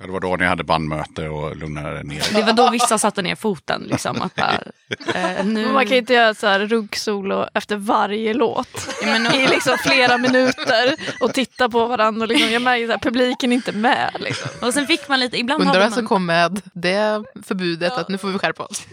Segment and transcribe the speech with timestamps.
[0.00, 3.34] Det var då ni hade bandmöte och lugnade ner Det var då vissa satte ner
[3.34, 3.82] foten.
[3.82, 4.60] Liksom, att bara,
[5.14, 5.72] eh, nu...
[5.72, 10.18] Man kan inte göra så här ruggsolo efter varje låt Ja, men, i liksom flera
[10.18, 12.22] minuter och titta på varandra.
[12.22, 14.10] Och liksom, jag märker att publiken är inte med.
[14.20, 14.50] Liksom.
[14.68, 16.08] och sen fick man lite, ibland Undrar vem som man...
[16.08, 18.86] kom med det förbudet att nu får vi skärpa oss.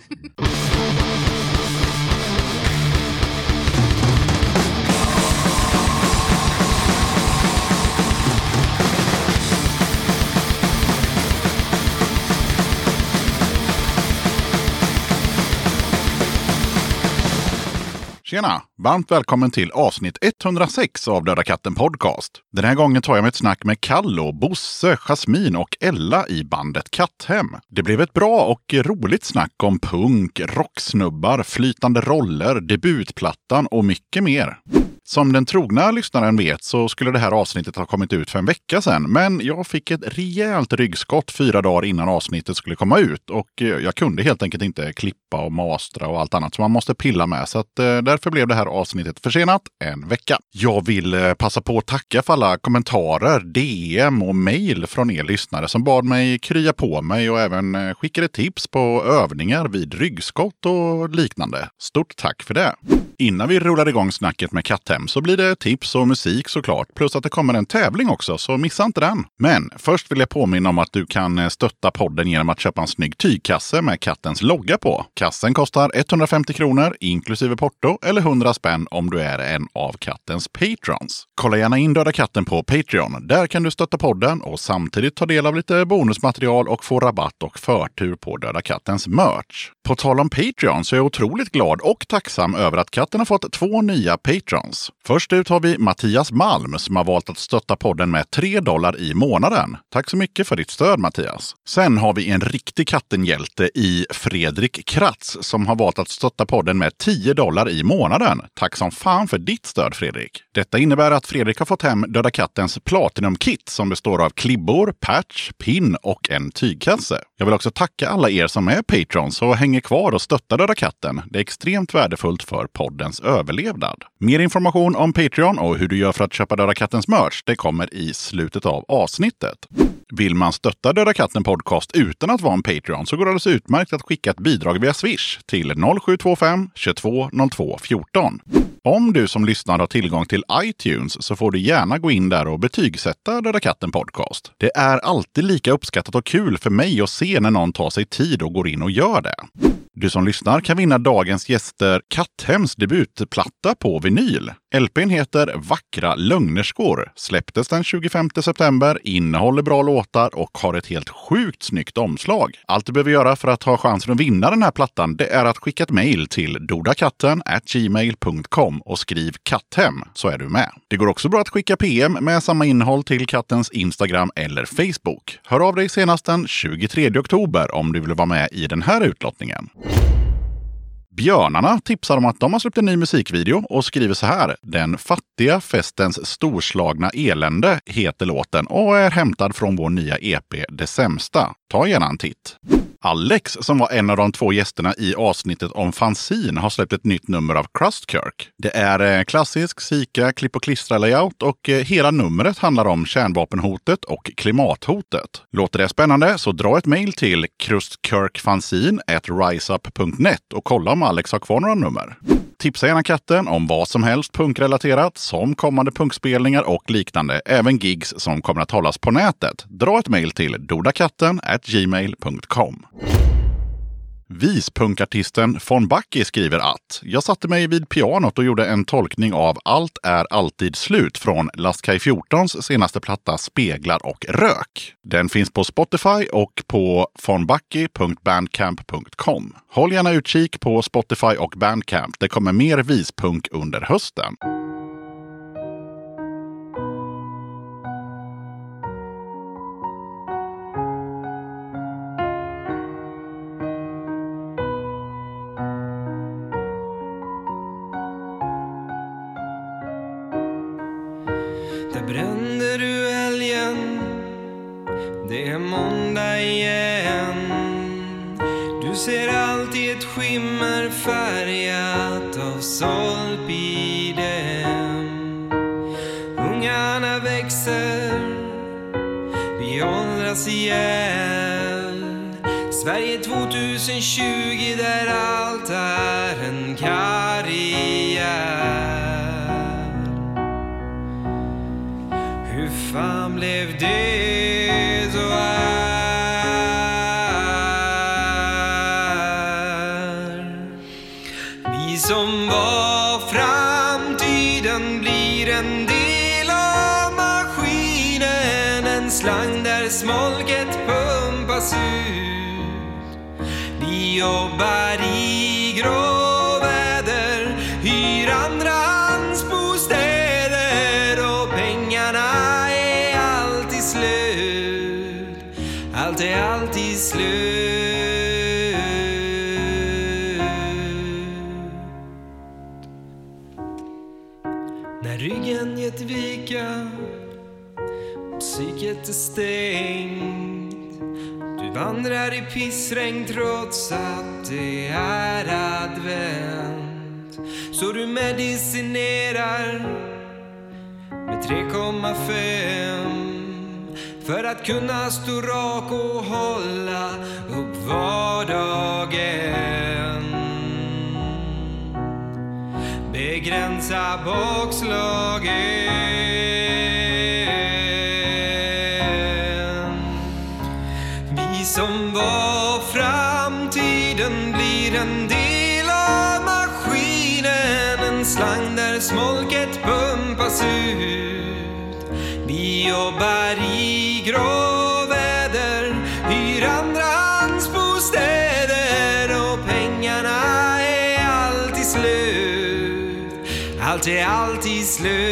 [18.27, 18.61] Tjena!
[18.77, 22.41] Varmt välkommen till avsnitt 106 av Döda katten Podcast.
[22.51, 26.43] Den här gången tar jag mig ett snack med Kallo, Bosse, Jasmin och Ella i
[26.43, 27.47] bandet Katthem.
[27.67, 34.23] Det blev ett bra och roligt snack om punk, rocksnubbar, flytande roller, debutplattan och mycket
[34.23, 34.59] mer.
[35.07, 38.45] Som den trogna lyssnaren vet så skulle det här avsnittet ha kommit ut för en
[38.45, 39.03] vecka sedan.
[39.03, 43.29] Men jag fick ett rejält ryggskott fyra dagar innan avsnittet skulle komma ut.
[43.29, 46.71] Och eh, jag kunde helt enkelt inte klippa och mastra och allt annat som man
[46.71, 47.49] måste pilla med.
[47.49, 50.37] Så att, eh, därför blev det här avsnittet försenat en vecka.
[50.51, 55.23] Jag vill eh, passa på att tacka för alla kommentarer, DM och mejl från er
[55.23, 60.65] lyssnare som bad mig krya på mig och även skickade tips på övningar vid ryggskott
[60.65, 61.69] och liknande.
[61.81, 62.75] Stort tack för det!
[63.17, 64.65] Innan vi rullar igång snacket med
[64.95, 66.87] 5 så blir det tips och musik såklart.
[66.95, 69.23] Plus att det kommer en tävling också, så missa inte den.
[69.39, 72.81] Men först vill jag påminna om att du kan eh, stötta podden genom att köpa
[72.81, 75.05] en snygg tygkasse med kattens logga på.
[75.13, 80.47] Kassen kostar 150 kronor inklusive porto eller 100 spänn om du är en av kattens
[80.47, 81.23] patrons.
[81.35, 83.27] Kolla gärna in Döda katten på Patreon.
[83.27, 87.43] Där kan du stötta podden och samtidigt ta del av lite bonusmaterial och få rabatt
[87.43, 89.71] och förtur på Döda kattens merch.
[89.87, 93.25] På tal om Patreon så är jag otroligt glad och tacksam över att katten har
[93.25, 94.84] fått två nya patrons.
[95.05, 98.99] Först ut har vi Mattias Malm som har valt att stötta podden med 3 dollar
[98.99, 99.77] i månaden.
[99.93, 101.55] Tack så mycket för ditt stöd Mattias.
[101.67, 106.77] Sen har vi en riktig kattenhjälte i Fredrik Kratz som har valt att stötta podden
[106.77, 108.41] med 10 dollar i månaden.
[108.53, 110.41] Tack som fan för ditt stöd Fredrik.
[110.53, 115.51] Detta innebär att Fredrik har fått hem Döda kattens Platinum-kit som består av klibbor, patch,
[115.57, 117.21] pin och en tygkasse.
[117.37, 120.75] Jag vill också tacka alla er som är patrons och hänger kvar och stöttar Döda
[120.75, 121.21] katten.
[121.29, 124.03] Det är extremt värdefullt för poddens överlevnad.
[124.19, 127.41] Mer information Information om Patreon och hur du gör för att köpa Döda kattens merch,
[127.45, 129.67] det kommer i slutet av avsnittet.
[130.15, 133.47] Vill man stötta Döda katten podcast utan att vara en Patreon så går det alldeles
[133.47, 138.39] utmärkt att skicka ett bidrag via Swish till 0725 22 02 14.
[138.83, 142.47] Om du som lyssnar har tillgång till iTunes så får du gärna gå in där
[142.47, 144.51] och betygsätta Döda katten podcast.
[144.57, 148.05] Det är alltid lika uppskattat och kul för mig att se när någon tar sig
[148.05, 149.35] tid och går in och gör det.
[149.97, 154.51] Du som lyssnar kan vinna dagens gäster Katthems debutplatta på vinyl.
[154.75, 161.09] LPn heter Vackra lögnerskor, släpptes den 25 september, innehåller bra låtar och har ett helt
[161.09, 162.55] sjukt snyggt omslag.
[162.67, 165.45] Allt du behöver göra för att ha chansen att vinna den här plattan det är
[165.45, 167.41] att skicka ett mejl till dodakatten
[167.73, 170.71] gmail.com och skriv katthem så är du med.
[170.87, 175.39] Det går också bra att skicka PM med samma innehåll till kattens Instagram eller Facebook.
[175.45, 179.01] Hör av dig senast den 23 oktober om du vill vara med i den här
[179.01, 179.69] utlottningen.
[181.17, 184.55] Björnarna tipsar om att de har släppt en ny musikvideo och skriver så här.
[184.61, 190.87] Den fattiga festens storslagna elände heter låten och är hämtad från vår nya EP Det
[190.87, 191.53] sämsta.
[191.69, 192.57] Ta gärna en titt.
[193.05, 197.03] Alex, som var en av de två gästerna i avsnittet om fanzine, har släppt ett
[197.03, 198.49] nytt nummer av Crustkirk.
[198.57, 204.05] Det är eh, klassisk Sika klipp och klistra-layout och eh, hela numret handlar om kärnvapenhotet
[204.05, 205.41] och klimathotet.
[205.51, 211.59] Låter det spännande så dra ett mejl till krustkirkfanzine.riseup.net och kolla om Alex har kvar
[211.59, 212.17] några nummer.
[212.59, 217.41] Tipsa gärna katten om vad som helst punkrelaterat, som kommande punkspelningar och liknande.
[217.45, 219.65] Även gigs som kommer att hållas på nätet.
[219.69, 222.85] Dra ett mejl till dodakatten gmail.com.
[224.27, 229.57] Vispunkartisten von Backe skriver att jag satte mig vid pianot och gjorde en tolkning av
[229.65, 234.93] Allt är alltid slut från Lastkaj 14s senaste platta Speglar och rök.
[235.03, 239.55] Den finns på Spotify och på vonbacke.bandcamp.com.
[239.71, 242.19] Håll gärna utkik på Spotify och Bandcamp.
[242.19, 244.35] Det kommer mer vispunk under hösten.
[354.65, 357.09] Kunna stå rak och hålla
[357.49, 359.45] upp vardagen
[363.11, 365.45] begränsa bakslagen.
[371.29, 377.99] Vi som var framtiden blir en del av maskinen.
[378.07, 382.05] En slang där smolket pumpas ut.
[382.47, 383.34] Vi jobbar
[394.99, 395.24] alltid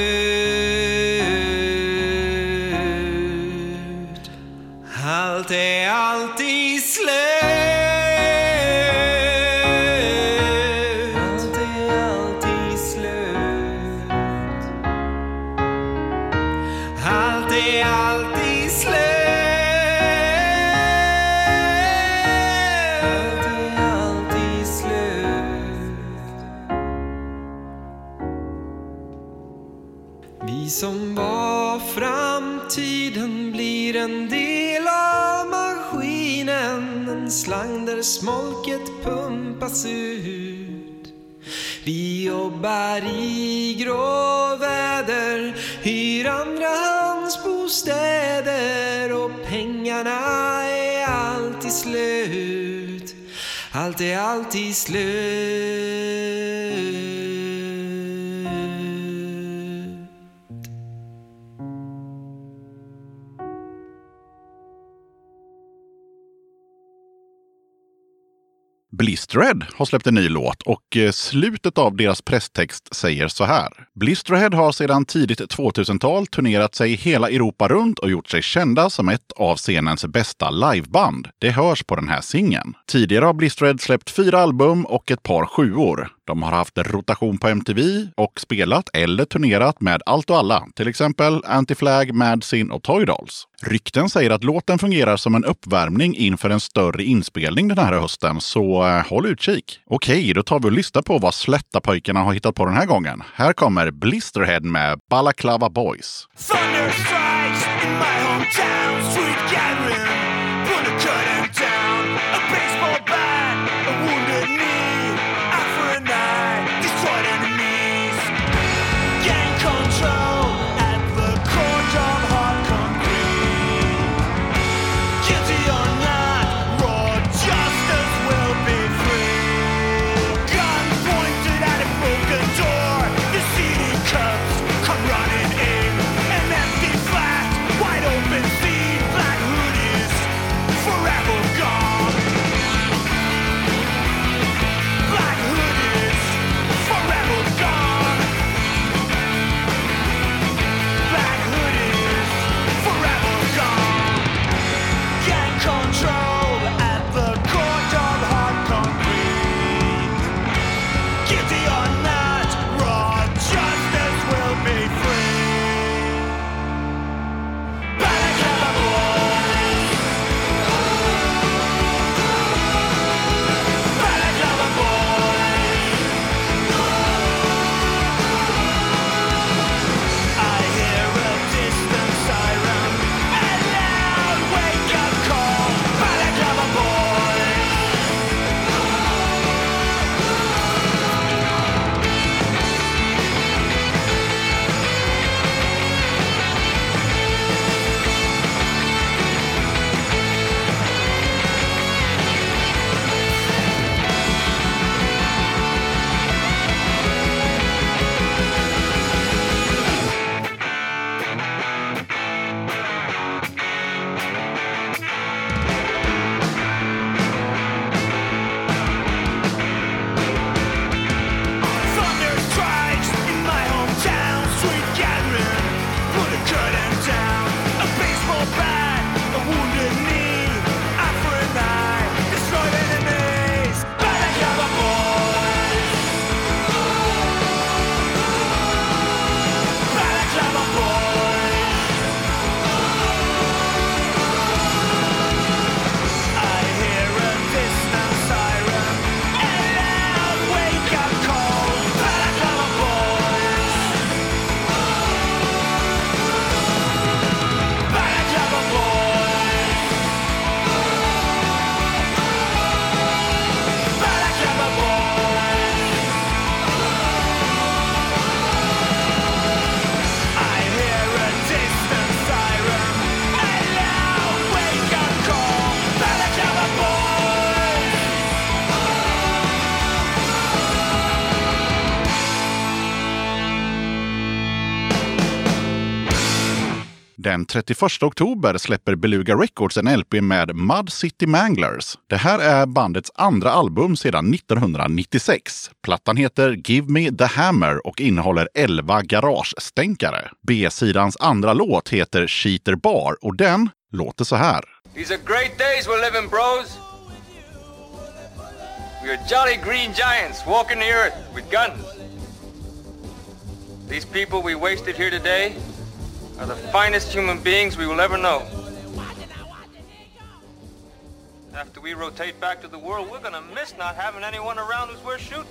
[42.94, 50.20] här i gråväder Hyr andrahandsbostäder Och pengarna
[50.68, 53.16] är alltid slut.
[53.72, 55.83] Allt är alltid slut.
[69.34, 73.70] Blisterhead har släppt en ny låt och eh, slutet av deras presstext säger så här.
[73.96, 79.10] Blisterhead har sedan tidigt 2000-tal turnerat sig hela Europa runt och gjort sig kända som
[79.10, 81.28] ett av scenens bästa liveband.
[81.40, 82.74] Det hörs på den här singeln.
[82.92, 86.10] Tidigare har Blisterhead släppt fyra album och ett par sjuor.
[86.26, 90.88] De har haft rotation på MTV och spelat eller turnerat med allt och alla, till
[90.88, 93.48] exempel Anti-Flag, Madsin och Toy Dolls.
[93.66, 98.42] Rykten säger att låten fungerar som en uppvärmning inför en större inspelning den här hösten,
[98.42, 99.80] så eh, håll utkik.
[99.86, 103.24] Okej, då tar vi och lyssnar på vad Slättapojkarna har hittat på den här gången.
[103.34, 106.28] Här kommer Blisterhead med Balaklava Boys.
[106.48, 108.84] Thunder strikes in my hometown.
[109.14, 110.03] sweet gathering,
[287.34, 291.98] Den 31 oktober släpper Beluga Records en LP med Mud City Manglers.
[292.08, 295.72] Det här är bandets andra album sedan 1996.
[295.84, 300.30] Plattan heter Give Me The Hammer och innehåller 11 garagestänkare.
[300.48, 304.64] B-sidans andra låt heter Cheater Bar och den låter så här.
[304.96, 306.78] These are great days we're living, bros.
[309.04, 311.86] We are jolly green giants walking the earth with guns.
[313.90, 315.56] These people we wasted here today
[316.44, 318.46] are the finest human beings we will ever know.
[321.56, 325.02] After we rotate back to the world, we're gonna miss not having anyone around who's
[325.06, 325.46] worth shooting.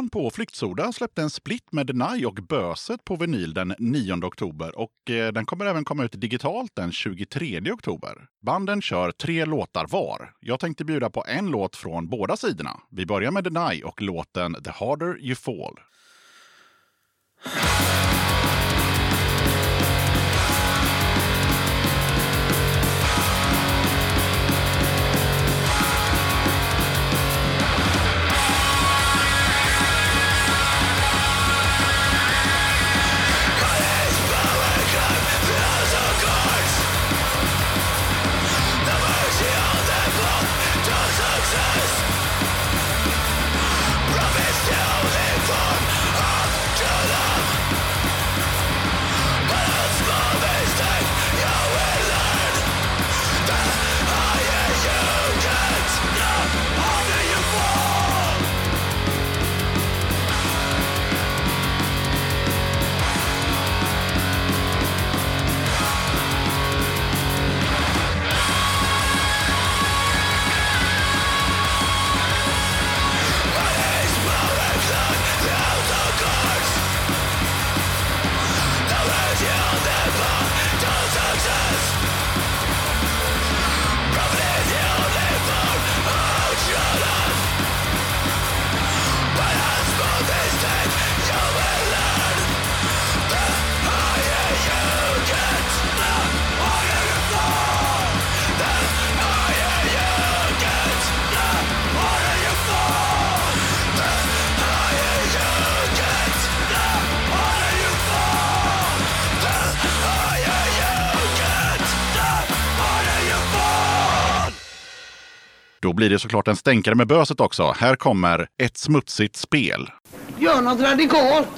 [0.00, 4.78] Johan på Flyktsoda släppte en split med Deny och Böset på vinyl den 9 oktober
[4.78, 8.26] och eh, den kommer även komma ut digitalt den 23 oktober.
[8.42, 10.32] Banden kör tre låtar var.
[10.40, 12.80] Jag tänkte bjuda på en låt från båda sidorna.
[12.90, 15.76] Vi börjar med Deny och låten The Harder You Fall.
[115.82, 117.74] Då blir det såklart en stänkare med böset också.
[117.78, 119.90] Här kommer ett smutsigt spel.
[120.38, 121.48] Gör något radikalt.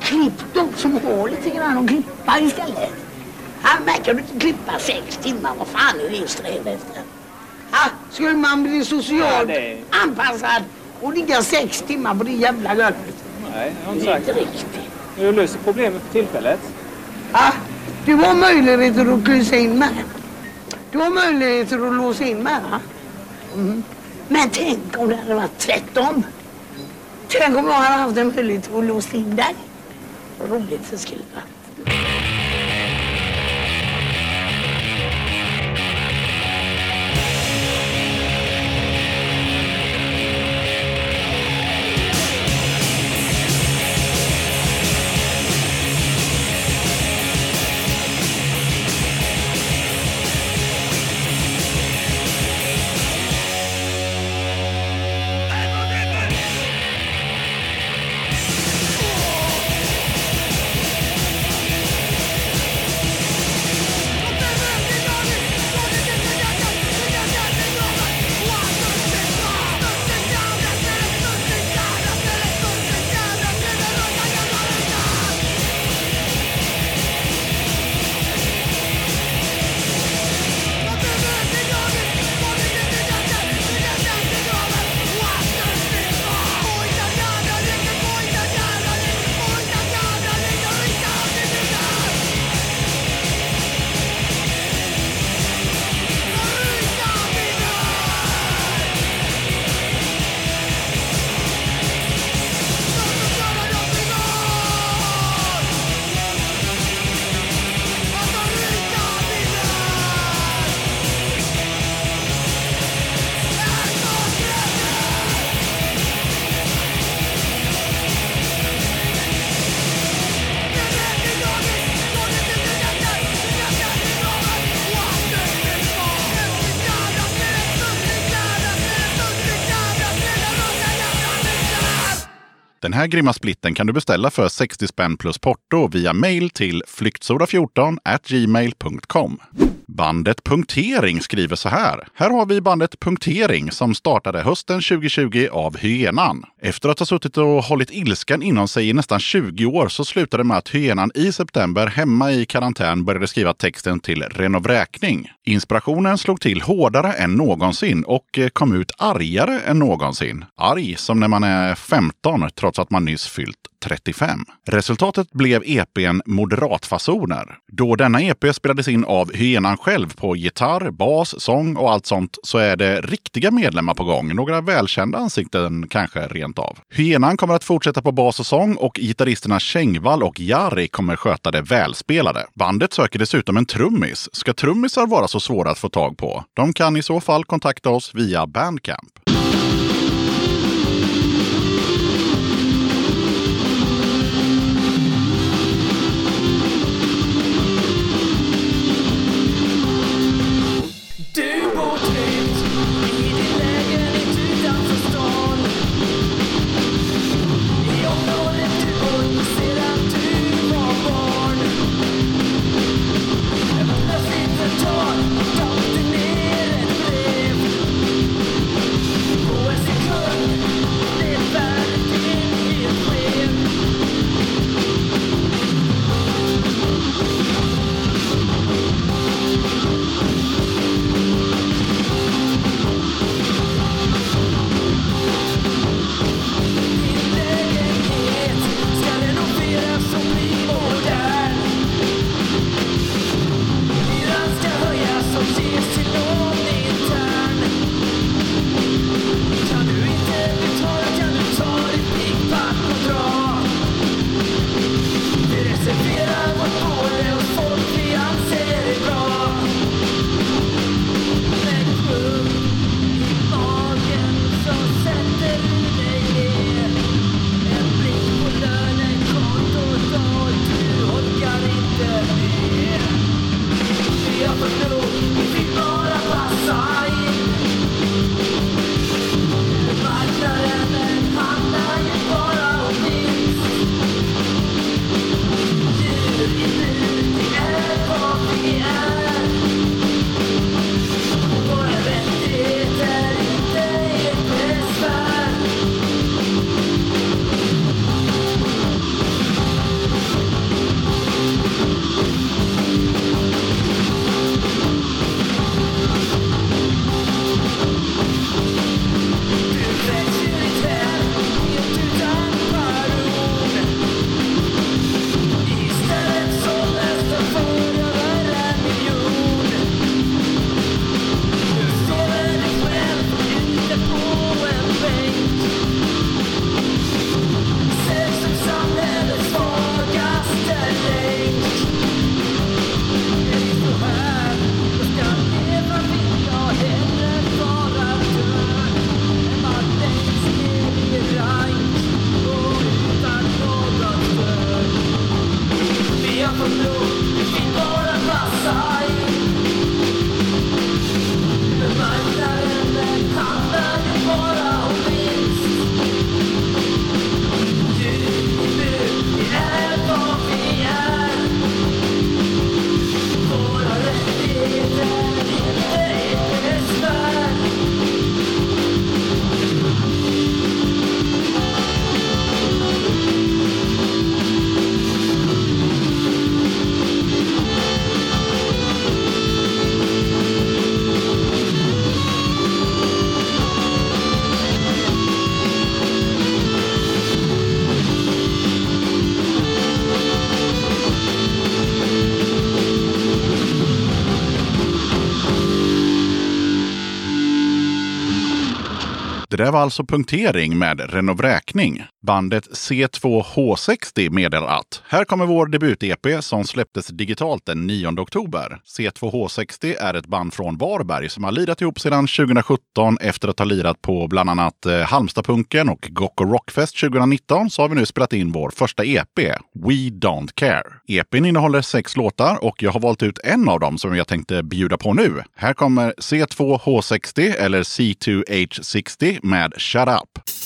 [0.00, 2.90] Klipp de som har lite grann och klippa istället.
[3.62, 5.52] Han verkar du inte klippa sex timmar.
[5.58, 7.02] Vad fan är det sträv efter?
[7.72, 9.50] Ha, skulle man bli socialt
[10.04, 10.62] anpassad
[11.00, 13.24] och ligga sex timmar på det jävla golvet?
[13.54, 14.28] Nej, jag har inte Det är sagt.
[14.28, 14.80] inte riktigt.
[15.18, 16.60] Du löser problemet för tillfället.
[17.32, 17.52] Ah,
[18.06, 19.94] du har möjligheter att kryssa in med.
[20.92, 22.60] Du har möjligheter att låsa in med.
[23.54, 23.82] Mm.
[24.28, 26.22] Men tänk om det hade varit tvärtom.
[27.28, 29.54] Tänk om jag hade haft en möjlighet att låsa in dig.
[30.38, 31.44] Vad roligt det skulle vara.
[132.94, 137.98] Här grymma splitten kan du beställa för 60 spänn plus porto via mail till flyktsoda14
[138.28, 139.38] gmail.com.
[139.88, 142.08] Bandet Punktering skriver så här.
[142.14, 146.44] Här har vi bandet Punktering som startade hösten 2020 av Hyenan.
[146.62, 150.42] Efter att ha suttit och hållit ilskan inom sig i nästan 20 år så slutade
[150.42, 155.30] det med att Hyenan i september hemma i karantän började skriva texten till Renovräkning.
[155.44, 160.44] Inspirationen slog till hårdare än någonsin och eh, kom ut argare än någonsin.
[160.56, 164.40] Arg som när man är 15 trots att att man nyss fyllt 35.
[164.66, 167.58] Resultatet blev EPn Moderatfasoner.
[167.72, 172.38] Då denna EP spelades in av Hyenan själv på gitarr, bas, sång och allt sånt
[172.42, 174.34] så är det riktiga medlemmar på gång.
[174.34, 176.78] Några välkända ansikten kanske rent av.
[176.90, 181.50] Hyenan kommer att fortsätta på bas och sång och gitarristerna Kängvall och Jari kommer sköta
[181.50, 182.46] det välspelade.
[182.54, 184.28] Bandet söker dessutom en trummis.
[184.32, 186.44] Ska trummisar vara så svåra att få tag på?
[186.54, 189.23] De kan i så fall kontakta oss via Bandcamp.
[346.44, 348.18] Io con lui, chi ora
[399.56, 402.04] Det där var alltså punktering med renovräkning.
[402.24, 408.80] Bandet C2H60 meddelar att här kommer vår debut-EP som släpptes digitalt den 9 oktober.
[408.98, 413.66] C2H60 är ett band från Varberg som har lirat ihop sedan 2017 efter att ha
[413.66, 418.32] lirat på bland annat eh, Halmstadpunken och Gocko Rockfest 2019 så har vi nu spelat
[418.32, 419.38] in vår första EP,
[419.74, 420.86] We Don't Care.
[421.06, 424.62] EPn innehåller sex låtar och jag har valt ut en av dem som jag tänkte
[424.62, 425.42] bjuda på nu.
[425.56, 430.63] Här kommer C2H60 eller C2H60 med Shut Up.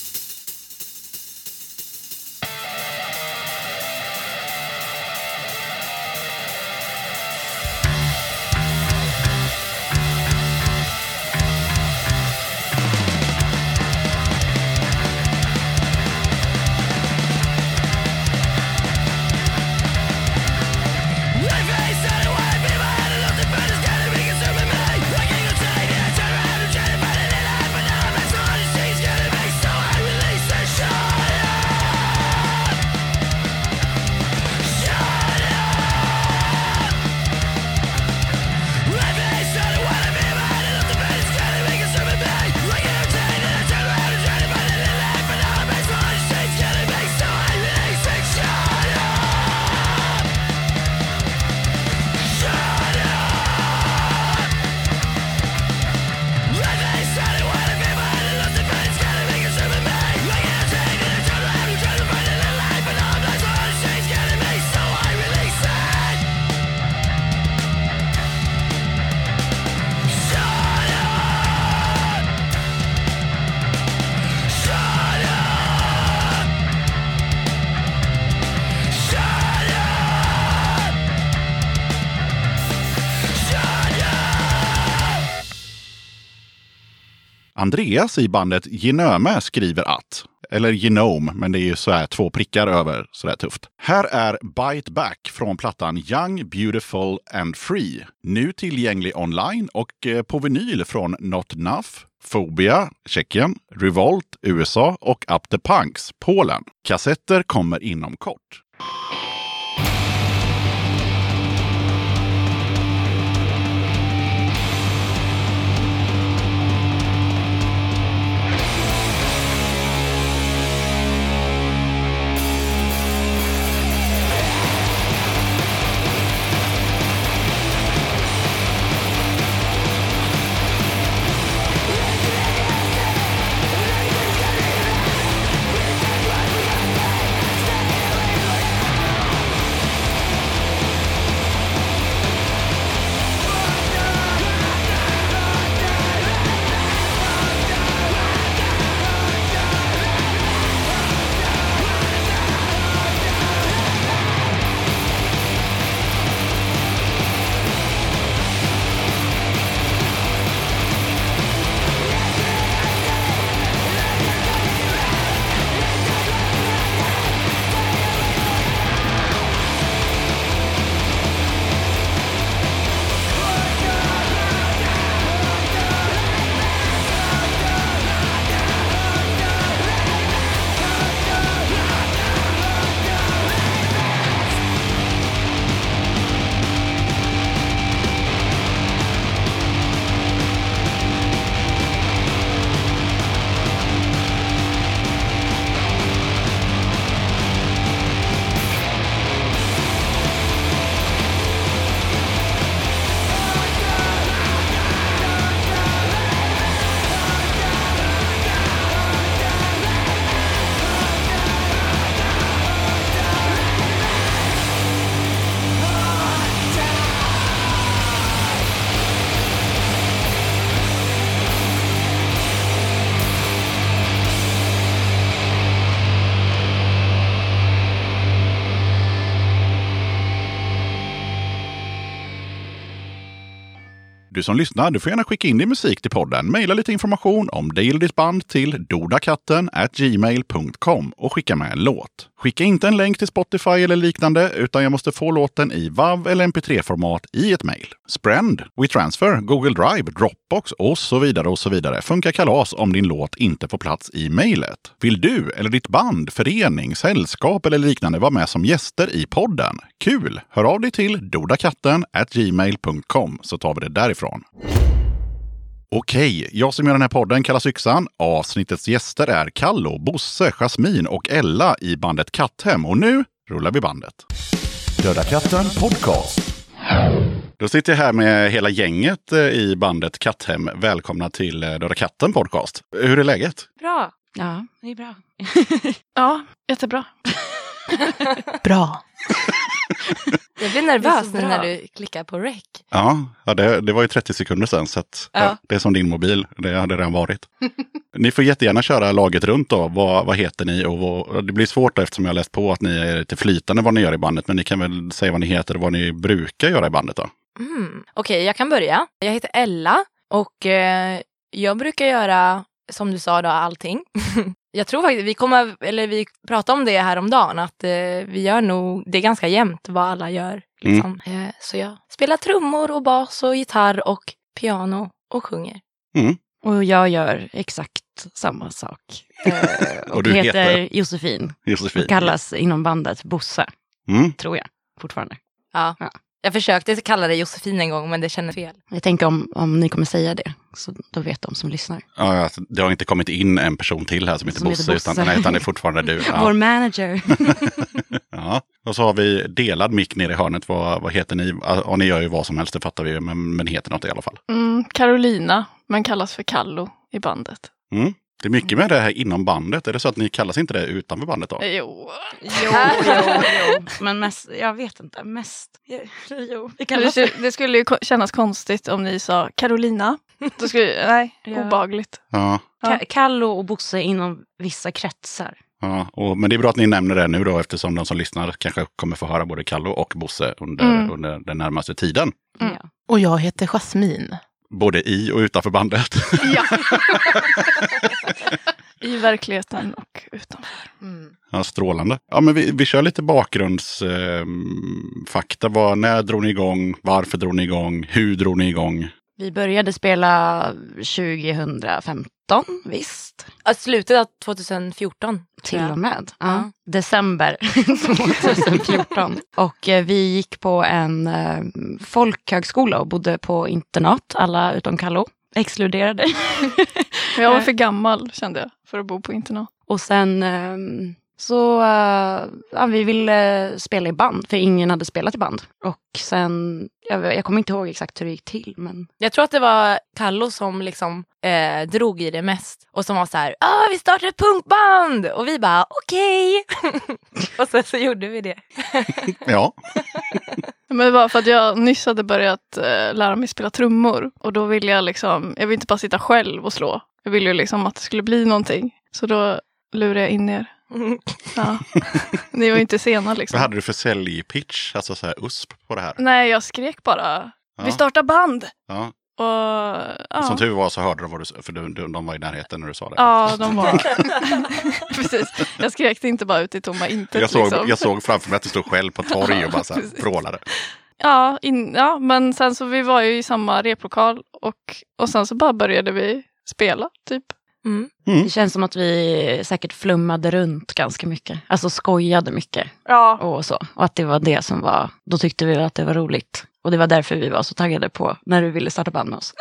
[87.69, 92.31] Andreas i bandet Genöme skriver att, eller Genome, men det är ju så här två
[92.31, 93.67] prickar över, så där tufft.
[93.77, 98.07] Här är Bite Back från plattan Young, Beautiful and Free.
[98.23, 101.89] Nu tillgänglig online och eh, på vinyl från Not Enough,
[102.33, 106.63] Phobia, Tjeckien, Revolt, USA och Up the Punks, Polen.
[106.85, 108.63] Kassetter kommer inom kort.
[234.39, 236.51] Du som lyssnar, du får gärna skicka in din musik till podden.
[236.51, 241.85] Maila lite information om dig eller ditt band till dodakatten gmail.com och skicka med en
[241.85, 242.29] låt.
[242.39, 246.27] Skicka inte en länk till Spotify eller liknande, utan jag måste få låten i WAV
[246.27, 247.87] eller MP3-format i ett mejl.
[248.09, 253.07] Sprend, WeTransfer, Google Drive, Dropbox och så vidare och så vidare funkar kalas om din
[253.07, 254.79] låt inte får plats i mejlet.
[255.01, 259.79] Vill du eller ditt band, förening, sällskap eller liknande vara med som gäster i podden?
[260.01, 260.41] Kul!
[260.51, 264.28] Hör av dig till dodakatten gmail.com så tar vi det därifrån.
[265.91, 268.09] Okej, jag som gör den här podden kallas Yxan.
[268.19, 272.87] Avsnittets gäster är Kallo, Bosse, Jasmin och Ella i bandet Katthem.
[272.87, 274.15] Och nu rullar vi bandet.
[275.03, 276.55] Döda katten podcast.
[277.59, 280.71] Då sitter jag här med hela gänget eh, i bandet Katthem.
[280.75, 282.83] Välkomna till eh, Döda katten podcast.
[282.97, 283.69] Hur är läget?
[283.81, 284.13] Bra.
[284.35, 285.15] Ja, det är bra.
[286.15, 287.05] Ja, jättebra.
[288.65, 289.05] Bra.
[290.61, 292.63] Jag blir nervös nu när du klickar på rec.
[292.91, 294.87] Ja, ja det, det var ju 30 sekunder sedan.
[294.87, 295.41] Så att, ja.
[295.41, 295.57] Ja.
[295.69, 296.47] det är som din mobil.
[296.57, 297.47] Det hade redan varit.
[298.17, 299.89] ni får jättegärna köra laget runt då.
[299.89, 300.85] Vad, vad heter ni?
[300.85, 303.37] Och vad, det blir svårt då, eftersom jag har läst på att ni är lite
[303.37, 304.49] flytande vad ni gör i bandet.
[304.49, 307.17] Men ni kan väl säga vad ni heter och vad ni brukar göra i bandet
[307.17, 307.29] då?
[307.59, 308.05] Mm.
[308.15, 309.07] Okej, jag kan börja.
[309.19, 311.21] Jag heter Ella och eh,
[311.51, 314.05] jag brukar göra, som du sa, då, allting.
[314.73, 317.91] jag tror faktiskt, vi, kommer, eller vi pratade om det här om dagen att eh,
[318.27, 320.63] vi gör nog, det är ganska jämnt vad alla gör.
[320.81, 321.21] Liksom.
[321.27, 325.81] Eh, så jag spelar trummor och bas och gitarr och piano och sjunger.
[326.65, 328.03] Och jag gör exakt
[328.35, 329.01] samma sak.
[329.47, 329.55] Eh,
[330.11, 330.97] och, Och du heter, heter?
[330.97, 331.53] Josefin.
[331.65, 332.03] Josefin.
[332.03, 333.67] Och kallas inom bandet Bosse,
[334.09, 334.33] Mm.
[334.33, 334.67] tror jag
[335.01, 335.37] fortfarande.
[335.73, 335.97] Ja.
[335.99, 336.11] Ja.
[336.41, 338.75] Jag försökte kalla dig Josefin en gång men det kändes fel.
[338.91, 342.01] Jag tänker om, om ni kommer säga det, så då vet de som lyssnar.
[342.17, 344.93] Ja, alltså, det har inte kommit in en person till här som heter Som heter
[344.93, 346.19] Bosse, utan, nej, utan det är fortfarande du.
[346.41, 346.53] Vår Ja.
[346.53, 347.23] manager.
[348.33, 348.61] ja.
[348.87, 350.69] Och så har vi delad mick nere i hörnet.
[350.69, 351.55] Vad, vad heter ni?
[351.63, 354.05] Ja, ni gör ju vad som helst, det fattar vi ju, men, men heter något
[354.05, 354.39] i alla fall.
[354.53, 357.61] Mm, Carolina, men kallas för Kallo i bandet.
[357.93, 358.15] Mm.
[358.43, 359.89] Det är mycket med det här inom bandet.
[359.89, 361.59] Är det så att ni kallas inte det utanför bandet då?
[361.63, 362.11] Jo.
[362.43, 363.13] jo, jo,
[363.77, 363.85] jo.
[364.05, 365.71] Men mest, jag vet inte, mest.
[366.51, 367.33] Jo, vi Det, kallas det.
[367.43, 370.19] det skulle ju kännas konstigt om ni sa Carolina.
[370.59, 371.65] Då skulle, nej, Ja.
[371.67, 372.21] obagligt.
[372.31, 372.59] Ja.
[372.83, 375.59] Ka- Kallo och Bosse inom vissa kretsar.
[375.81, 376.07] ja.
[376.13, 378.53] Och, men det är bra att ni nämner det nu då, eftersom de som lyssnar
[378.59, 381.11] kanske kommer få höra både Kallo och Bosse under, Mm.
[381.11, 382.33] under den närmaste tiden.
[382.61, 382.73] Mm.
[382.83, 382.89] Ja.
[383.09, 384.37] Och jag heter Jasmin.
[384.71, 386.15] Både i och utanför bandet.
[386.55, 386.65] Ja.
[389.01, 390.91] I verkligheten och utanför.
[391.03, 391.31] Mm.
[391.51, 392.19] Ja, strålande.
[392.31, 395.67] Ja, men vi, vi kör lite bakgrundsfakta.
[395.67, 396.95] Eh, när drog ni igång?
[397.03, 398.07] Varför drog ni igång?
[398.09, 399.09] Hur drog ni igång?
[399.39, 403.47] Vi började spela 2015, visst.
[403.65, 405.41] Ja, slutet av 2014.
[405.63, 406.31] Till och med.
[406.39, 406.47] Ja.
[406.47, 406.71] Ja.
[406.87, 407.57] December
[408.65, 409.39] 2014.
[409.57, 411.61] och eh, vi gick på en eh,
[412.01, 415.27] folkhögskola och bodde på internat, alla utom Kallo.
[415.57, 416.25] Exkluderade.
[417.39, 419.69] Jag var för gammal kände jag för att bo på internat.
[419.87, 425.35] och sen ehm, så eh, ja, vi ville spela i band, för ingen hade spelat
[425.35, 425.63] i band.
[425.85, 429.45] Och sen, jag, jag kommer inte ihåg exakt hur det gick till, men Jag tror
[429.45, 432.89] att det var Kallo som liksom eh, drog i det mest.
[432.93, 435.27] Och som var så här, ah, vi startar ett punkband!
[435.27, 436.65] Och vi bara, okej!
[437.59, 438.57] och sen så gjorde vi det.
[439.47, 439.73] Ja,
[440.89, 444.31] Men det var för att jag nyss hade börjat eh, lära mig spela trummor.
[444.41, 447.01] Och då ville jag liksom, jag ville inte bara sitta själv och slå.
[447.23, 448.95] Jag ville ju liksom att det skulle bli någonting.
[449.11, 449.61] Så då
[449.93, 450.67] lurade jag in er.
[451.57, 451.79] Ja.
[452.51, 453.61] Ni var ju inte sena vad liksom.
[453.61, 454.95] hade du för säljpitch?
[454.97, 456.15] Alltså så här USP på det här?
[456.19, 457.53] Nej, jag skrek bara.
[457.77, 457.85] Ja.
[457.85, 458.67] Vi startar band!
[458.89, 459.13] Ja.
[459.39, 459.45] Och
[460.31, 462.39] ja, Som tur var så hörde de vad du för de, de, de var i
[462.39, 463.15] närheten när du sa det.
[463.19, 463.93] ja de var...
[465.15, 465.49] Precis.
[465.79, 467.41] Jag skrek inte bara ut i tomma intet.
[467.41, 467.89] jag, såg, liksom.
[467.89, 470.59] jag såg framför mig att du stod själv på torg och bara så här vrålade.
[471.19, 474.75] Ja, in, ja, men sen så vi var ju i samma replokal och,
[475.19, 477.45] och sen så bara började vi spela typ.
[478.27, 478.43] Mm.
[478.45, 481.59] det känns som att vi säkert flummade runt ganska mycket.
[481.67, 482.87] Alltså skojade mycket.
[483.09, 483.37] Ja.
[483.37, 483.79] och så.
[483.95, 486.65] Och att det var det som var, då tyckte vi att det var roligt.
[486.85, 489.37] Och det var därför vi var så taggade på när du ville starta band med
[489.37, 489.55] oss.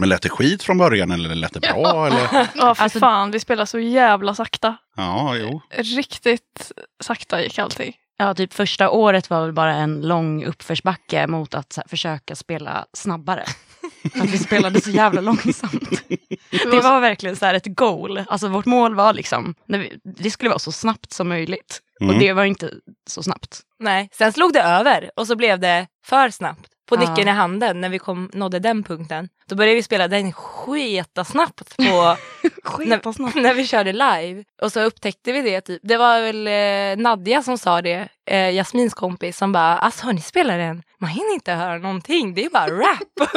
[0.00, 2.06] Men lät det skit från början eller lät det bra?
[2.06, 2.28] Eller?
[2.54, 4.76] Ja, för Alltså- fan, vi spelade så jävla sakta.
[4.96, 5.60] Ja, jo.
[5.70, 7.94] Riktigt sakta gick allting.
[8.18, 12.86] Ja, typ första året var väl bara en lång uppförsbacke mot att här, försöka spela
[12.92, 13.44] snabbare.
[14.14, 16.02] Att vi spelade så jävla långsamt.
[16.50, 18.22] Det var verkligen så här ett goal.
[18.26, 21.80] Alltså vårt mål var liksom, när vi, det skulle vara så snabbt som möjligt.
[22.00, 22.14] Mm.
[22.14, 22.70] Och det var inte
[23.08, 23.60] så snabbt.
[23.78, 26.77] Nej, sen slog det över och så blev det för snabbt.
[26.88, 29.28] På nyckeln i handen när vi kom, nådde den punkten.
[29.46, 31.82] Då började vi spela den sketa snabbt på
[32.84, 34.44] när, när vi körde live.
[34.62, 35.60] Och så upptäckte vi det.
[35.60, 35.80] Typ.
[35.82, 40.20] Det var väl eh, Nadja som sa det, eh, Jasmins kompis, som bara alltså hörni
[40.20, 40.82] spelar den?
[41.00, 43.30] Man hinner inte höra någonting, det är bara rap.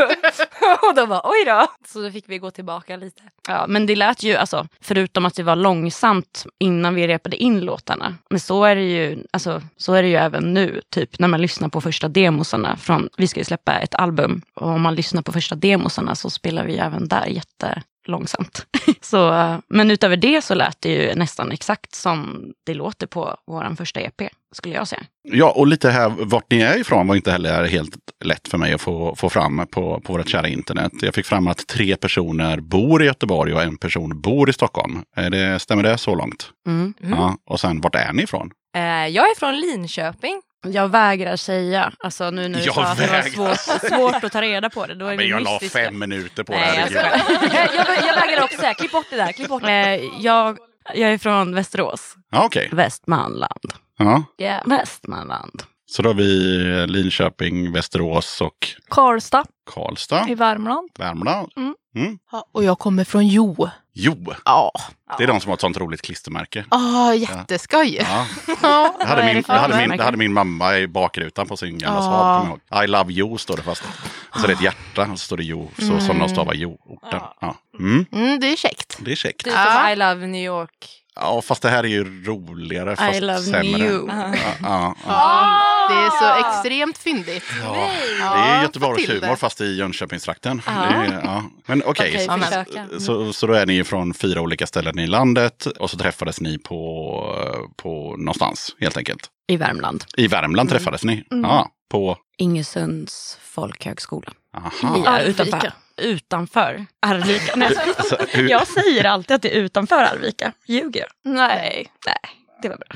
[0.90, 1.68] och då bara oj då.
[1.88, 3.22] Så då fick vi gå tillbaka lite.
[3.48, 7.60] Ja, men det lät ju, alltså, förutom att det var långsamt innan vi repade in
[7.60, 8.16] låtarna.
[8.30, 11.42] Men så är det ju, alltså, så är det ju även nu, typ när man
[11.42, 14.42] lyssnar på första demosarna från, vi ska ju släppa ett album.
[14.56, 18.66] Och om man lyssnar på första demosarna så spelar vi även där jätte, långsamt.
[19.02, 23.36] så, eh, men utöver det så lät det ju nästan exakt som det låter på
[23.48, 24.22] vår första EP,
[24.56, 25.02] skulle jag säga.
[25.24, 28.74] Ja, och lite här vart ni är ifrån var inte heller helt lätt för mig
[28.74, 30.92] att få, få fram på, på vårt kära internet.
[31.02, 35.04] Jag fick fram att tre personer bor i Göteborg och en person bor i Stockholm.
[35.16, 36.50] Är det, stämmer det så långt?
[36.68, 36.94] Mm.
[36.98, 38.52] Ja, och sen vart är ni ifrån?
[38.76, 40.42] Eh, jag är från Linköping.
[40.68, 44.32] Jag vägrar säga, alltså nu när du Jag sa att det var svårt, svårt att
[44.32, 45.80] ta reda på det, då är Men vi jag la mystiska.
[45.80, 47.22] fem minuter på Nej, det här.
[47.54, 49.32] jag, jag, jag vägrar också säga, klipp bort det där.
[49.32, 49.72] Klipp bort det.
[49.72, 50.58] Eh, jag,
[50.94, 52.70] jag är från Västerås, Ja, okej.
[52.72, 53.74] Västmanland.
[53.98, 54.24] Ja.
[54.38, 54.68] Yeah.
[54.68, 55.64] Västmanland.
[55.92, 60.90] Så då har vi Linköping, Västerås och Karlstad Karlstad, i Värmland.
[61.00, 61.52] Värmland.
[61.58, 61.76] Mm.
[61.96, 62.20] Mm.
[62.32, 63.70] Ja, och jag kommer från Jo.
[63.94, 64.72] Jo, Ja,
[65.18, 66.66] det är de som har ett sånt roligt klistermärke.
[66.70, 67.96] ah, jätteskoj.
[68.10, 68.26] Ja.
[68.62, 68.96] Ja.
[69.00, 70.02] Jag hade, är min, det jag, hade min, varumärke?
[70.02, 72.02] jag hade min mamma i bakrutan på sin gamla.
[72.02, 72.84] Saab, ihåg.
[72.84, 73.84] I love you står det fast.
[74.30, 76.54] Och så är det ett hjärta och så står det Jo, så som de stavar
[76.54, 77.20] Jo-orten.
[77.42, 77.56] Ja.
[77.80, 78.98] Mm, Mm, det är käckt.
[79.00, 79.44] det är käckt.
[79.44, 79.80] Typ Ja.
[79.82, 81.01] som I love New York.
[81.16, 83.66] Ja, fast det här är ju roligare fast I love sämre.
[83.88, 84.08] you.
[84.12, 85.62] Ja, ja, ja.
[85.90, 87.44] Det är så extremt fyndigt.
[87.64, 90.62] Ja, det är Göteborgs humor fast i Jönköpingstrakten.
[90.66, 91.44] Är- Ja.
[91.66, 92.50] Men okej, Okej,
[92.92, 96.42] så- så, så då är ni från fyra olika ställen i landet och så träffades
[96.42, 99.30] ni på, på någonstans helt enkelt.
[99.48, 100.04] I Värmland.
[100.18, 100.80] I Värmland Mm.
[100.80, 101.24] träffades ni?
[101.32, 101.44] Mm.
[101.44, 102.18] Ja, på...
[102.38, 104.32] Ingesunds folkhögskola.
[104.58, 105.02] Aha.
[105.06, 105.72] Ja, utanför.
[106.02, 107.54] Utanför Arvika.
[107.56, 108.26] Nej, jag skojar.
[108.28, 110.54] Så, hur, Jag säger alltid att det är utanför Arvika.
[110.68, 111.34] Ljuger jag?
[111.34, 111.92] Nej.
[112.08, 112.16] Nej,
[112.62, 112.88] det var bra.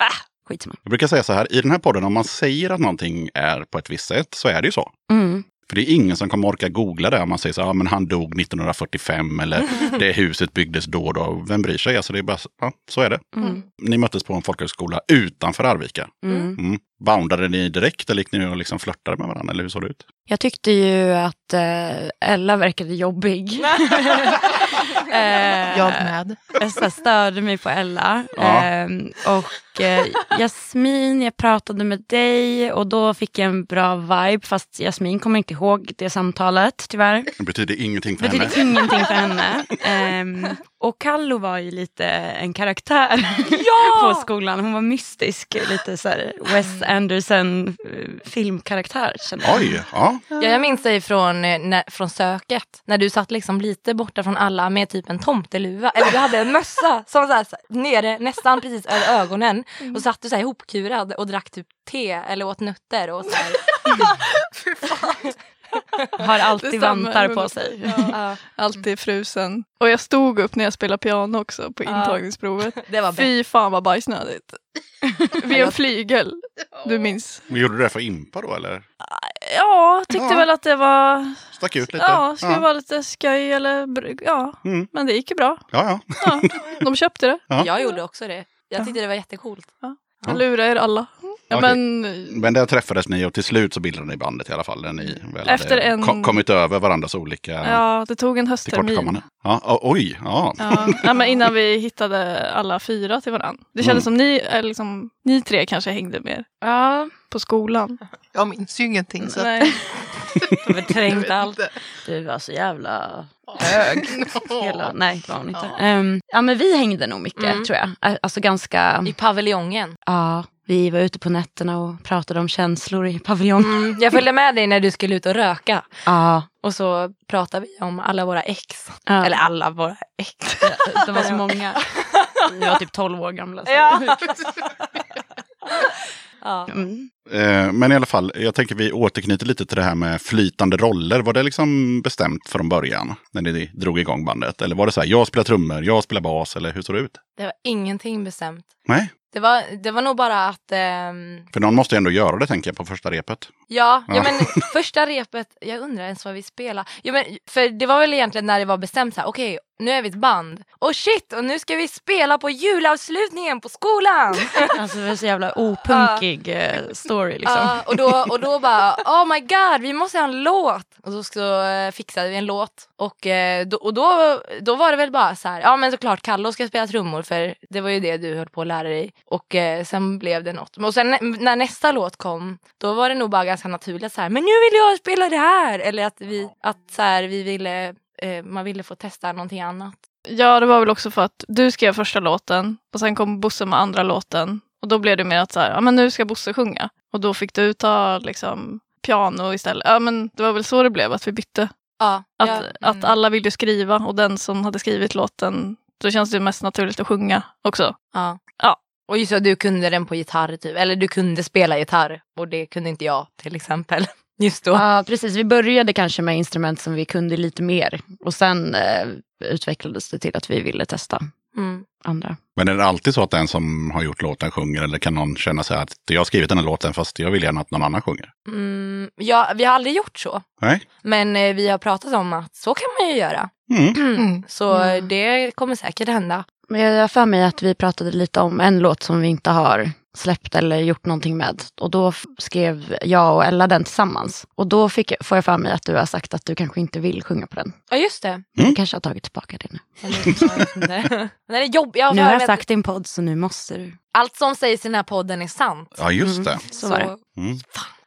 [0.00, 0.12] Ah,
[0.48, 0.74] skitsamma.
[0.82, 3.64] Jag brukar säga så här, i den här podden om man säger att någonting är
[3.64, 4.90] på ett visst sätt så är det ju så.
[5.12, 5.44] Mm.
[5.68, 7.72] För det är ingen som kommer orka googla det om man säger så här, ja
[7.72, 11.44] men han dog 1945 eller det huset byggdes då och då.
[11.48, 11.96] Vem bryr sig?
[11.96, 13.18] Alltså det är bara, så- ja, så är det.
[13.36, 13.62] Mm.
[13.82, 16.08] Ni möttes på en folkhögskola utanför Arvika.
[16.26, 16.78] Mm.
[17.04, 19.52] Boundade ni direkt eller gick ni och liksom flörtade med varandra?
[19.52, 20.06] Eller hur såg det ut?
[20.28, 23.60] Jag tyckte ju att eh, Ella verkade jobbig.
[25.12, 26.36] Eh, Jag med.
[26.52, 28.24] Jag här störde mig på Ella.
[28.36, 28.62] Ja.
[28.64, 30.04] Ehm, och eh,
[30.38, 34.46] Jasmin, jag pratade med dig och då fick jag en bra vibe.
[34.46, 37.24] Fast Jasmin kommer inte ihåg det samtalet tyvärr.
[37.38, 38.44] Det betyder ingenting för Det henne.
[38.48, 39.64] betyder ingenting för henne.
[40.82, 43.26] Och Kallo var ju lite en karaktär
[44.02, 44.60] på skolan.
[44.60, 49.16] Hon var mystisk, lite så här Wes Anderson eh, filmkaraktär.
[49.54, 50.18] Oj, ja.
[50.28, 52.82] Ja, jag minns dig från, eh, när, från söket.
[52.84, 55.90] När du satt liksom lite borta från alla med typ en tomteluva.
[55.90, 59.64] Eller du hade en mössa som så här, nere nästan precis över ögonen.
[59.94, 63.10] Och satt du så här ihopkurad och drack typ te eller åt nötter.
[63.10, 63.52] Och så här.
[66.18, 67.92] Har alltid vantar på sig.
[68.12, 69.64] Ja, Alltid frusen.
[69.80, 71.98] Och jag stod upp när jag spelade piano också på Ja.
[72.00, 72.74] intagningsprovet.
[72.88, 73.12] det var.
[73.12, 74.54] Fy fan vad bajsnödigt.
[75.44, 76.32] Vid en flygel.
[76.86, 77.42] Du minns?
[77.46, 78.82] Men Gjorde du det för impa då eller?
[79.56, 80.36] Ja, tyckte Ja.
[80.36, 81.34] väl att det var...
[81.52, 82.04] Stack ut lite?
[82.08, 82.60] Ja, skulle ja.
[82.60, 83.88] vara lite skoj eller...
[84.24, 84.88] Ja, Mm.
[84.92, 85.58] men det gick ju bra.
[85.70, 86.14] ja, ja.
[86.26, 86.40] Ja,
[86.80, 87.38] de köpte det.
[87.48, 87.62] Ja.
[87.66, 88.44] Jag gjorde också det.
[88.68, 89.66] Jag tyckte det var jättecoolt.
[90.26, 91.06] Jag lurade er alla.
[91.52, 91.76] Ja, Okej.
[91.76, 92.00] men
[92.40, 94.82] Men där träffades ni och till slut så bildade ni bandet i alla fall.
[94.82, 98.46] När ni väl Efter hade en- ko- kommit över varandras olika ja, det tog en
[98.46, 99.20] hösttermin.
[99.44, 100.54] Ja, o- oj, ja.
[100.58, 103.62] Ja, ja, men innan vi hittade alla fyra till varandra.
[103.74, 107.98] Det kändes som ni, eller liksom, ni tre kanske hängde mer Ja, på skolan.
[108.32, 109.28] Jag minns ju ingenting.
[109.30, 109.42] Så.
[109.42, 109.72] Nej.
[110.66, 111.60] förträngt allt.
[112.06, 113.24] Du var så jävla
[113.58, 114.06] hög.
[114.62, 115.70] Hela, nej, det var hon inte.
[115.80, 117.64] Ehm, ja, men vi hängde nog mycket Mm.
[117.64, 118.16] tror jag.
[118.22, 119.96] Alltså ganska, I paviljongen.
[120.06, 123.70] ja, vi var ute på nätterna och pratade om känslor i paviljongen.
[123.76, 125.84] Mm, jag följde med dig när du skulle ut och röka.
[126.06, 128.64] Ja, Och så pratade vi om alla våra ex.
[129.04, 129.24] ja.
[129.26, 130.60] Eller alla våra ex.
[131.06, 131.74] det var så många.
[132.52, 133.64] Vi var typ 12 år gamla.
[133.66, 133.72] Så.
[133.72, 134.16] Ja.
[136.42, 136.68] ja.
[136.72, 137.10] Mm.
[137.32, 140.76] Eh, Men i alla fall, jag tänker vi återknyter lite till det här med flytande
[140.76, 141.20] roller.
[141.20, 144.62] Var det liksom bestämt från början när ni drog igång bandet?
[144.62, 147.00] Eller var det så här, jag spelar trummor, jag spelar bas, eller hur såg det
[147.00, 147.18] ut?
[147.36, 148.64] Det var ingenting bestämt.
[148.88, 150.72] Nej, Det var, det var nog bara att...
[150.72, 153.48] ehm, för någon måste ändå göra det tänker jag på första repet.
[153.68, 154.22] ja, ja, Ja.
[154.22, 156.88] men första repet, jag undrar ens vad vi spelade.
[157.02, 159.90] Ja, men, för det var väl egentligen när det var bestämt så här, okej, nu
[159.90, 160.62] är vi ett band.
[160.78, 164.34] Och shit, och nu ska vi spela på julavslutningen på skolan.
[164.78, 167.56] Alltså det var så jävla opunkig eh, story liksom.
[167.56, 170.86] Ja, och, då, och då bara, oh my god, vi måste ha en låt.
[171.02, 172.88] Och då så eh, fixade vi en låt.
[172.96, 176.22] Och, eh, då, och då, då var det väl bara så här, ja men såklart
[176.22, 179.12] Kallo ska spela trummor för det var ju det du höll på att lära dig.
[179.26, 179.56] Och
[179.86, 180.76] sen blev det något.
[180.76, 184.20] Och sen nä- när nästa låt kom, då var det nog bara ganska naturligt så
[184.20, 185.78] här, men nu vill jag spela det här.
[185.78, 189.94] Eller att vi, att så här, vi ville, eh, man ville få testa någonting annat.
[190.28, 193.66] Ja, det var väl också för att du skrev första låten och sen kom Bosse
[193.66, 194.60] med andra låten.
[194.82, 196.88] Och då blev det mer att så här, ja men nu ska Bosse sjunga.
[197.12, 199.88] Och då fick du ta liksom piano istället.
[199.88, 201.68] Ja men det var väl så det blev, att vi bytte.
[201.98, 203.10] Ja, Att, ja, att mm.
[203.10, 207.00] alla vill ju skriva och den som hade skrivit låten, då känns det mest naturligt
[207.00, 207.96] att sjunga också.
[208.14, 208.38] Ja.
[208.62, 208.76] Ja.
[209.08, 210.76] Och just så, du kunde den på gitarr typ.
[210.76, 212.22] Eller du kunde spela gitarr.
[212.38, 214.06] Och det kunde inte jag till exempel.
[214.42, 214.70] Just då.
[214.70, 215.36] Ja, precis.
[215.36, 218.00] Vi började kanske med instrument som vi kunde lite mer.
[218.24, 219.06] Och sen eh,
[219.44, 221.20] utvecklades det till att vi ville testa
[221.56, 221.84] Mm.
[222.04, 222.36] andra.
[222.56, 225.36] Men är det alltid så att den som har gjort låten sjunger eller kan någon
[225.36, 227.82] känna sig att jag har skrivit den här låten fast jag vill gärna att någon
[227.82, 228.30] annan sjunger?
[228.48, 230.42] Mm, ja, vi har aldrig gjort så.
[230.60, 230.82] Nej?
[231.02, 233.48] Men eh, vi har pratat om att så kan man ju göra.
[233.70, 233.94] Mm.
[234.18, 234.42] Mm.
[234.48, 235.08] Så Mm.
[235.08, 236.44] det kommer säkert hända.
[236.68, 239.50] Men jag har för mig att vi pratade lite om en låt som vi inte
[239.50, 241.62] har släppt eller gjort någonting med.
[241.80, 244.46] Och då skrev jag och Ella den tillsammans.
[244.54, 246.80] Och då fick, jag- får jag för mig att du har sagt att du kanske
[246.80, 247.72] inte vill sjunga på den.
[247.90, 248.28] Ja, just det.
[248.28, 248.44] Mm.
[248.54, 249.78] Du kanske har tagit tillbaka det nu.
[250.02, 251.90] Eller, det är jobb.
[251.96, 253.96] Jag har nu har jag sagt din podd så nu måste du.
[254.14, 255.94] Allt som sägs i den här podden är sant.
[255.98, 256.44] Ja, just Mm.
[256.44, 256.74] det.
[256.74, 257.16] Så var det.
[257.40, 257.58] Mm.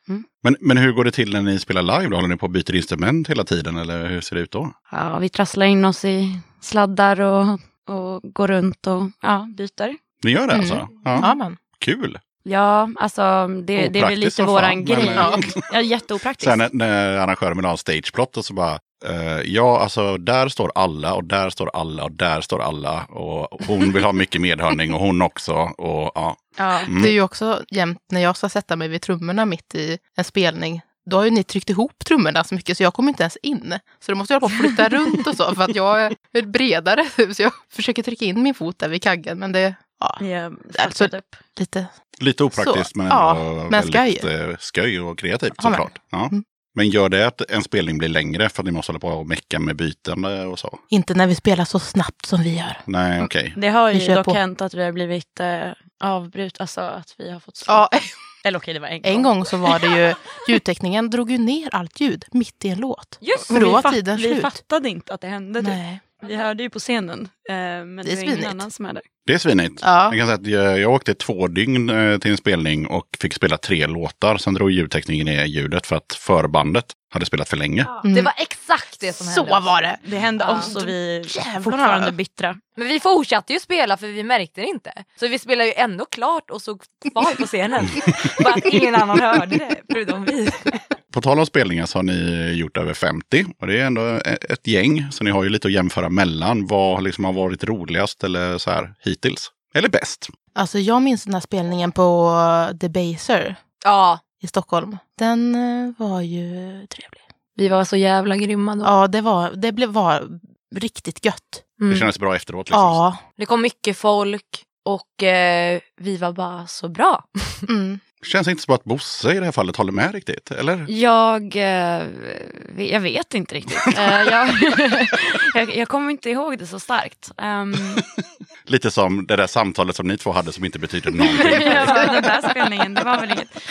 [0.07, 0.23] Mm.
[0.43, 2.15] Men, men hur går det till när ni spelar live då?
[2.15, 4.71] Håller ni på och byter instrument hela tiden eller hur ser det ut då?
[4.91, 9.95] Ja, vi trasslar in oss i sladdar och, och går runt och ja, byter.
[10.23, 10.59] Ni gör det Mm.
[10.59, 10.87] alltså?
[11.05, 11.19] Ja.
[11.21, 11.57] Ja, men.
[11.85, 12.19] Kul!
[12.43, 15.11] Ja, alltså det, det är väl lite våran fan, men, grej.
[15.15, 15.39] ja.
[15.73, 16.49] Ja, jätteopraktiskt.
[16.49, 20.49] Sen när, när arrangören vill ha en stageplot och så bara eh, Ja, alltså där
[20.49, 24.41] står alla och där står alla och där står alla och hon vill ha mycket
[24.41, 26.37] medhörning och hon också och ja.
[26.57, 26.79] Ja.
[26.79, 27.01] Mm.
[27.01, 30.23] Det är ju också jämt när jag ska sätta mig vid trummorna mitt i en
[30.23, 30.81] spelning.
[31.09, 33.79] Då har ju ni tryckt ihop trummorna så mycket så jag kommer inte ens in.
[33.99, 36.01] Så då måste jag på flytta runt och så för att jag
[36.33, 37.05] är bredare.
[37.33, 39.39] Så jag försöker trycka in min fot där vid kaggen.
[39.39, 39.75] Men det
[40.21, 41.35] ja, Vi Alltså, upp.
[41.59, 41.85] lite...
[42.19, 44.33] Lite opraktiskt Så, men ja, ändå men väldigt skoj.
[44.33, 45.99] eh, skoj och kreativt Ja, såklart.
[46.11, 46.27] Ja.
[46.31, 46.43] Mm.
[46.77, 49.27] Men gör det att en spelning blir längre för att ni måste hålla på och
[49.27, 50.79] mecka med byten och så?
[50.89, 52.77] Inte när vi spelar så snabbt som vi gör.
[52.85, 53.53] Nej, okej.
[53.57, 54.33] Det har Vi ju dock på.
[54.33, 55.71] hänt att vi har blivit eh,
[56.03, 57.89] avbrut, alltså att vi har fått Ja,
[58.43, 59.11] Eller okej, det var en gång.
[59.13, 60.13] en gång så var det ju
[60.47, 63.17] ljudtekningen drog ju ner allt ljud mitt i en låt.
[63.21, 64.41] Just För då vi, var tiden vi slut.
[64.41, 65.59] fattade inte att det hände.
[65.59, 65.69] Typ.
[65.69, 65.99] Nej.
[66.21, 68.47] Vi hörde ju på scenen, men det, är var ingen svinigt.
[68.47, 69.03] annan som är där.
[69.27, 69.79] Det är svinigt.
[69.83, 70.03] Ja.
[70.15, 73.33] Jag kan säga att jag, jag åkte två dygn eh, till en spelning och fick
[73.33, 74.37] spela tre låtar.
[74.37, 77.85] Sen drog ljudtekniken ner ljudet för att förbandet hade spelat för länge.
[78.15, 79.65] Det var exakt det som Så hände.
[79.65, 79.99] var det.
[80.05, 80.57] Det hände Ja.
[80.57, 82.55] oss och vi är fortfarande bittra.
[82.77, 84.91] Men vi fortsatte ju spela för vi märkte det inte.
[85.19, 86.81] Så vi spelade ju ändå klart och såg
[87.11, 87.87] kvar på scenen.
[88.43, 90.49] Bara att ingen annan hörde det förutom vi.
[91.13, 94.19] På tal om spelningar så har ni gjort över 50 och det är ändå
[94.49, 95.05] ett gäng.
[95.11, 96.67] Så ni har ju lite att jämföra mellan.
[96.67, 99.51] Vad liksom har varit roligast eller så här hittills?
[99.73, 100.27] Eller bäst?
[100.55, 102.31] Alltså jag minns den här spelningen på
[102.81, 104.97] The Baser Ja, i Stockholm.
[105.17, 106.47] Den eh, var ju
[106.87, 107.21] trevlig.
[107.55, 108.85] vi var så jävla grymma då.
[108.85, 110.27] Ja, det var, det blev, var
[110.75, 111.63] riktigt gött.
[111.79, 111.97] Det Mm.
[111.97, 112.69] kändes bra efteråt.
[112.69, 112.81] Liksom.
[112.81, 113.17] Ja.
[113.37, 117.23] Det kom mycket folk och eh, vi var bara så bra.
[117.69, 117.99] Mm.
[118.25, 120.51] Känns inte som att Bosse i det här fallet håller med riktigt.
[120.51, 120.85] Eller?
[120.89, 122.03] Jag, eh,
[122.77, 123.97] jag vet inte riktigt.
[123.97, 124.49] Eh, jag,
[125.53, 127.31] jag, jag kommer inte ihåg det så starkt.
[127.37, 127.75] Ehm,
[128.63, 131.47] Lite som det där samtalet som ni två hade som inte betyder någonting.
[131.61, 133.61] ja, den där spelningen, det var väl inget.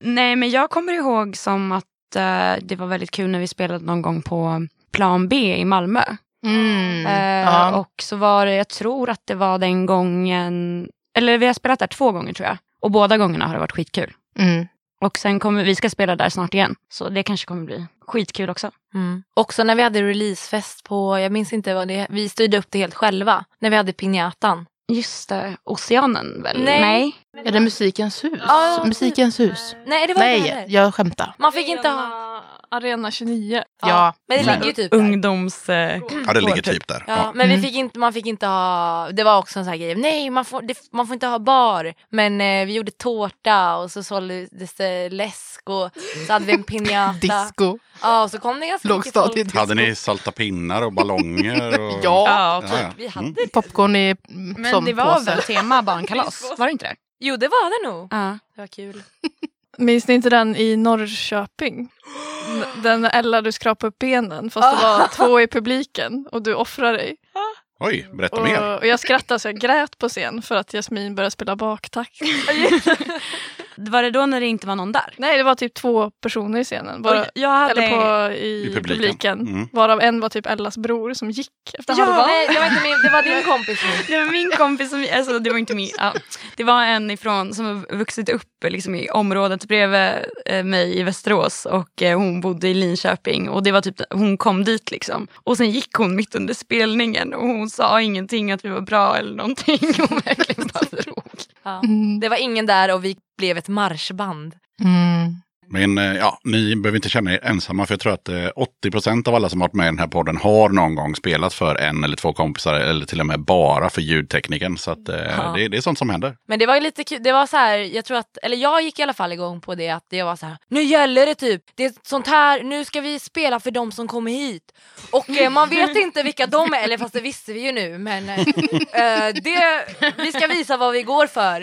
[0.00, 1.84] Nej, men jag kommer ihåg som att
[2.16, 6.02] eh, det var väldigt kul när vi spelade någon gång på Plan B i Malmö.
[6.46, 7.06] Mm.
[7.06, 7.74] Eh, Ja.
[7.76, 10.88] Och så var det, jag tror att det var den gången,
[11.18, 12.58] eller vi har spelat där två gånger tror jag.
[12.82, 14.12] Och båda gångerna har det varit skitkul.
[14.38, 14.66] Mm.
[15.00, 16.76] Och sen kommer vi ska spela där snart igen.
[16.92, 18.70] Så det kanske kommer bli skitkul också.
[18.94, 19.22] Mm.
[19.34, 22.78] Också när vi hade releasefest på, jag minns inte vad det vi styrde upp det
[22.78, 23.44] helt själva.
[23.58, 24.66] När vi hade pinjatan.
[24.88, 26.62] Just det, Oceanen väl?
[26.64, 27.12] Nej.
[27.44, 28.40] Är det Musikens hus?
[28.48, 29.76] Ja, Musikens hus?
[29.86, 30.64] Nej det var Nej, heller.
[30.68, 31.34] jag skämtar.
[31.38, 32.44] Man fick inte ha...
[32.72, 33.62] Arena 29.
[33.82, 34.14] Ja.
[34.28, 34.54] Men det Mm.
[34.54, 34.98] ligger ju typ där.
[34.98, 35.68] Ungdoms...
[35.68, 37.04] Eh, Ja, det ligger typ där.
[37.06, 37.32] Ja, Ja.
[37.34, 37.60] men Mm.
[37.60, 40.30] vi fick inte, man fick inte ha, det var också en sån här grej, nej
[40.30, 41.94] man får, det, man får inte ha bar.
[42.10, 45.90] Men eh, vi gjorde tårta och så såldes det läsk och
[46.26, 47.12] så hade vi en piñata.
[47.20, 47.78] Disco.
[48.02, 49.52] Ja, och så kom det ganska mycket Lågstadiet.
[49.52, 49.60] folk.
[49.60, 51.80] Hade ni salta pinnar och ballonger?
[51.80, 51.92] Och...
[52.02, 52.24] Ja.
[52.28, 52.90] ja, ja.
[52.96, 53.48] Vi hade Mm.
[53.52, 55.24] Popcorn i men som det var påse.
[55.30, 56.52] väl tema barnkalas?
[56.58, 56.96] Var det inte det?
[57.24, 58.08] Jo det var det nog.
[58.10, 58.38] Ja.
[58.54, 59.02] Det var kul.
[59.78, 61.88] Minns ni inte den i Norrköping?
[62.82, 66.54] Den när Ella du skrapade upp benen fast det var två i publiken och du
[66.54, 67.16] offrar dig.
[67.80, 68.62] Oj, berätta mer.
[68.62, 72.20] Och, och jag skrattade så jag grät på scen för att Jasmin började spela baktakt.
[73.76, 75.14] Var det då när det inte var någon där?
[75.16, 77.02] Nej, det var typ två personer i scenen.
[77.02, 77.82] Bara, jag hade...
[77.82, 78.82] eller på, i, I publiken.
[78.82, 79.40] publiken.
[79.40, 79.68] Mm.
[79.72, 82.26] Varav en var typ Ellas bror som gick efter Ja, halva.
[82.26, 83.80] Nej, det var inte min, det var din kompis.
[84.06, 86.12] Det var min kompis som, alltså det var inte min, ja.
[86.56, 90.10] det var en ifrån som har vuxit upp liksom, i området bredvid
[90.46, 94.36] eh, mig i Västerås och eh, hon bodde i Linköping och det var typ, hon
[94.36, 95.28] kom dit liksom.
[95.34, 99.16] Och sen gick hon mitt under spelningen och hon sa ingenting att vi var bra
[99.16, 99.78] eller någonting.
[99.98, 101.22] Hon verkligen bara drog.
[101.62, 101.80] Ja.
[101.84, 102.20] Mm.
[102.20, 104.54] Det var ingen där och vi blev ett marschband.
[104.82, 105.36] Mm.
[105.72, 108.34] Men eh, ja, ni behöver inte känna er ensamma för jag tror att eh,
[108.84, 111.54] 80% av alla som har varit med i den här podden har någon gång spelat
[111.54, 114.78] för en eller två kompisar eller till och med bara för ljudtekniken.
[114.78, 115.52] Så att, eh, Ja.
[115.56, 116.36] det, det är sånt som händer.
[116.48, 118.82] Men det var ju lite kul, det var så här, jag tror att, eller jag
[118.82, 121.34] gick i alla fall igång på det att det var så här, nu gäller det
[121.34, 124.62] typ, det är sånt här, nu ska vi spela för de som kommer hit.
[125.10, 127.98] Och eh, man vet inte vilka de är, eller fast det visste vi ju nu
[127.98, 128.36] men eh,
[129.34, 129.84] det,
[130.16, 131.60] vi ska visa vad vi går för.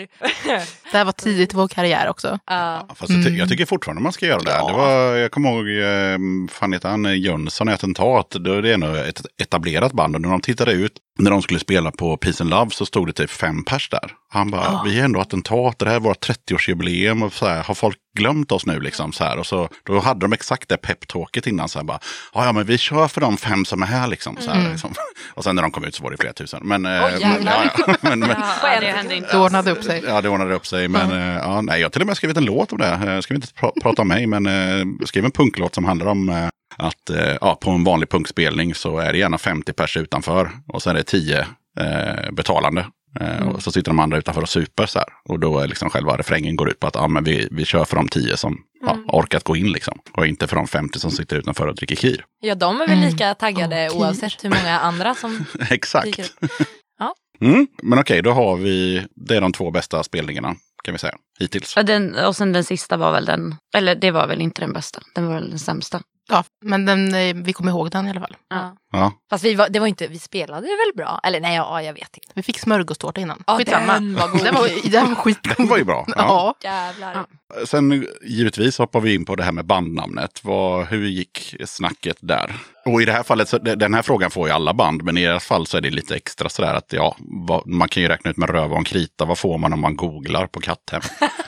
[0.92, 2.38] Det här var tidigt i vår karriär också.
[2.46, 2.86] Ja.
[2.88, 3.38] Fast jag, ty- Mm.
[3.40, 4.50] jag tycker fortfarande man ska göra det.
[4.50, 6.18] det var, jag kommer ihåg, eh,
[6.50, 8.34] fan heter han, eh, Jönsson i Attentat.
[8.34, 10.14] Är det ändå ett etablerat band.
[10.14, 10.92] Och när de tittade ut,
[11.22, 14.12] när de skulle spela på Peace and Love så stod det typ fem pers där.
[14.32, 17.24] Han bara, vi är ändå Attentat, det här är vårt 30-årsjubileum.
[17.24, 19.12] Och så här, har folk glömt oss nu liksom?
[19.12, 19.38] Så här.
[19.38, 21.68] Och så, då hade de exakt det peptalket innan.
[21.68, 21.98] Så här, bara,
[22.34, 24.36] ja, ja men vi kör för de fem som är här liksom.
[24.40, 24.94] Så här, liksom.
[25.34, 26.60] Och sen när de kom ut så var det flera tusen.
[26.64, 27.94] Men, Oj, men, ja, ja.
[28.00, 28.28] men, men,
[28.62, 29.32] Ja, det hände inte.
[29.32, 30.02] Det ordnade upp sig.
[30.06, 30.88] Ja, det ordnade upp sig.
[30.88, 32.86] Men eh, ja, nej, jag har till och med skrivit en låt om det.
[32.86, 35.84] Eh, ska vi inte pra- prata om mig, men eh, jag skrev en punklåt som
[35.84, 39.72] handlar om eh, att eh, ja, på en vanlig punkspelning så är det gärna 50
[39.72, 41.46] pers utanför och sen är det 10
[41.80, 42.86] eh, betalande.
[43.20, 45.08] Eh, Och så sitter de andra utanför och super så här.
[45.24, 47.84] Och då är liksom själva refrängen går ut på att ja, men vi, vi kör
[47.84, 49.98] för de 10 som ja, orkat gå in liksom.
[50.12, 52.24] Och inte för de 50 som sitter utanför och dricker kir.
[52.40, 54.00] ja de är väl lika taggade Okej.
[54.00, 56.18] oavsett hur många andra som Exakt.
[56.18, 56.26] upp.
[57.42, 60.54] Mm, men okej, då har vi, det är de två bästa spelningarna
[60.84, 61.76] kan vi säga, hittills.
[61.76, 64.72] Och, den, och sen den sista var väl den, eller det var väl inte den
[64.72, 66.00] bästa, den var väl den sämsta.
[66.30, 68.36] Ja, men den, eh, vi kommer ihåg den i alla fall.
[68.50, 68.76] Ja.
[68.92, 69.12] Ja.
[69.30, 71.20] Fast vi, var, det var inte, vi spelade väl bra?
[71.24, 72.28] Eller nej, ja, jag vet inte.
[72.34, 73.42] Vi fick smörgåstårta innan.
[73.46, 73.92] Ja, Skitsamma.
[73.94, 74.44] den var god.
[74.44, 75.54] Den var, den var skitgod.
[75.56, 76.04] Den var ju bra.
[76.08, 76.14] Ja.
[76.16, 76.54] Ja.
[76.68, 77.14] Jävlar.
[77.14, 77.66] Ja.
[77.66, 80.40] Sen givetvis hoppar vi in på det här med bandnamnet.
[80.44, 82.54] Vad, hur gick snacket där?
[82.84, 85.16] Och i det här fallet, så, de- den här frågan får ju alla band, men
[85.18, 88.08] i deras fall så är det lite extra sådär att ja, vad, man kan ju
[88.08, 89.24] räkna ut med röv och en krita.
[89.24, 91.00] Vad får man om man googlar på katthem?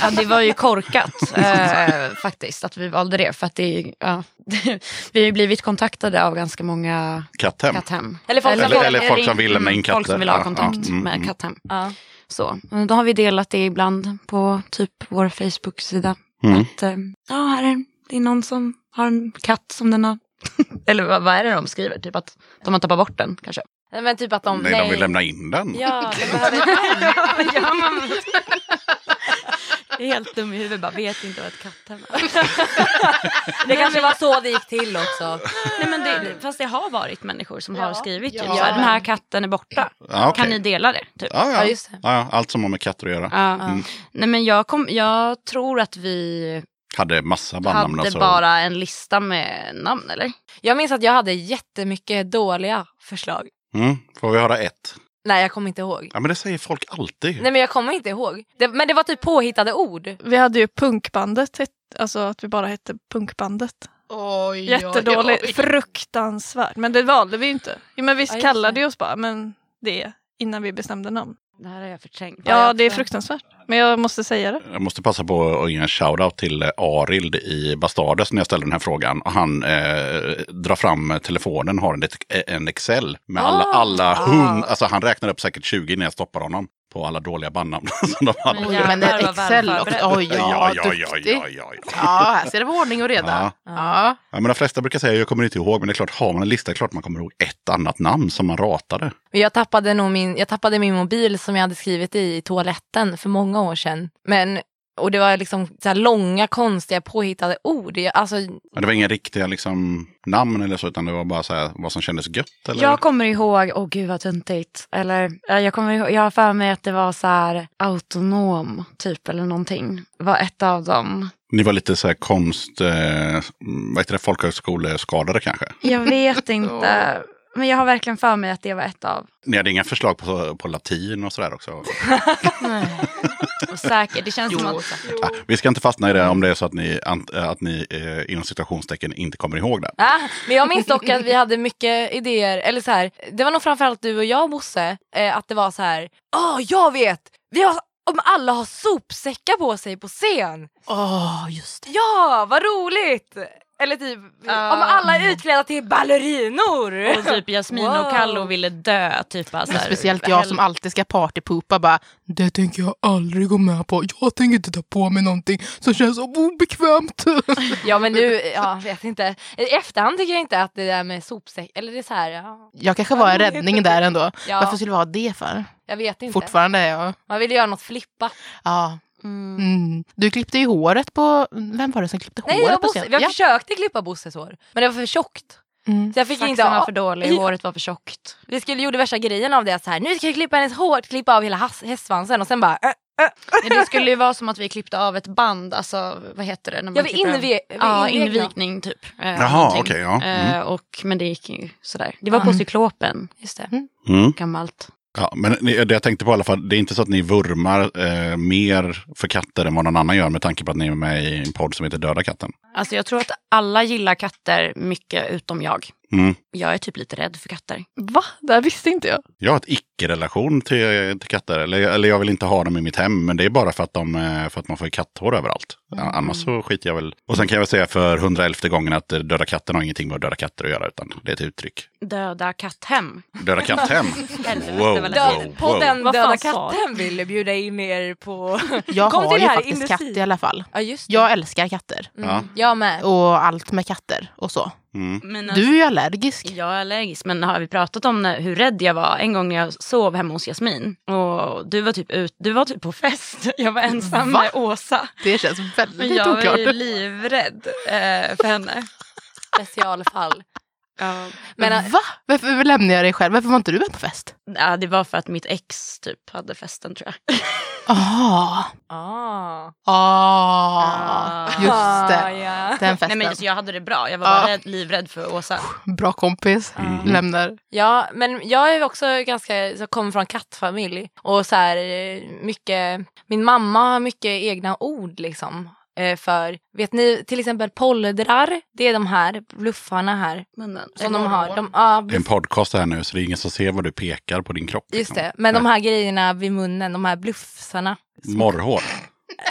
[0.00, 3.32] Ja, det var ju korkat eh, faktiskt att vi valde det.
[3.36, 4.22] För att det, ja,
[5.12, 6.83] vi har ju blivit kontaktade av ganska många
[7.38, 7.74] Katthem?
[7.74, 8.18] katthem.
[8.26, 9.96] Eller folk som Eller, eller folk som vill lämna in katter.
[9.96, 11.26] Folk som vill ha Ja, kontakt ja, mm, med mm.
[11.26, 11.56] katthem.
[11.62, 11.92] Ja.
[12.28, 12.58] Så,
[12.88, 16.16] då har vi delat det ibland på typ vår Facebook-sida.
[16.42, 16.60] Mm.
[16.60, 16.96] Att eh,
[17.28, 20.18] ja, här är det är någon som har en katt som den har...
[20.86, 21.98] Eller vad, vad är det de skriver?
[21.98, 23.62] Typ att de har tappat bort den kanske.
[23.92, 24.58] Nej, Men typ att de...
[24.58, 25.76] Nej, de vill lämna in den.
[25.78, 26.58] Ja, de behöver
[27.40, 28.02] ett namn.
[29.98, 33.66] Jag är helt dum i huvudet, bara vet inte vad ett katthem är.
[33.68, 35.40] Det kanske var så det gick till också.
[35.80, 37.94] Nej, men det, fast det har varit människor som har Ja.
[37.94, 38.56] skrivit typ Ja.
[38.56, 39.90] så här, den här katten är borta.
[40.08, 40.42] Ja, okej.
[40.42, 41.04] Kan ni dela det?
[41.18, 41.28] Typ.
[41.32, 41.52] Ja, ja.
[41.52, 41.98] Ja, just det.
[42.02, 43.30] Ja, ja, allt som har med katter att göra.
[43.32, 43.54] Ja.
[43.64, 43.84] Mm.
[44.12, 46.62] Nej men jag, kom, jag tror att vi
[46.96, 47.98] Hade massa bandnamn.
[47.98, 48.18] hade och så.
[48.18, 50.32] bara en lista med namn eller?
[50.60, 53.48] Jag minns att jag hade jättemycket dåliga förslag.
[53.74, 53.96] Mm.
[54.20, 54.94] Får vi höra ett?
[55.24, 56.10] Nej, jag kommer inte ihåg.
[56.14, 57.42] Ja, men det säger folk alltid.
[57.42, 58.44] Nej, men jag kommer inte ihåg.
[58.58, 60.10] Det, men det var typ påhittade ord.
[60.24, 61.60] Vi hade ju punkbandet,
[61.98, 63.88] alltså att vi bara hette punkbandet.
[64.08, 65.52] Oj, Jättedåligt, oj, oj.
[65.54, 66.76] fruktansvärt.
[66.76, 67.78] Men det valde vi ju inte.
[67.96, 71.36] Jo, men vi Ja, kallade ju oss bara men det innan vi bestämde namn.
[71.58, 72.38] Det här har jag förträngt.
[72.44, 73.42] Ja, det är fruktansvärt.
[73.68, 74.60] Men jag måste säga det.
[74.72, 78.46] Jag måste passa på att ge en shoutout till eh, Arild i Bastardes när jag
[78.46, 79.22] ställde den här frågan.
[79.22, 79.70] Och han eh,
[80.48, 82.02] drar fram telefonen, har en,
[82.46, 83.72] en Excel med alla, Ah.
[83.74, 87.50] alla hund, alltså han räknar upp säkert 20 när jag stoppar honom på alla dåliga
[87.50, 87.86] bandnamn
[88.18, 88.60] som de hade.
[88.60, 89.96] Men Oj, men det är vad Excel också.
[90.02, 91.72] Oj, ja, ja, ja, ja, ja, ja.
[91.92, 93.52] Ja, här ser det vara ordning och reda.
[93.64, 93.72] Ja.
[93.72, 94.16] Ja.
[94.30, 96.32] Ja, men de flesta brukar säga jag kommer inte ihåg, men det är klart, har
[96.32, 99.10] man en lista, det är klart man kommer ihåg ett annat namn som man ratade.
[99.30, 103.16] Jag tappade, nog min, jag tappade min mobil som jag hade skrivit i i toaletten
[103.18, 104.10] för många år sedan.
[104.28, 104.60] Men,
[104.96, 107.98] och det var liksom så här långa konstiga påhittade ord.
[108.14, 111.54] Alltså, Men det var inga riktiga liksom, namn eller så, utan det var bara så
[111.54, 112.46] här, vad som kändes gött.
[112.68, 112.82] Eller?
[112.82, 114.88] Jag kommer ihåg, åh gud vad töntigt.
[114.92, 118.84] Eller ja, jag kommer ihåg, jag har för mig att det var så här autonom
[118.98, 120.02] typ eller någonting.
[120.18, 121.28] Var ett av dem.
[121.52, 122.88] Ni var lite så här konst, eh,
[123.94, 125.66] vad heter det, folkhögskoleskadade kanske?
[125.80, 127.22] Jag vet inte.
[127.56, 129.26] Men jag har verkligen för mig att det var ett av.
[129.46, 131.82] Ni hade inga förslag på, på latin och sådär också?
[132.60, 132.86] Nej.
[133.72, 134.78] Och säkert, det känns som Jo.
[134.78, 134.84] att...
[135.20, 137.00] Ja, vi ska inte fastna i det om det är så att ni,
[137.32, 139.90] att ni eh, inom citationstecken inte kommer ihåg det.
[139.98, 142.58] ah, men jag minns dock att vi hade mycket idéer.
[142.58, 144.96] Eller så här, det var nog framförallt du och jag Bosse.
[145.16, 147.20] Eh, att det var så här, åh jag vet!
[147.50, 147.74] Vi har,
[148.10, 150.68] om alla har sopsäckar på sig på scen.
[150.86, 151.90] Åh, just det.
[151.90, 153.36] Ja, vad roligt!
[153.82, 157.18] Eller typ, om alla är utklädda till ballerinor.
[157.18, 157.96] Och typ Jasmin Wow.
[158.06, 159.22] och Kallo ville dö.
[159.28, 163.48] Typ, bara så här, Speciellt jag som alltid ska partypoopa bara Det tänker jag aldrig
[163.48, 164.04] gå med på.
[164.20, 167.24] Jag tänker inte ta på mig någonting som känns så obekvämt.
[167.86, 169.34] Ja men nu, ja vet inte.
[169.56, 172.30] I efterhand tycker jag inte att det där med sopsäck, eller det är så här,
[172.30, 174.30] ja, Jag kanske var en räddning där ändå.
[174.48, 174.60] Ja.
[174.60, 175.64] Varför skulle vi ha det för?
[175.86, 176.32] jag vet inte.
[176.32, 177.14] Fortfarande är jag...
[177.28, 178.30] Man vill göra något flippa.
[178.64, 180.04] Ja, Mm.
[180.14, 181.46] Du klippte ju håret på...
[181.50, 183.12] Vem var det som klippte Nej, håret jag, på Bosse, scen?
[183.12, 183.28] jag Ja.
[183.28, 184.56] försökte klippa Bosses hår.
[184.72, 185.58] Men det var för tjockt.
[185.86, 186.12] Mm.
[186.12, 187.40] Så jag fick inte Saxen var för dålig, Ja.
[187.40, 188.36] håret var för tjockt.
[188.46, 189.84] Vi skulle gjorde värsta grejen av det.
[189.84, 192.72] Så här, nu ska jag klippa hennes hår, klippa av hela hästsvansen och sen bara...
[192.82, 193.30] Äh, Ja,
[193.68, 196.82] det skulle ju vara som att vi klippte av ett band, alltså vad heter det?
[196.82, 198.36] När man Ja, vi klipper av- inve- vi ja, invigning.
[198.36, 199.06] invikning typ.
[199.22, 200.22] Eh, Jaha, okej, ja.
[200.22, 200.54] Mm.
[200.54, 202.14] Eh, och, men det gick ju sådär.
[202.20, 203.86] Det var på cyklopen, Just det.
[204.08, 204.32] Mm.
[204.36, 204.88] gammalt.
[205.18, 207.22] Ja, men det jag tänkte på i alla fall, det är inte så att ni
[207.22, 210.86] vurmar eh, mer för katter än vad någon annan gör med tanke på att ni
[210.86, 212.50] är med i en podd som heter Döda katten.
[212.74, 215.86] Alltså jag tror att alla gillar katter mycket utom jag.
[216.18, 216.34] Mm.
[216.50, 217.84] Jag är typ lite rädd för katter.
[217.96, 218.24] Va?
[218.40, 219.18] Det här visste inte jag.
[219.38, 221.58] Jag har ett icke-relation till, till katter.
[221.58, 223.24] Eller, eller jag vill inte ha dem i mitt hem.
[223.24, 225.76] Men det är bara för att, de, eh, för att man får katthår överallt.
[225.92, 226.08] Mm.
[226.08, 227.14] Annars så skiter jag väl.
[227.28, 230.08] Och sen kan jag väl säga för 111 gången att eh, Döda katten har ingenting
[230.08, 230.88] med döda katter att göra.
[230.88, 231.80] Utan det är ett uttryck.
[232.00, 233.22] Döda katthem.
[233.32, 234.06] Döda katthem.
[234.78, 238.60] Wow, vad Död, wow, podden Vad Döda katten ville bjuda in er på...
[238.86, 240.06] Jag Kom har till ju faktiskt industri.
[240.08, 240.64] katt i alla fall.
[240.72, 240.96] Ja.
[241.08, 242.10] Jag älskar katter.
[242.18, 242.28] Mm.
[242.30, 242.42] Ja.
[242.54, 243.02] Jag med.
[243.02, 244.72] Och allt med katter och så.
[244.94, 245.46] Mm.
[245.54, 246.50] Du är ju allergisk.
[246.50, 249.48] Jag är allergisk, men har vi pratat om när, hur rädd jag var en gång
[249.48, 250.96] när jag sov hemma hos Jasmin?
[251.06, 253.48] Och du var typ, ut, du var typ på fest.
[253.58, 254.40] Jag var ensam Va?
[254.42, 255.08] med Åsa.
[255.24, 256.74] Det känns väldigt jag var ju oklart.
[256.74, 258.82] livrädd eh, för henne.
[259.54, 260.42] Specialfall.
[260.98, 261.26] Ja.
[261.56, 261.98] Men, äh, Va?
[262.26, 263.34] Varför lämnade jag dig själv?
[263.34, 264.34] Varför var inte du med på fest?
[264.54, 267.36] Ja, det var för att mitt ex typ hade festen tror jag.
[267.86, 269.72] Ah, ah.
[269.86, 272.38] ah, just Ah, det.
[272.38, 272.76] ja.
[272.80, 273.08] Den festen.
[273.08, 274.34] Nej men alltså, jag hade det bra, jag var Ja.
[274.40, 275.60] bara rädd, livrädd för Åsa.
[275.98, 276.74] Bra kompis.
[276.78, 277.04] Mm.
[277.12, 277.58] Lämnar.
[277.70, 281.08] Ja, men jag är också ganska, så kommer från kattfamilj.
[281.22, 285.70] Och så här, eh, mycket, min mamma har mycket egna ord liksom.
[285.96, 290.44] Eh, För, vet ni till exempel pollerdrar, det är de här bluffarna här.
[290.56, 290.88] Munnen.
[290.96, 291.56] Som de har.
[291.56, 293.84] De, ja, Det är en podcast här nu så det är ingen som ser vad
[293.84, 294.84] du pekar på din kropp.
[294.92, 295.16] just liksom.
[295.16, 297.96] det, men de här grejerna vid munnen, de här bluffsarna.
[298.24, 298.82] Morrhår.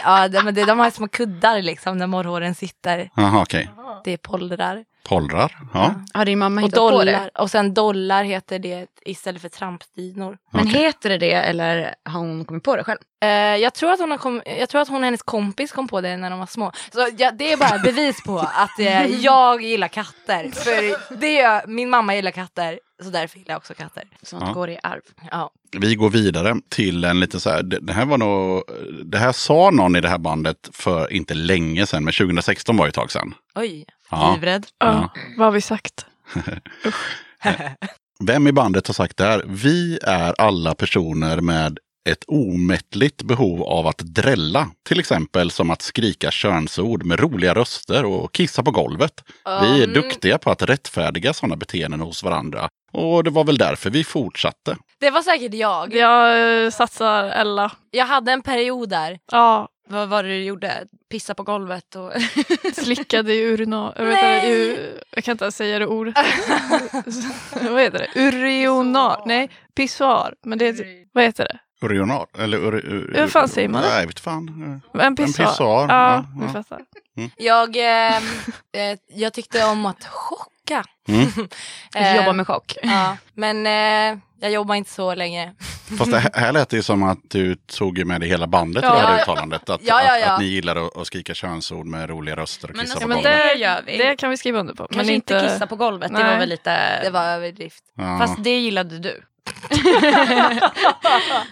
[0.04, 3.10] Ja, de, de, de har små kuddar liksom där morrhåren sitter.
[3.16, 3.70] Jaha, okej.
[4.04, 4.84] Det är pollrar.
[5.08, 5.58] Pollrar.
[5.74, 5.94] Ja.
[6.14, 6.96] Har din mamma Och hittat på det?
[7.12, 7.30] dollar.
[7.38, 10.38] Och sen dollar heter det istället för trampdynor.
[10.52, 10.80] Men Okej.
[10.82, 12.98] heter det det eller har hon kommit på det själv?
[13.22, 15.88] Eh, jag, tror att hon har kom, jag tror att hon och hennes kompis kom
[15.88, 16.72] på det när de var små.
[16.92, 20.50] Så ja, det är bara bevis på att eh, jag gillar katter.
[20.52, 24.04] För det gör, min mamma gillar katter, så därför gillar jag också katter.
[24.22, 24.52] Sånt Ja.
[24.52, 25.00] går i arv.
[25.30, 25.50] Ja.
[25.78, 28.62] Vi går vidare till en lite så här, det, det här var nog,
[29.04, 32.86] det här sa någon i det här bandet för inte länge sedan, men 2016 var
[32.86, 33.34] ju ett tag sedan.
[33.54, 33.84] Oj.
[34.20, 34.34] Ja.
[34.34, 34.66] Livrädd.
[34.78, 36.06] Ja, vad har vi sagt?
[38.20, 39.42] Vem i bandet har sagt det här?
[39.46, 44.68] Vi är alla personer med ett omättligt behov av att drälla.
[44.88, 49.24] Till exempel som att skrika könsord med roliga röster och kissa på golvet.
[49.44, 52.68] Vi är Um, duktiga på att rättfärdiga sådana beteenden hos varandra.
[52.92, 54.76] Och det var väl därför vi fortsatte.
[55.00, 55.94] Det var säkert jag.
[55.94, 57.72] Jag eh, satsar Ella.
[57.90, 59.18] Jag hade en period där.
[59.32, 60.86] Ja, Vad var det du gjorde?
[61.10, 62.12] Pissa på golvet och...
[62.74, 63.92] slickade i urina...
[63.96, 64.36] Jag, vet Nej.
[64.36, 64.48] inte,
[64.80, 66.14] u, jag kan inte ens säga det ordet.
[67.70, 68.20] vad heter det?
[68.20, 69.22] Urionar?
[69.26, 70.34] Nej, pissoar.
[70.42, 71.86] Men det är, vad heter det?
[71.86, 72.26] Urionar?
[72.38, 73.88] Eller ur, ur, Hur fan säger man det?
[73.88, 74.80] Nej, vet fan.
[75.00, 75.46] En pissoar.
[75.46, 76.80] pissoar, Ja, ja, fattar.
[77.36, 78.16] Jag, eh,
[78.72, 80.84] eh, jag tyckte om att chocka.
[81.08, 81.26] Mm.
[82.16, 82.76] Jobba med chock.
[82.82, 85.52] Ja, men eh, jag jobbar inte så länge.
[85.98, 88.86] Fast det här- lät det ju som att du tog med det hela bandet i
[88.86, 88.94] Ja.
[88.94, 89.70] det här uttalandet.
[89.70, 90.32] Att, Ja, ja, att, ja.
[90.32, 93.08] att ni gillar att, att skrika könsord med roliga röster och Men kissa alltså, på
[93.08, 93.32] men golvet.
[93.54, 93.96] det gör vi.
[93.98, 94.86] Det kan vi skriva under på.
[94.86, 96.38] Kanske men inte kissa på golvet, det var Nej.
[96.38, 97.02] väl lite...
[97.02, 97.84] Det var överdrift.
[97.96, 98.18] Ja.
[98.18, 99.22] Fast det gillade du.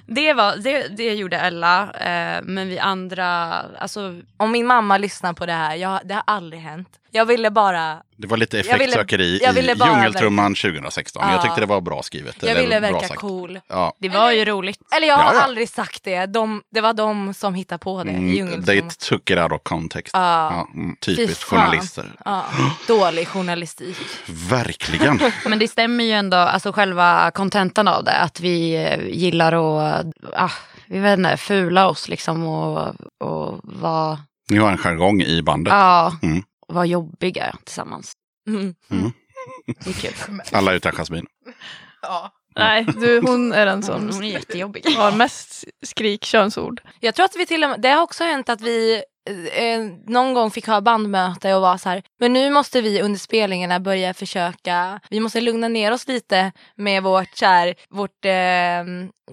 [0.06, 5.32] det, var, det, det gjorde Ella, eh, men vi andra, alltså Om min mamma lyssnar
[5.32, 6.88] på det här, jag, det har aldrig hänt.
[7.14, 11.22] Jag ville bara, Det var lite Jag ville- effektsökeri jag ville i Djungeltrumman 2016.
[11.28, 11.42] Jag Ja.
[11.42, 12.36] tyckte det var bra skrivet.
[12.42, 13.20] jag ville bra verka sagt.
[13.20, 13.60] cool.
[13.68, 13.92] Ja.
[13.98, 14.78] det var ju roligt.
[14.96, 15.40] Eller jag har Ja, ja.
[15.42, 16.26] aldrig sagt det.
[16.26, 19.60] De, det var de som hittade på det i Mm, they took it out of
[19.62, 20.10] context.
[20.14, 20.52] Ja.
[20.52, 22.12] Ja, mm, typiskt journalister.
[22.24, 22.44] Ja,
[22.86, 23.96] dålig journalistik.
[24.48, 25.20] Verkligen.
[25.48, 30.06] Men det stämmer ju ändå, alltså själva kontentan av det, att vi eh, gillar att,
[30.36, 30.50] ah,
[30.86, 34.18] vi vet inte, fula oss liksom och, och vara,
[34.50, 35.72] Ni har en jargong i bandet.
[35.72, 36.42] ja, Mm.
[36.72, 38.12] Vara jobbiga tillsammans.
[38.48, 38.74] Mm.
[39.66, 40.40] Det är kul.
[40.52, 41.26] Alla utan Jasmin.
[42.56, 44.86] Nej, du, hon är den som hon är jättejobbig.
[44.86, 46.80] har mest skrik könsord.
[47.00, 49.02] Jag tror att vi till och med, det har också hänt att vi
[49.52, 53.18] eh, någon gång fick ha bandmöte och var så här, men nu måste vi under
[53.18, 58.84] spelningarna börja försöka, vi måste lugna ner oss lite med vårt så här, vårt, eh?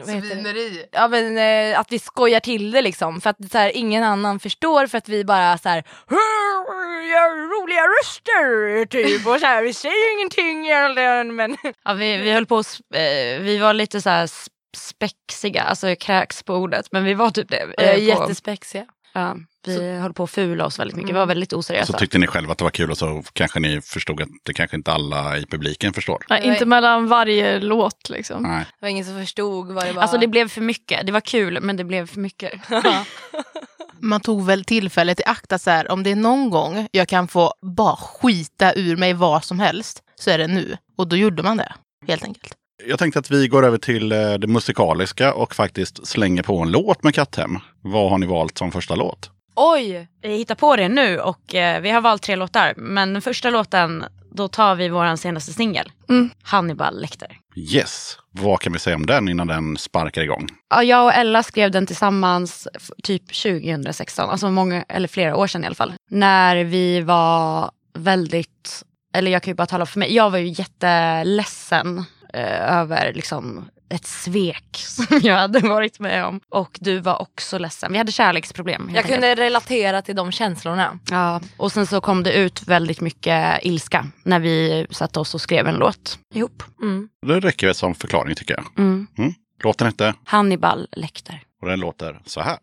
[0.06, 0.86] Svineri.
[0.92, 4.40] Ja men eh, att vi skojar till det liksom för att så här, ingen annan
[4.40, 5.84] förstår för att vi bara så här
[7.12, 12.32] gör roliga röster typ och så här, vi säger ingenting egentligen men Ja, vi, vi
[12.32, 12.60] höll på,
[12.94, 14.30] eh, vi var lite så här
[14.78, 17.74] spexiga, alltså jag kräks på ordet, men vi var typ det.
[17.78, 18.86] Eh, på- jättespexiga.
[19.14, 19.36] Ja,
[19.66, 21.93] vi höll på att fula oss väldigt mycket, vi var väldigt oseriösa.
[21.93, 24.53] Så tyckte ni själva att det var kul och så kanske ni förstod att det
[24.53, 26.26] kanske inte alla i publiken förstår.
[26.30, 28.43] Nej, inte mellan varje låt liksom.
[28.43, 28.60] Nej.
[28.60, 30.01] Det var ingen som förstod vad det var.
[30.01, 32.62] Alltså det blev för mycket, det var kul men det blev för mycket.
[34.01, 37.07] Man tog väl tillfället i akt att så här, om det är någon gång jag
[37.07, 40.78] kan få bara skita ur mig vad som helst så är det nu.
[40.97, 41.74] Och då gjorde man det,
[42.07, 42.53] helt enkelt.
[42.88, 46.71] Jag tänkte att vi går över till eh, det musikaliska och faktiskt slänger på en
[46.71, 47.57] låt med Katthem.
[47.82, 49.32] Vad har ni valt som första låt?
[49.55, 50.07] Oj!
[50.21, 52.73] Vi hittar på det nu och eh, vi har valt tre låtar.
[52.77, 55.91] Men den första låten, då tar vi vår senaste singel.
[56.09, 56.30] Mm.
[56.43, 57.38] Hannibal Lecter.
[57.55, 58.17] Yes!
[58.32, 60.47] Vad kan vi säga om den innan den sparkar igång?
[60.69, 62.67] Ja, jag och Ella skrev den tillsammans
[63.03, 65.93] typ 2016, alltså många, eller flera år sedan i alla fall.
[66.09, 70.47] När vi var väldigt, eller jag kan ju bara tala för mig, jag var ju
[70.47, 76.39] jätteledsen eh, över liksom ett svek som jag hade varit med om.
[76.49, 77.91] Och du var också ledsen.
[77.91, 78.82] Vi hade kärleksproblem.
[78.89, 79.13] Jag enkelt.
[79.13, 80.99] kunde relatera till de känslorna.
[81.11, 85.41] Ja, och sen så kom det ut väldigt mycket ilska när vi satte oss och
[85.41, 86.63] skrev en låt ihop.
[86.82, 87.09] Mm.
[87.27, 88.65] Det räcker väl som förklaring tycker jag.
[88.77, 89.07] Mm.
[89.17, 89.34] Mm.
[89.63, 91.41] Låten hette Hannibal Lecter.
[91.61, 92.57] och den låter så här.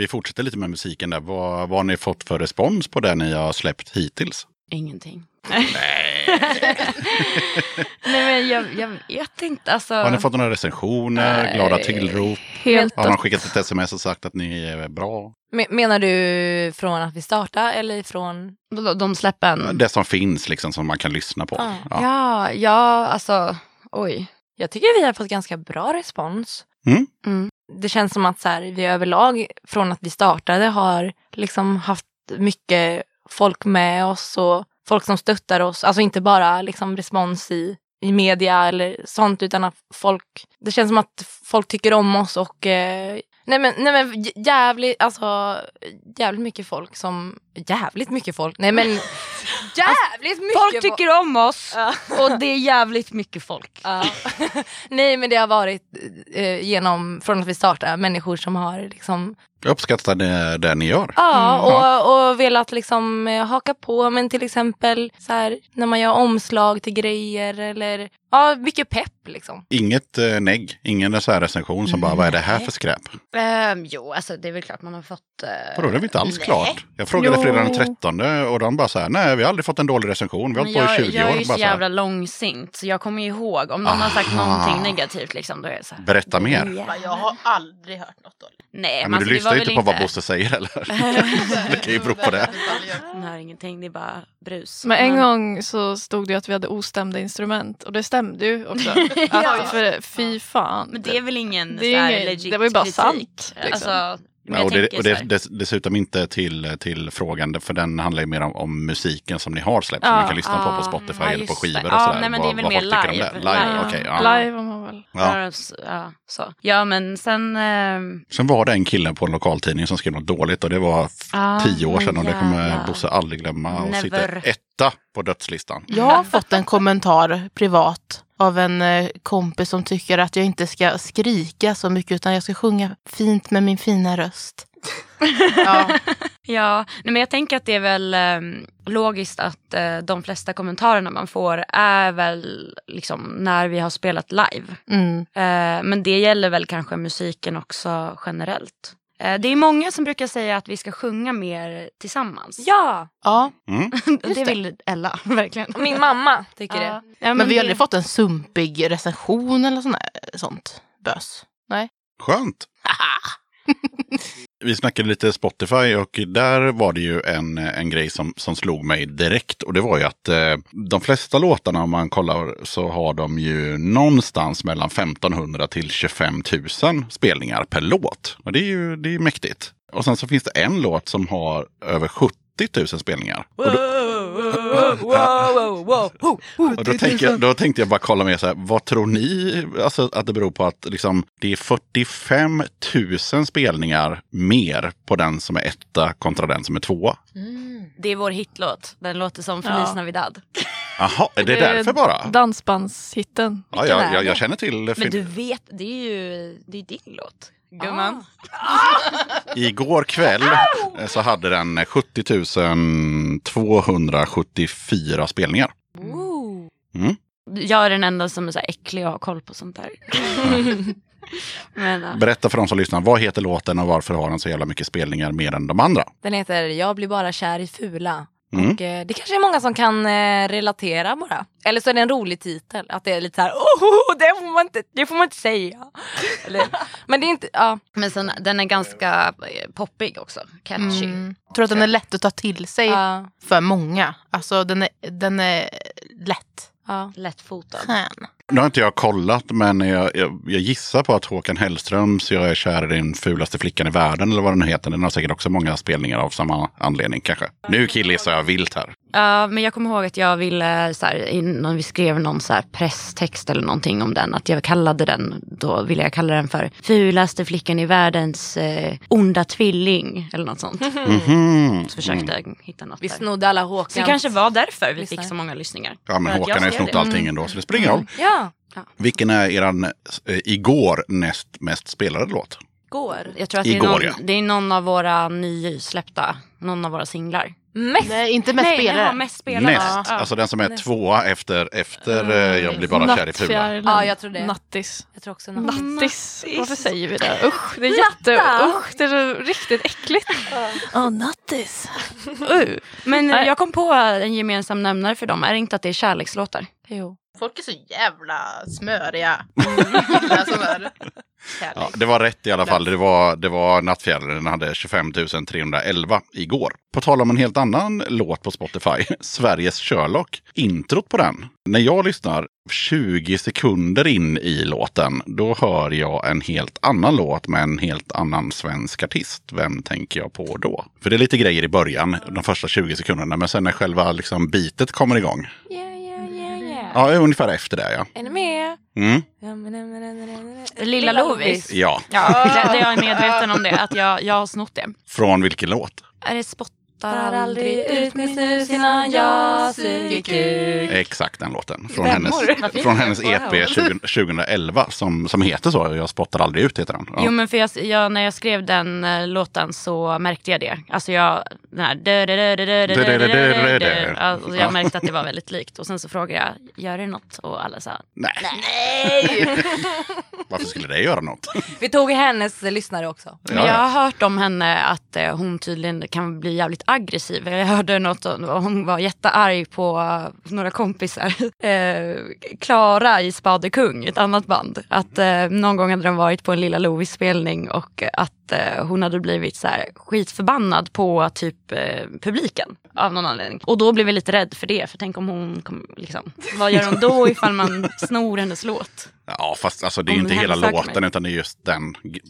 [0.00, 1.20] Vi fortsätter lite med musiken där.
[1.20, 4.46] Vad, vad har ni fått för respons på det ni har släppt hittills?
[4.70, 5.22] Ingenting.
[5.48, 5.66] Nej
[8.04, 9.72] men jag, jag vet inte.
[9.72, 11.54] Alltså, Har ni fått några recensioner, Nej.
[11.54, 12.38] glada tillrop?
[12.62, 15.32] Helt Har någon skickat ett sms och sagt att ni är bra?
[15.52, 18.52] Me- Menar du från att vi startade eller från...
[18.98, 19.78] de, släppen.
[19.78, 21.56] Det som finns liksom som man kan lyssna på.
[21.58, 21.74] Ja.
[21.90, 22.02] Ja.
[22.02, 23.56] Ja, ja, alltså
[23.92, 24.26] oj.
[24.56, 26.64] Jag tycker vi har fått ganska bra respons.
[26.86, 27.06] Mm.
[27.26, 27.49] Mm.
[27.76, 32.06] Det känns som att så här, vi överlag från att vi startade har liksom haft
[32.38, 35.84] mycket folk med oss och folk som stöttar oss.
[35.84, 40.88] Alltså inte bara liksom respons i, i media eller sånt utan att folk, det känns
[40.88, 45.56] som att folk tycker om oss och eh, Nej men, nej men jävligt, alltså
[46.18, 48.86] jävligt mycket folk som, jävligt mycket folk, nej men
[49.76, 51.76] jävligt mycket Folk tycker om oss
[52.20, 53.80] och det är jävligt mycket folk.
[54.88, 55.82] Nej men det har varit
[56.34, 60.86] eh, genom, från att vi startade, människor som har liksom Jag uppskattar det, det ni
[60.86, 61.12] gör.
[61.16, 64.10] Ja, och, och velat liksom eh, haka på.
[64.10, 69.12] Men till exempel så här, när man gör omslag till grejer eller ja, mycket pepp
[69.26, 69.64] liksom.
[69.70, 73.00] Inget eh, negg, ingen så här recension som bara, vad är det här för skräp?
[73.36, 75.20] Ehm, jo, alltså det är väl klart man har fått...
[75.42, 76.84] Uh, Vadå, det är väl inte alls klart.
[76.96, 77.42] Jag frågade Jo.
[77.42, 80.08] fredag den 13 och de bara så här, nej vi har aldrig fått en dålig
[80.08, 81.38] recension, vi har Men hållit på i jag, 20 jag är år.
[81.38, 84.10] ju så Bara så här, jävla långsint så jag kommer ju ihåg om någon har
[84.10, 84.46] sagt Aha.
[84.46, 85.62] någonting negativt liksom.
[85.62, 86.74] Då är jag så här, Berätta mer.
[86.76, 86.96] Ja.
[87.02, 88.56] Jag har aldrig hört något dåligt.
[88.72, 90.44] Nej, men men alltså, du det var lyssnar ju väl inte på vad Bosse säger
[90.48, 90.70] heller.
[91.70, 92.50] det kan ju bero på det.
[93.14, 94.84] Man hör ingenting, det är bara brus.
[94.84, 98.19] Men en gång så stod det ju att vi hade ostämda instrument och det stämde
[98.46, 98.90] ju också.
[99.30, 100.88] att, för, fy fan.
[100.90, 102.94] Men det är väl ingen Det är ingen- legit det var ju bara kritik.
[102.94, 103.90] sant, liksom.
[103.92, 108.22] Alltså, Ja, och det, och det, dess, dessutom inte till, till frågan, för den handlar
[108.22, 110.70] ju mer om, om musiken som ni har släppt, som Ja, man kan lyssna på
[110.70, 112.20] ja, på Spotify ja, eller på skivor och sådär.
[112.20, 113.30] nej, men det är vad, väl vad mer om live.
[113.38, 113.84] Live, Ja.
[113.86, 114.02] okej.
[114.06, 114.18] ja.
[114.38, 115.02] Live har man väl.
[115.12, 115.50] Ja.
[115.86, 116.42] Ja, så.
[116.60, 117.56] ja men sen...
[117.56, 120.78] ehm, Sen var det en kille på en lokaltidning som skrev något dåligt och det
[120.78, 122.86] var Ah, tio år sedan och det kommer.
[122.86, 124.02] Bosse aldrig glömma och Never.
[124.02, 125.84] sitter etta på dödslistan.
[125.86, 130.66] Jag har fått en kommentar privat av en eh, kompis som tycker att jag inte
[130.66, 134.66] ska skrika så mycket utan jag ska sjunga fint med min fina röst.
[135.56, 135.98] Ja,
[136.42, 140.52] Ja, nej, men jag tänker att det är väl ehm, logiskt att eh, de flesta
[140.52, 144.76] kommentarerna man får är väl liksom när vi har spelat live.
[144.90, 145.18] mm.
[145.20, 148.94] Eh, men det gäller väl kanske musiken också generellt.
[149.20, 152.58] Eh, det är många som brukar säga att vi ska sjunga mer tillsammans.
[152.66, 153.50] Ja, ja.
[153.68, 153.90] Mm.
[154.34, 155.72] det vill Ella verkligen.
[155.78, 156.82] min mamma tycker Ja.
[156.82, 157.02] det.
[157.26, 159.96] Ja, Men vi har aldrig fått en sumpig recension eller sånt,
[160.34, 161.44] sånt bös.
[161.68, 161.88] Nej.
[162.22, 162.66] Skönt.
[164.64, 168.84] Vi snackade lite Spotify och där var det ju en, en grej som, som slog
[168.84, 169.62] mig direkt.
[169.62, 173.38] Och det var ju att eh, de flesta låtarna om man kollar så har de
[173.38, 176.42] ju någonstans mellan 1500 till 25
[176.82, 178.36] 000 spelningar per låt.
[178.44, 179.72] Och det är ju det är mäktigt.
[179.92, 182.34] Och sen så finns det en låt som har över 70
[182.76, 183.46] 000 spelningar.
[184.88, 188.84] Och då, och då, tänker jag, då tänkte jag bara kolla med så här, vad
[188.84, 192.62] tror ni alltså, att det beror på att liksom, det är 45
[193.32, 197.16] 000 spelningar mer på den som är etta kontra den som är tvåa?
[197.98, 198.96] Det är vår hitlåt.
[198.98, 199.94] Den låter som Feliz Ja.
[199.94, 200.40] Navidad.
[200.98, 202.26] Jaha, är det Det är därför bara?
[202.30, 203.62] Dansbandshitten.
[203.70, 204.98] Ja, jag, jag, jag känner till det.
[204.98, 207.52] Men du vet, det är ju det är din låt.
[207.70, 208.24] Gumman.
[209.56, 210.42] Igår kväll
[210.98, 215.72] eh, så hade den 70 274 spelningar.
[216.94, 217.16] Mm.
[217.46, 219.90] Jag är den enda som är så här äcklig och har koll på sånt där.
[221.74, 222.14] Men, ja.
[222.16, 224.86] Berätta för de som lyssnar, vad heter låten och varför har den så jävla mycket
[224.86, 226.04] spelningar mer än de andra?
[226.22, 228.26] Den heter Jag blir bara kär i fula.
[228.52, 228.70] Mm.
[228.70, 231.46] Och, eh, det kanske är många som kan eh, relatera bara.
[231.64, 232.86] Eller så är det en rolig titel.
[232.88, 235.36] Att det är lite så här, oh, det får man inte, det får man inte
[235.36, 235.86] säga.
[236.46, 236.66] Eller,
[237.06, 237.78] men det är inte, ja.
[237.92, 240.40] Men sen, den är ganska eh, poppig också.
[240.62, 241.04] Catchy.
[241.04, 241.34] Mm.
[241.46, 244.14] Jag tror att den är lätt att ta till sig ja, för många.
[244.30, 245.68] Alltså den är, den är
[246.26, 246.70] lätt.
[246.88, 247.12] ja.
[247.16, 247.78] Lättfotad.
[247.78, 248.26] Skön.
[248.52, 252.48] Nu har inte jag kollat, men jag, jag, jag gissar på att Håkan Hellströms Jag
[252.50, 255.30] är kär i den fulaste flickan i världen, eller vad den heter, den har säkert
[255.30, 257.44] också många spelningar av samma anledning kanske.
[257.68, 258.94] Nu killgissar jag vilt här.
[259.12, 262.52] Ja, men jag kommer ihåg att jag ville, så här, innan vi skrev någon så
[262.52, 266.48] här presstext eller någonting om den, att jag kallade den, då ville jag kalla den
[266.48, 270.80] för fulaste flickan i världens eh, onda tvilling eller något sånt.
[271.26, 271.88] Mhm.
[271.88, 273.14] Så försökte jag hitta något Vi där.
[273.14, 273.94] snodde alla Så Håkans.
[273.94, 275.18] det kanske var därför vi Lyssnar.
[275.18, 275.96] fick så många lyssningar.
[276.08, 278.06] Ja, men Håkan har ju snott allting ändå, så det spelar ingen roll.
[278.18, 278.39] Ja,
[278.96, 279.90] Vilken är eran eh,
[280.44, 282.58] igår näst mest spelade låt?
[282.88, 283.32] går.
[283.36, 284.12] Jag tror att det är, Igår, någon, ja.
[284.22, 287.54] det är någon av våra nysläppta, någon av våra singlar.
[287.74, 288.08] Mest.
[288.08, 289.02] Nej, inte mest Nej, spelare.
[289.04, 289.72] jaha, mest spelare.
[289.72, 290.14] Näst, Ja.
[290.14, 290.84] alltså den som är Näst.
[290.84, 293.58] tvåa efter, efter eh, Jag blir bara kär i fula.
[293.58, 293.84] Nattfjärilen.
[293.92, 294.46] Ja, jag tror det.
[294.46, 295.06] Nattis.
[295.14, 295.64] Jag tror också Mm.
[295.66, 295.80] något.
[295.80, 296.44] Nattis.
[296.58, 297.38] Varför säger vi det?
[297.44, 298.42] Usch, det är jätte...
[298.66, 300.26] Usch, det är så riktigt äckligt.
[300.94, 301.88] Åh, nattis.
[302.26, 302.76] Uh.
[303.04, 303.46] Men eh, Nej.
[303.46, 306.66] jag kom på en gemensam nämnare för dem, är det inte att det är kärlekslåtar?
[306.88, 307.16] Jo.
[307.38, 309.46] Folk är så jävla smöriga.
[311.60, 311.72] Där.
[311.74, 312.84] Ja, det var rätt i alla fall.
[312.84, 314.34] Det var, det var Nattfjärilen.
[314.34, 315.12] Den hade 25
[315.46, 316.72] 311 igår.
[316.94, 319.04] På tal om en helt annan låt på Spotify.
[319.20, 320.42] Sveriges Sherlock.
[320.54, 321.46] Introt på den.
[321.68, 325.22] När jag lyssnar 20 sekunder in i låten.
[325.26, 329.42] Då hör jag en helt annan låt med en helt annan svensk artist.
[329.52, 330.84] Vem tänker jag på då?
[331.00, 332.16] För det är lite grejer i början.
[332.30, 333.36] De första 20 sekunderna.
[333.36, 335.46] Men sen när själva liksom bitet kommer igång.
[335.70, 335.89] Yeah.
[336.94, 338.06] Ja, ungefär efter det ja.
[338.14, 338.76] Är ni med?
[338.96, 339.22] Mm.
[340.76, 341.72] Lilla Lovis.
[341.72, 342.02] Ja.
[342.10, 344.86] Ja, det, det jag är medveten om det, att jag, jag har snott det.
[345.08, 346.04] Från vilken låt?
[346.20, 350.90] Är det spottar Tar aldrig ut min snus innan jag suger kuk.
[350.92, 351.88] Exakt den låten.
[351.94, 352.34] Från hennes,
[352.82, 355.94] från hennes EP 20, 2011 som, som heter så.
[355.94, 357.06] Jag spottar aldrig ut heter den.
[357.16, 357.22] Ja.
[357.24, 360.78] Jo men för jag, jag, när jag skrev den låten så märkte jag det.
[360.88, 361.42] Alltså jag,
[364.58, 365.78] jag märkte att det var väldigt likt.
[365.78, 367.38] Och sen så frågade jag, gör det något?
[367.38, 368.32] Och alla sa, nej.
[368.42, 369.58] nej.
[370.48, 371.46] Varför skulle det göra något?
[371.80, 373.38] Vi tog hennes lyssnare också.
[373.42, 377.48] Men jag har hört om henne att hon tydligen kan bli jävligt aggressiv.
[377.48, 380.02] Jag hörde något om hon var jättearg på
[380.44, 381.34] några kompisar.
[381.60, 382.16] Eh,
[382.60, 384.78] Klara i Spadekung, ett annat band.
[384.88, 388.86] Att eh, någon gång hade de varit på en Lilla Lovis spelning och att eh,
[388.86, 393.60] hon hade blivit så här skitförbannad på typ eh, publiken av någon anledning.
[393.64, 394.90] Och då blev jag lite rädd för det.
[394.90, 399.08] För tänk om hon, kom, liksom, vad gör hon då ifall man snor hennes låt?
[399.26, 401.06] Ja, fast alltså, det är ju inte hela låten mig.
[401.08, 402.20] utan det är just den g-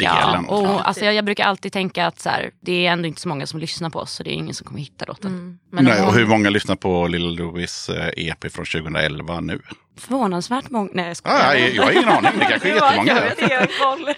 [0.00, 0.44] Ja, delen.
[0.44, 3.28] och alltså, jag, jag brukar alltid tänka att så här, det är ändå inte så
[3.28, 5.30] många som lyssnar på oss så det är ingen som kommer hitta låten.
[5.30, 5.58] Mm.
[5.72, 9.60] Men Nej, och hur många lyssnar på Lilla Louis eh, EP från 2011 nu?
[9.96, 10.90] Förvånansvärt många.
[10.94, 11.54] Nej jag Ah, skojar.
[11.54, 13.66] jag, jag har ingen aning, det kanske är jättemånga.
[13.82, 14.14] Koll.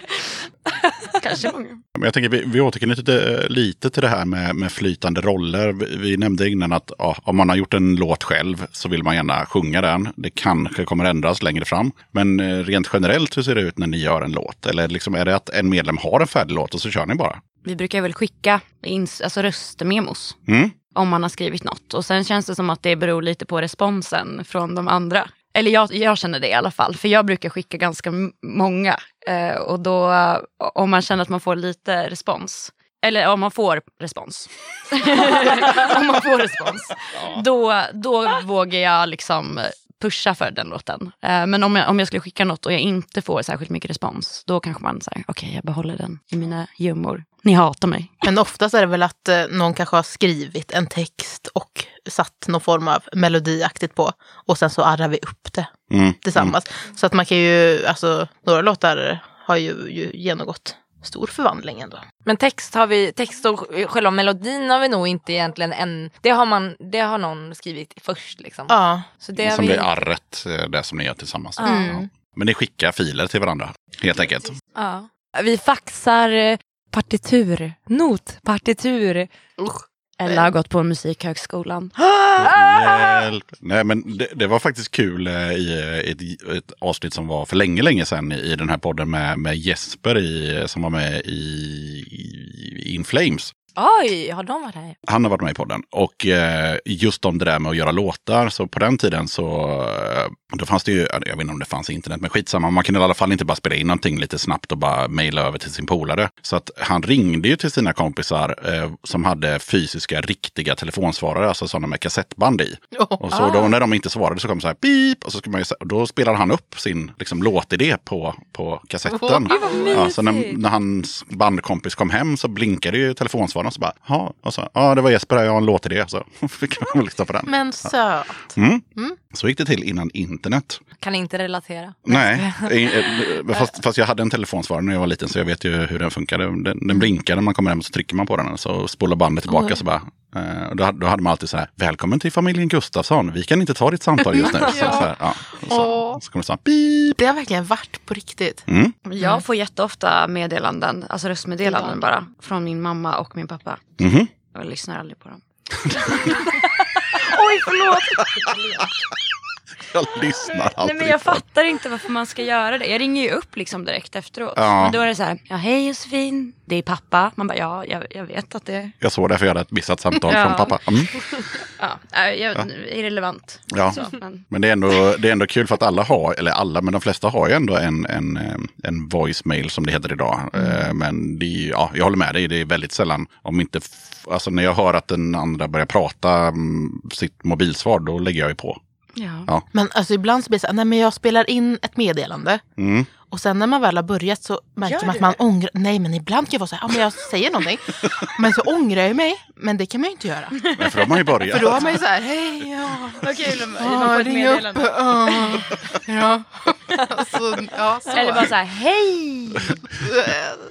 [1.23, 1.67] Kanske många.
[1.97, 5.71] Men jag tänker, vi, vi återknyter lite, lite till det här med, med flytande roller.
[5.73, 9.03] Vi, vi nämnde innan att ja, om man har gjort en låt själv så vill
[9.03, 10.09] man gärna sjunga den.
[10.15, 11.91] Det kanske kommer ändras längre fram.
[12.11, 14.65] Men eh, rent generellt, hur ser det ut när ni gör en låt?
[14.65, 17.15] Eller liksom, är det att en medlem har en färdig låt och så kör ni
[17.15, 17.39] bara?
[17.65, 20.69] Vi brukar väl skicka ins- alltså röstmemos Mm?
[20.95, 21.93] om man har skrivit något.
[21.93, 25.29] Och sen känns det som att det beror lite på responsen från de andra.
[25.53, 28.11] Eller jag, jag känner det i alla fall, för jag brukar skicka ganska
[28.43, 28.97] många.
[29.27, 30.13] Eh, och då,
[30.73, 32.71] om man känner att man får lite respons,
[33.01, 34.49] eller om man får respons.
[35.97, 36.91] om man får respons.
[37.43, 39.59] Då, då vågar jag liksom
[40.01, 41.11] pusha för den låten.
[41.23, 43.89] Eh, men om jag, om jag skulle skicka något och jag inte får särskilt mycket
[43.89, 47.23] respons, då kanske man säger okej jag behåller den i mina gömmor.
[47.43, 48.11] Ni hatar mig.
[48.25, 52.45] Men oftast är det väl att eh, någon kanske har skrivit en text och satt
[52.47, 54.11] någon form av melodiaktigt på.
[54.45, 56.13] Och sen så arrar vi upp det Mm.
[56.13, 56.65] tillsammans.
[56.95, 61.99] Så att man kan ju, alltså några låtar har ju, ju genomgått stor förvandling ändå.
[62.25, 66.09] Men text har vi, text och själva melodin har vi nog inte egentligen än.
[66.21, 68.65] Det har, man, det har någon skrivit först liksom.
[68.69, 69.01] Ja.
[69.17, 69.67] Så det Som vi...
[69.67, 71.59] blir arret, eh, det som ni gör tillsammans.
[71.59, 71.87] Mm.
[71.87, 72.07] Ja.
[72.35, 74.51] Men ni skickar filer till varandra, helt enkelt.
[74.75, 75.07] Ja.
[75.43, 76.57] Vi faxar eh,
[76.91, 79.27] partitur, not, partitur.
[80.19, 81.91] Ella har gått på Musikhögskolan.
[83.21, 83.51] Hjälp.
[83.59, 86.21] Nej, men det, det var faktiskt kul eh, i eh, ett,
[86.57, 90.17] ett avsnitt som var för länge, länge sedan i den här podden med, med Jesper
[90.17, 91.37] i, som var med i,
[92.11, 93.53] i In Flames.
[93.79, 94.95] Oj, har de varit här?
[95.07, 95.83] Han har varit med i podden.
[95.91, 99.71] Och eh, just om det där med att göra låtar, så på den tiden så
[99.81, 102.69] eh, då fanns det ju, jag vet inte om det fanns internet, men skitsamma.
[102.69, 105.41] Man kunde i alla fall inte bara spela in någonting lite snabbt och bara mejla
[105.41, 106.29] över till sin polare.
[106.41, 111.67] Så att han ringde ju till sina kompisar eh, som hade fysiska, riktiga telefonsvarare, alltså
[111.67, 112.75] sådana med kassettband i.
[113.09, 115.41] Och så då när de inte svarade så kom det så här pip och så
[115.45, 119.47] man ju, då spelade han upp sin liksom, låtidé på, på kassetten.
[119.49, 123.79] Vad ja, så när, när hans bandkompis kom hem så blinkade ju telefonsvararen och så
[123.79, 126.05] bara, ja, och så, ja det var Jesper, jag har en låtidé.
[126.07, 127.45] Så fick man lyssna på den.
[127.47, 128.57] Men söt.
[128.57, 128.81] Mm.
[128.97, 129.17] Mm.
[129.37, 130.79] Så gick det till innan internet.
[130.99, 131.93] Kan inte relatera.
[132.05, 135.63] Nej, eh, fast, fast jag hade en telefonsvarare när jag var liten så jag vet
[135.65, 136.43] ju hur den funkade.
[136.63, 139.15] Den, den blinkar när man kommer hem så trycker man på den och så spolar
[139.15, 139.67] bandet tillbaka.
[139.67, 139.75] Oj.
[139.75, 140.01] Så bara,
[140.35, 143.61] eh, då, hade- då hade man alltid så här, välkommen till familjen Gustafsson, vi kan
[143.61, 144.59] inte ta ditt samtal just nu.
[144.67, 145.33] Så, så, här, ja.
[145.61, 146.19] och så, Åh.
[146.19, 147.17] så kommer det så här, pip.
[147.17, 148.63] Det har verkligen varit på riktigt.
[148.67, 148.93] Mm.
[149.11, 153.77] Jag får jätteofta meddelanden, alltså röstmeddelanden bara, från min mamma och min pappa.
[153.99, 154.27] Mhm.
[154.53, 155.41] Jag lyssnar aldrig på dem.
[157.35, 158.03] Oj, förlåt!
[159.93, 162.85] Jag lyssnar Nej alltid men jag på fattar inte varför man ska göra det.
[162.85, 164.53] Jag ringer ju upp liksom direkt efteråt.
[164.55, 164.83] Ja.
[164.83, 167.31] Men då är det så här, ja hej Josefin, det är pappa.
[167.35, 169.71] Man bara, ja jag, jag vet att det Jag såg det för jag hade ett
[169.71, 170.43] missat samtal Ja.
[170.45, 170.79] från pappa.
[170.91, 171.05] Mm.
[171.79, 173.59] ja, är jag, irrelevant.
[173.67, 173.91] Ja.
[173.91, 176.51] Så, men, Men det är, ändå, det är ändå kul för att alla har, eller
[176.51, 180.11] alla, men de flesta har ju ändå en, en, eh, en voicemail som det heter
[180.11, 180.39] idag.
[180.53, 183.79] Eh, Men det är, ja, jag håller med dig, det är väldigt sällan, om inte,
[184.31, 188.49] alltså när jag hör att den andra börjar prata mm, sitt mobilsvar, då lägger jag
[188.49, 188.81] ju på.
[189.17, 189.61] Ja.
[189.71, 192.59] Men alltså ibland så blir det så här, nej men jag spelar in ett meddelande.
[192.77, 193.05] Mm.
[193.29, 195.69] Och sen när man väl har börjat så märker man att man ångrar.
[195.73, 197.77] Nej men ibland kan jag vara så här, ja men jag säger någonting.
[198.39, 199.35] men så ångrar jag mig.
[199.55, 200.45] Men det kan man ju inte göra.
[200.51, 201.57] Nej, för då har man ju börjat.
[201.59, 203.09] För då har man ju så här, hej ja.
[203.21, 204.59] Vad kul Ja, ring upp.
[204.75, 205.29] Ja.
[206.05, 206.43] ja.
[207.09, 208.09] Alltså, ja, så.
[208.09, 209.49] Eller bara så här, hej!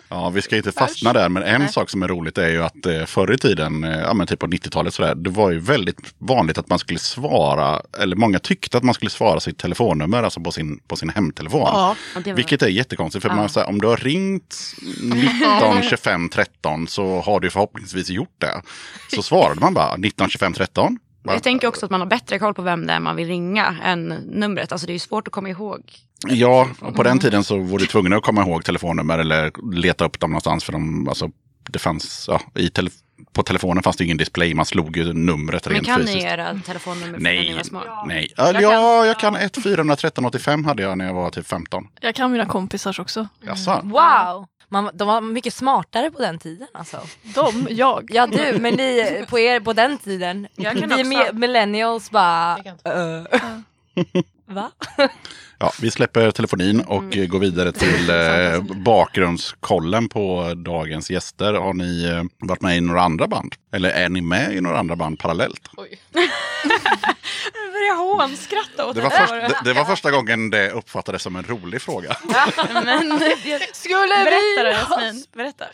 [0.09, 2.87] Ja, vi ska inte fastna där, men en sak som är roligt är ju att
[2.87, 6.15] eh, förr i tiden, eh, ja men typ på 90-talet sådär, det var ju väldigt
[6.19, 10.41] vanligt att man skulle svara, eller många tyckte att man skulle svara sitt telefonnummer, alltså
[10.41, 11.61] på sin, på sin hemtelefon.
[11.61, 13.37] Ja, Och det var- Vilket är jättekonstigt, för Ja.
[13.37, 14.57] man, så här, om du har ringt
[15.03, 18.63] 19 25 13 så har du förhoppningsvis gjort det.
[19.15, 20.99] Så svarade man bara 19 25 13.
[21.25, 23.77] Jag tänker också att man har bättre koll på vem det är man vill ringa
[23.85, 24.73] än numret.
[24.73, 25.81] Alltså det är ju svårt att komma ihåg.
[26.29, 30.05] Ja, och på den tiden så var du tvungen att komma ihåg telefonnummer eller leta
[30.05, 30.65] upp dem någonstans.
[30.65, 31.31] För de, alltså,
[31.69, 32.91] det fanns, ja, i tele,
[33.33, 36.17] på telefonen fanns det ingen display, man slog ju numret Men rent kan fysiskt.
[36.19, 37.83] ni era telefonnummer från när ni Nej, var små?
[38.07, 38.33] nej.
[38.37, 41.89] Ja, ja, jag kan ett 413 85 hade jag när jag var typ 15.
[42.01, 43.29] Jag kan mina kompisars också.
[43.47, 43.81] Jaså?
[43.85, 44.47] Wow!
[44.69, 47.01] Man, de var mycket smartare på den tiden alltså.
[47.23, 48.11] De, jag.
[48.13, 50.47] Ja du, men ni på er på den tiden.
[50.57, 51.35] Jag kan vi också.
[51.35, 52.59] millennials bara...
[52.59, 52.91] Jag kan inte.
[54.15, 54.23] Uh.
[54.47, 54.71] Va?
[55.59, 61.55] Ja, vi släpper telefonin och eh, går vidare till eh, bakgrundskollen på dagens gäster.
[61.55, 63.55] Har ni eh, varit med i några andra band?
[63.73, 65.69] Eller är ni med i några andra band parallellt?
[65.77, 66.01] Oj.
[67.87, 71.43] Jag hånskratta åt Det var, först, det, det var första gången det uppfattades som en
[71.45, 72.17] rolig fråga.
[72.85, 73.21] Men,
[73.73, 75.65] Skulle berätta då Jasmin, berätta.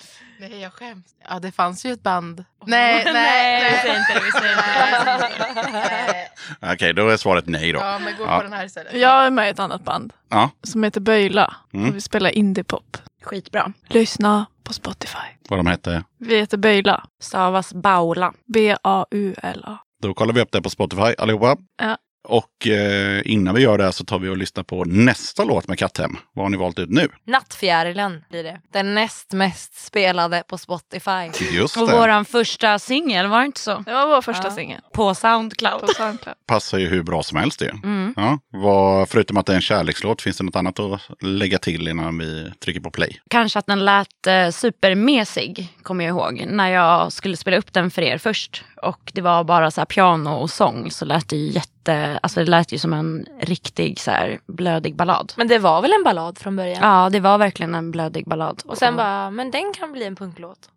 [0.40, 1.04] Nej jag skäms.
[1.28, 2.44] Ja det fanns ju ett band.
[2.66, 3.80] Nej, nej, Nej, vi nej.
[3.82, 4.20] säger inte det.
[4.24, 5.70] Vi säger inte det.
[5.72, 6.28] nej.
[6.74, 7.78] Okej, då är svaret nej då.
[7.78, 8.36] Ja men gå Ja.
[8.36, 8.92] på den här istället.
[8.94, 11.54] Jag är med i ett annat band Ja, som heter Böjla.
[11.74, 11.88] Mm.
[11.90, 12.96] Och vi spelar indiepop.
[13.22, 13.72] Skitbra.
[13.88, 15.18] Lyssna på Spotify.
[15.48, 16.04] vad de hette.
[16.18, 17.04] Vi heter Böjla.
[17.20, 18.32] Stavas Baula.
[18.54, 19.78] B-A-U-L-A.
[20.02, 21.56] Då kollar vi upp det på Spotify allihopa.
[21.82, 21.96] Ja.
[22.32, 25.78] Och eh, innan vi gör det så tar vi och lyssnar på nästa låt med
[25.78, 26.16] Katthem.
[26.34, 27.08] Vad har ni valt ut nu?
[27.26, 28.60] Nattfjärilen blir det.
[28.72, 31.44] Den näst mest spelade på Spotify.
[31.52, 31.92] Just Och det.
[31.92, 33.78] våran första singel, var det inte så?
[33.86, 34.50] Det var vår första Ja.
[34.50, 34.80] singel.
[34.92, 35.80] På Soundcloud.
[35.80, 36.36] På Soundcloud.
[36.46, 37.68] Passar ju hur bra som helst det.
[37.84, 38.14] Mm.
[38.16, 41.88] Ja, vad, förutom att det är en kärlekslåt, finns det något annat att lägga till
[41.88, 43.20] innan vi trycker på play?
[43.30, 46.44] Kanske att den lät eh, supermesig, kommer jag ihåg.
[46.48, 48.64] När jag skulle spela upp den för er först.
[48.82, 50.90] Och det var bara så här piano och sång.
[50.90, 51.50] Så lät det ju
[51.82, 55.32] jätte, alltså det lät ju som en riktig så här blödig ballad.
[55.36, 56.78] Men det var väl en ballad från början?
[56.82, 58.62] Ja, det var verkligen en blödig ballad.
[58.66, 60.68] Och sen bara, men den kan bli en punklåt.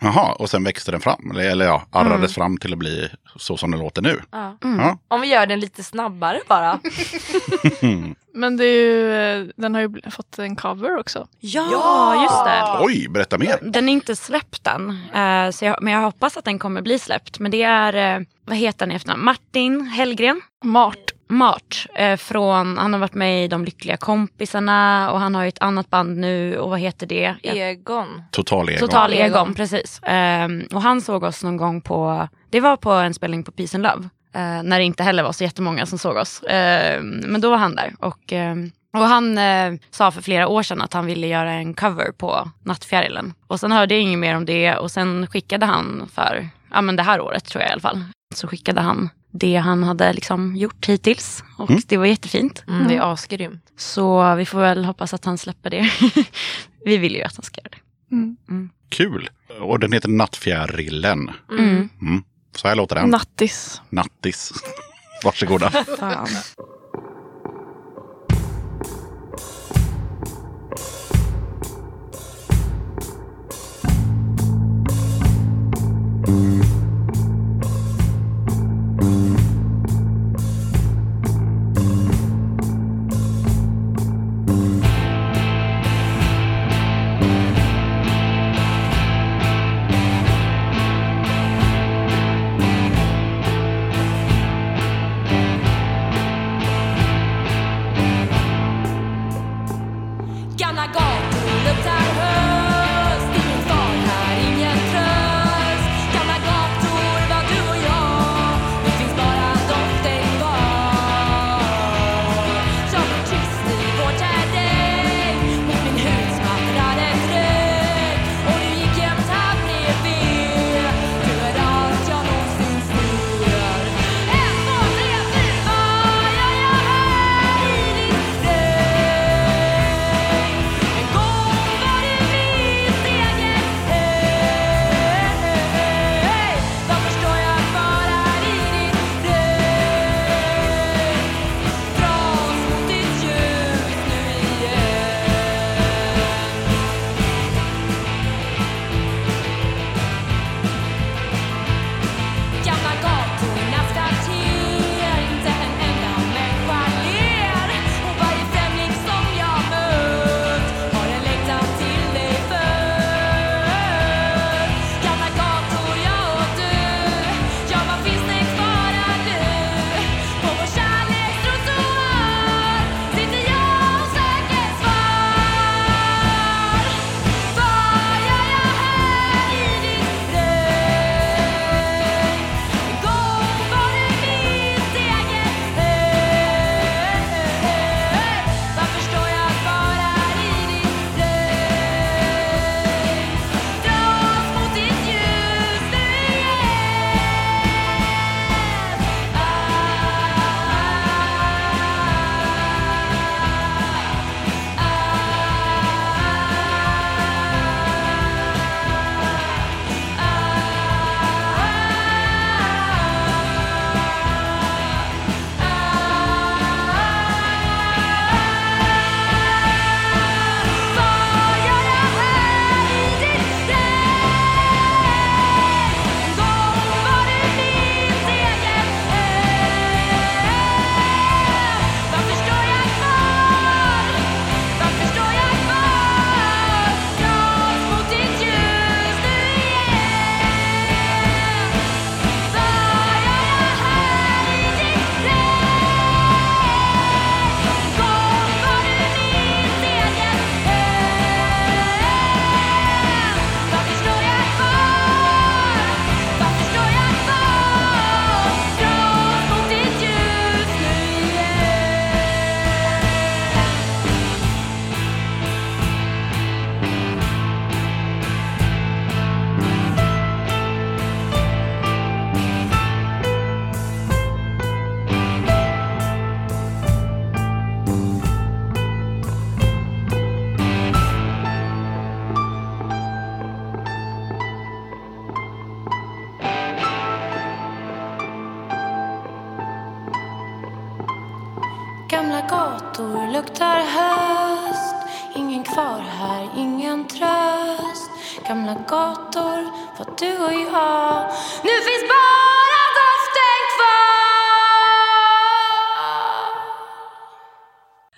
[0.00, 1.30] Jaha, och sen växte den fram.
[1.30, 2.28] Eller, eller ja, arrades Mm.
[2.28, 4.20] fram till att bli så som den låter nu.
[4.32, 4.56] Ja.
[4.64, 4.80] Mm.
[4.80, 4.98] Ja.
[5.08, 6.78] Om vi gör den lite snabbare bara.
[8.34, 11.26] Men det är ju, eh, den har ju fått en cover också.
[11.40, 12.84] Ja, just det.
[12.86, 13.58] Oj, berätta mer.
[13.62, 16.98] Den är inte släppt än, eh, så jag, men jag hoppas att den kommer bli
[16.98, 17.38] släppt.
[17.38, 19.24] Men det är, eh, vad heter han i efternamn?
[19.24, 20.40] Martin Hellgren?
[20.64, 21.12] Mart.
[21.28, 21.86] Mart.
[21.94, 25.62] Eh, från, han har varit med i De Lyckliga Kompisarna och han har ju ett
[25.62, 27.34] annat band nu och vad heter det?
[27.42, 28.22] Egon.
[28.30, 28.78] Total ego.
[28.80, 29.26] Total Egon.
[29.26, 30.00] Egon, precis.
[30.02, 33.76] Ehm, och han såg oss någon gång på, det var på en spelning på Peace
[33.76, 34.08] and Love.
[34.34, 36.42] eh, när det inte heller var så jättemånga som såg oss.
[36.48, 37.94] Ehm, men då var han där.
[37.98, 41.74] Och, ehm, och han eh, sa för flera år sedan att han ville göra en
[41.74, 43.34] cover på Nattfjärilen.
[43.46, 46.96] Och sen hörde jag inget mer om det och sen skickade han för, ja men
[46.96, 48.04] det här året tror jag i alla fall.
[48.34, 51.44] Så skickade han det han hade liksom gjort hittills.
[51.58, 51.82] Och Mm.
[51.86, 52.64] det var jättefint.
[52.68, 52.88] Mm.
[52.88, 53.62] Det är asgrymt.
[53.76, 55.90] Så vi får väl hoppas att han släpper det.
[56.84, 58.14] vi vill ju att han ska göra det.
[58.50, 58.70] Mm.
[58.88, 59.30] Kul.
[59.60, 61.30] Och den heter Nattfjärilen.
[61.50, 61.88] Mm.
[62.00, 62.22] Mm.
[62.56, 63.10] Så här låter den.
[63.10, 63.80] Nattis.
[63.90, 64.52] Nattis.
[65.24, 65.70] Varsågoda.
[65.98, 66.28] Fan.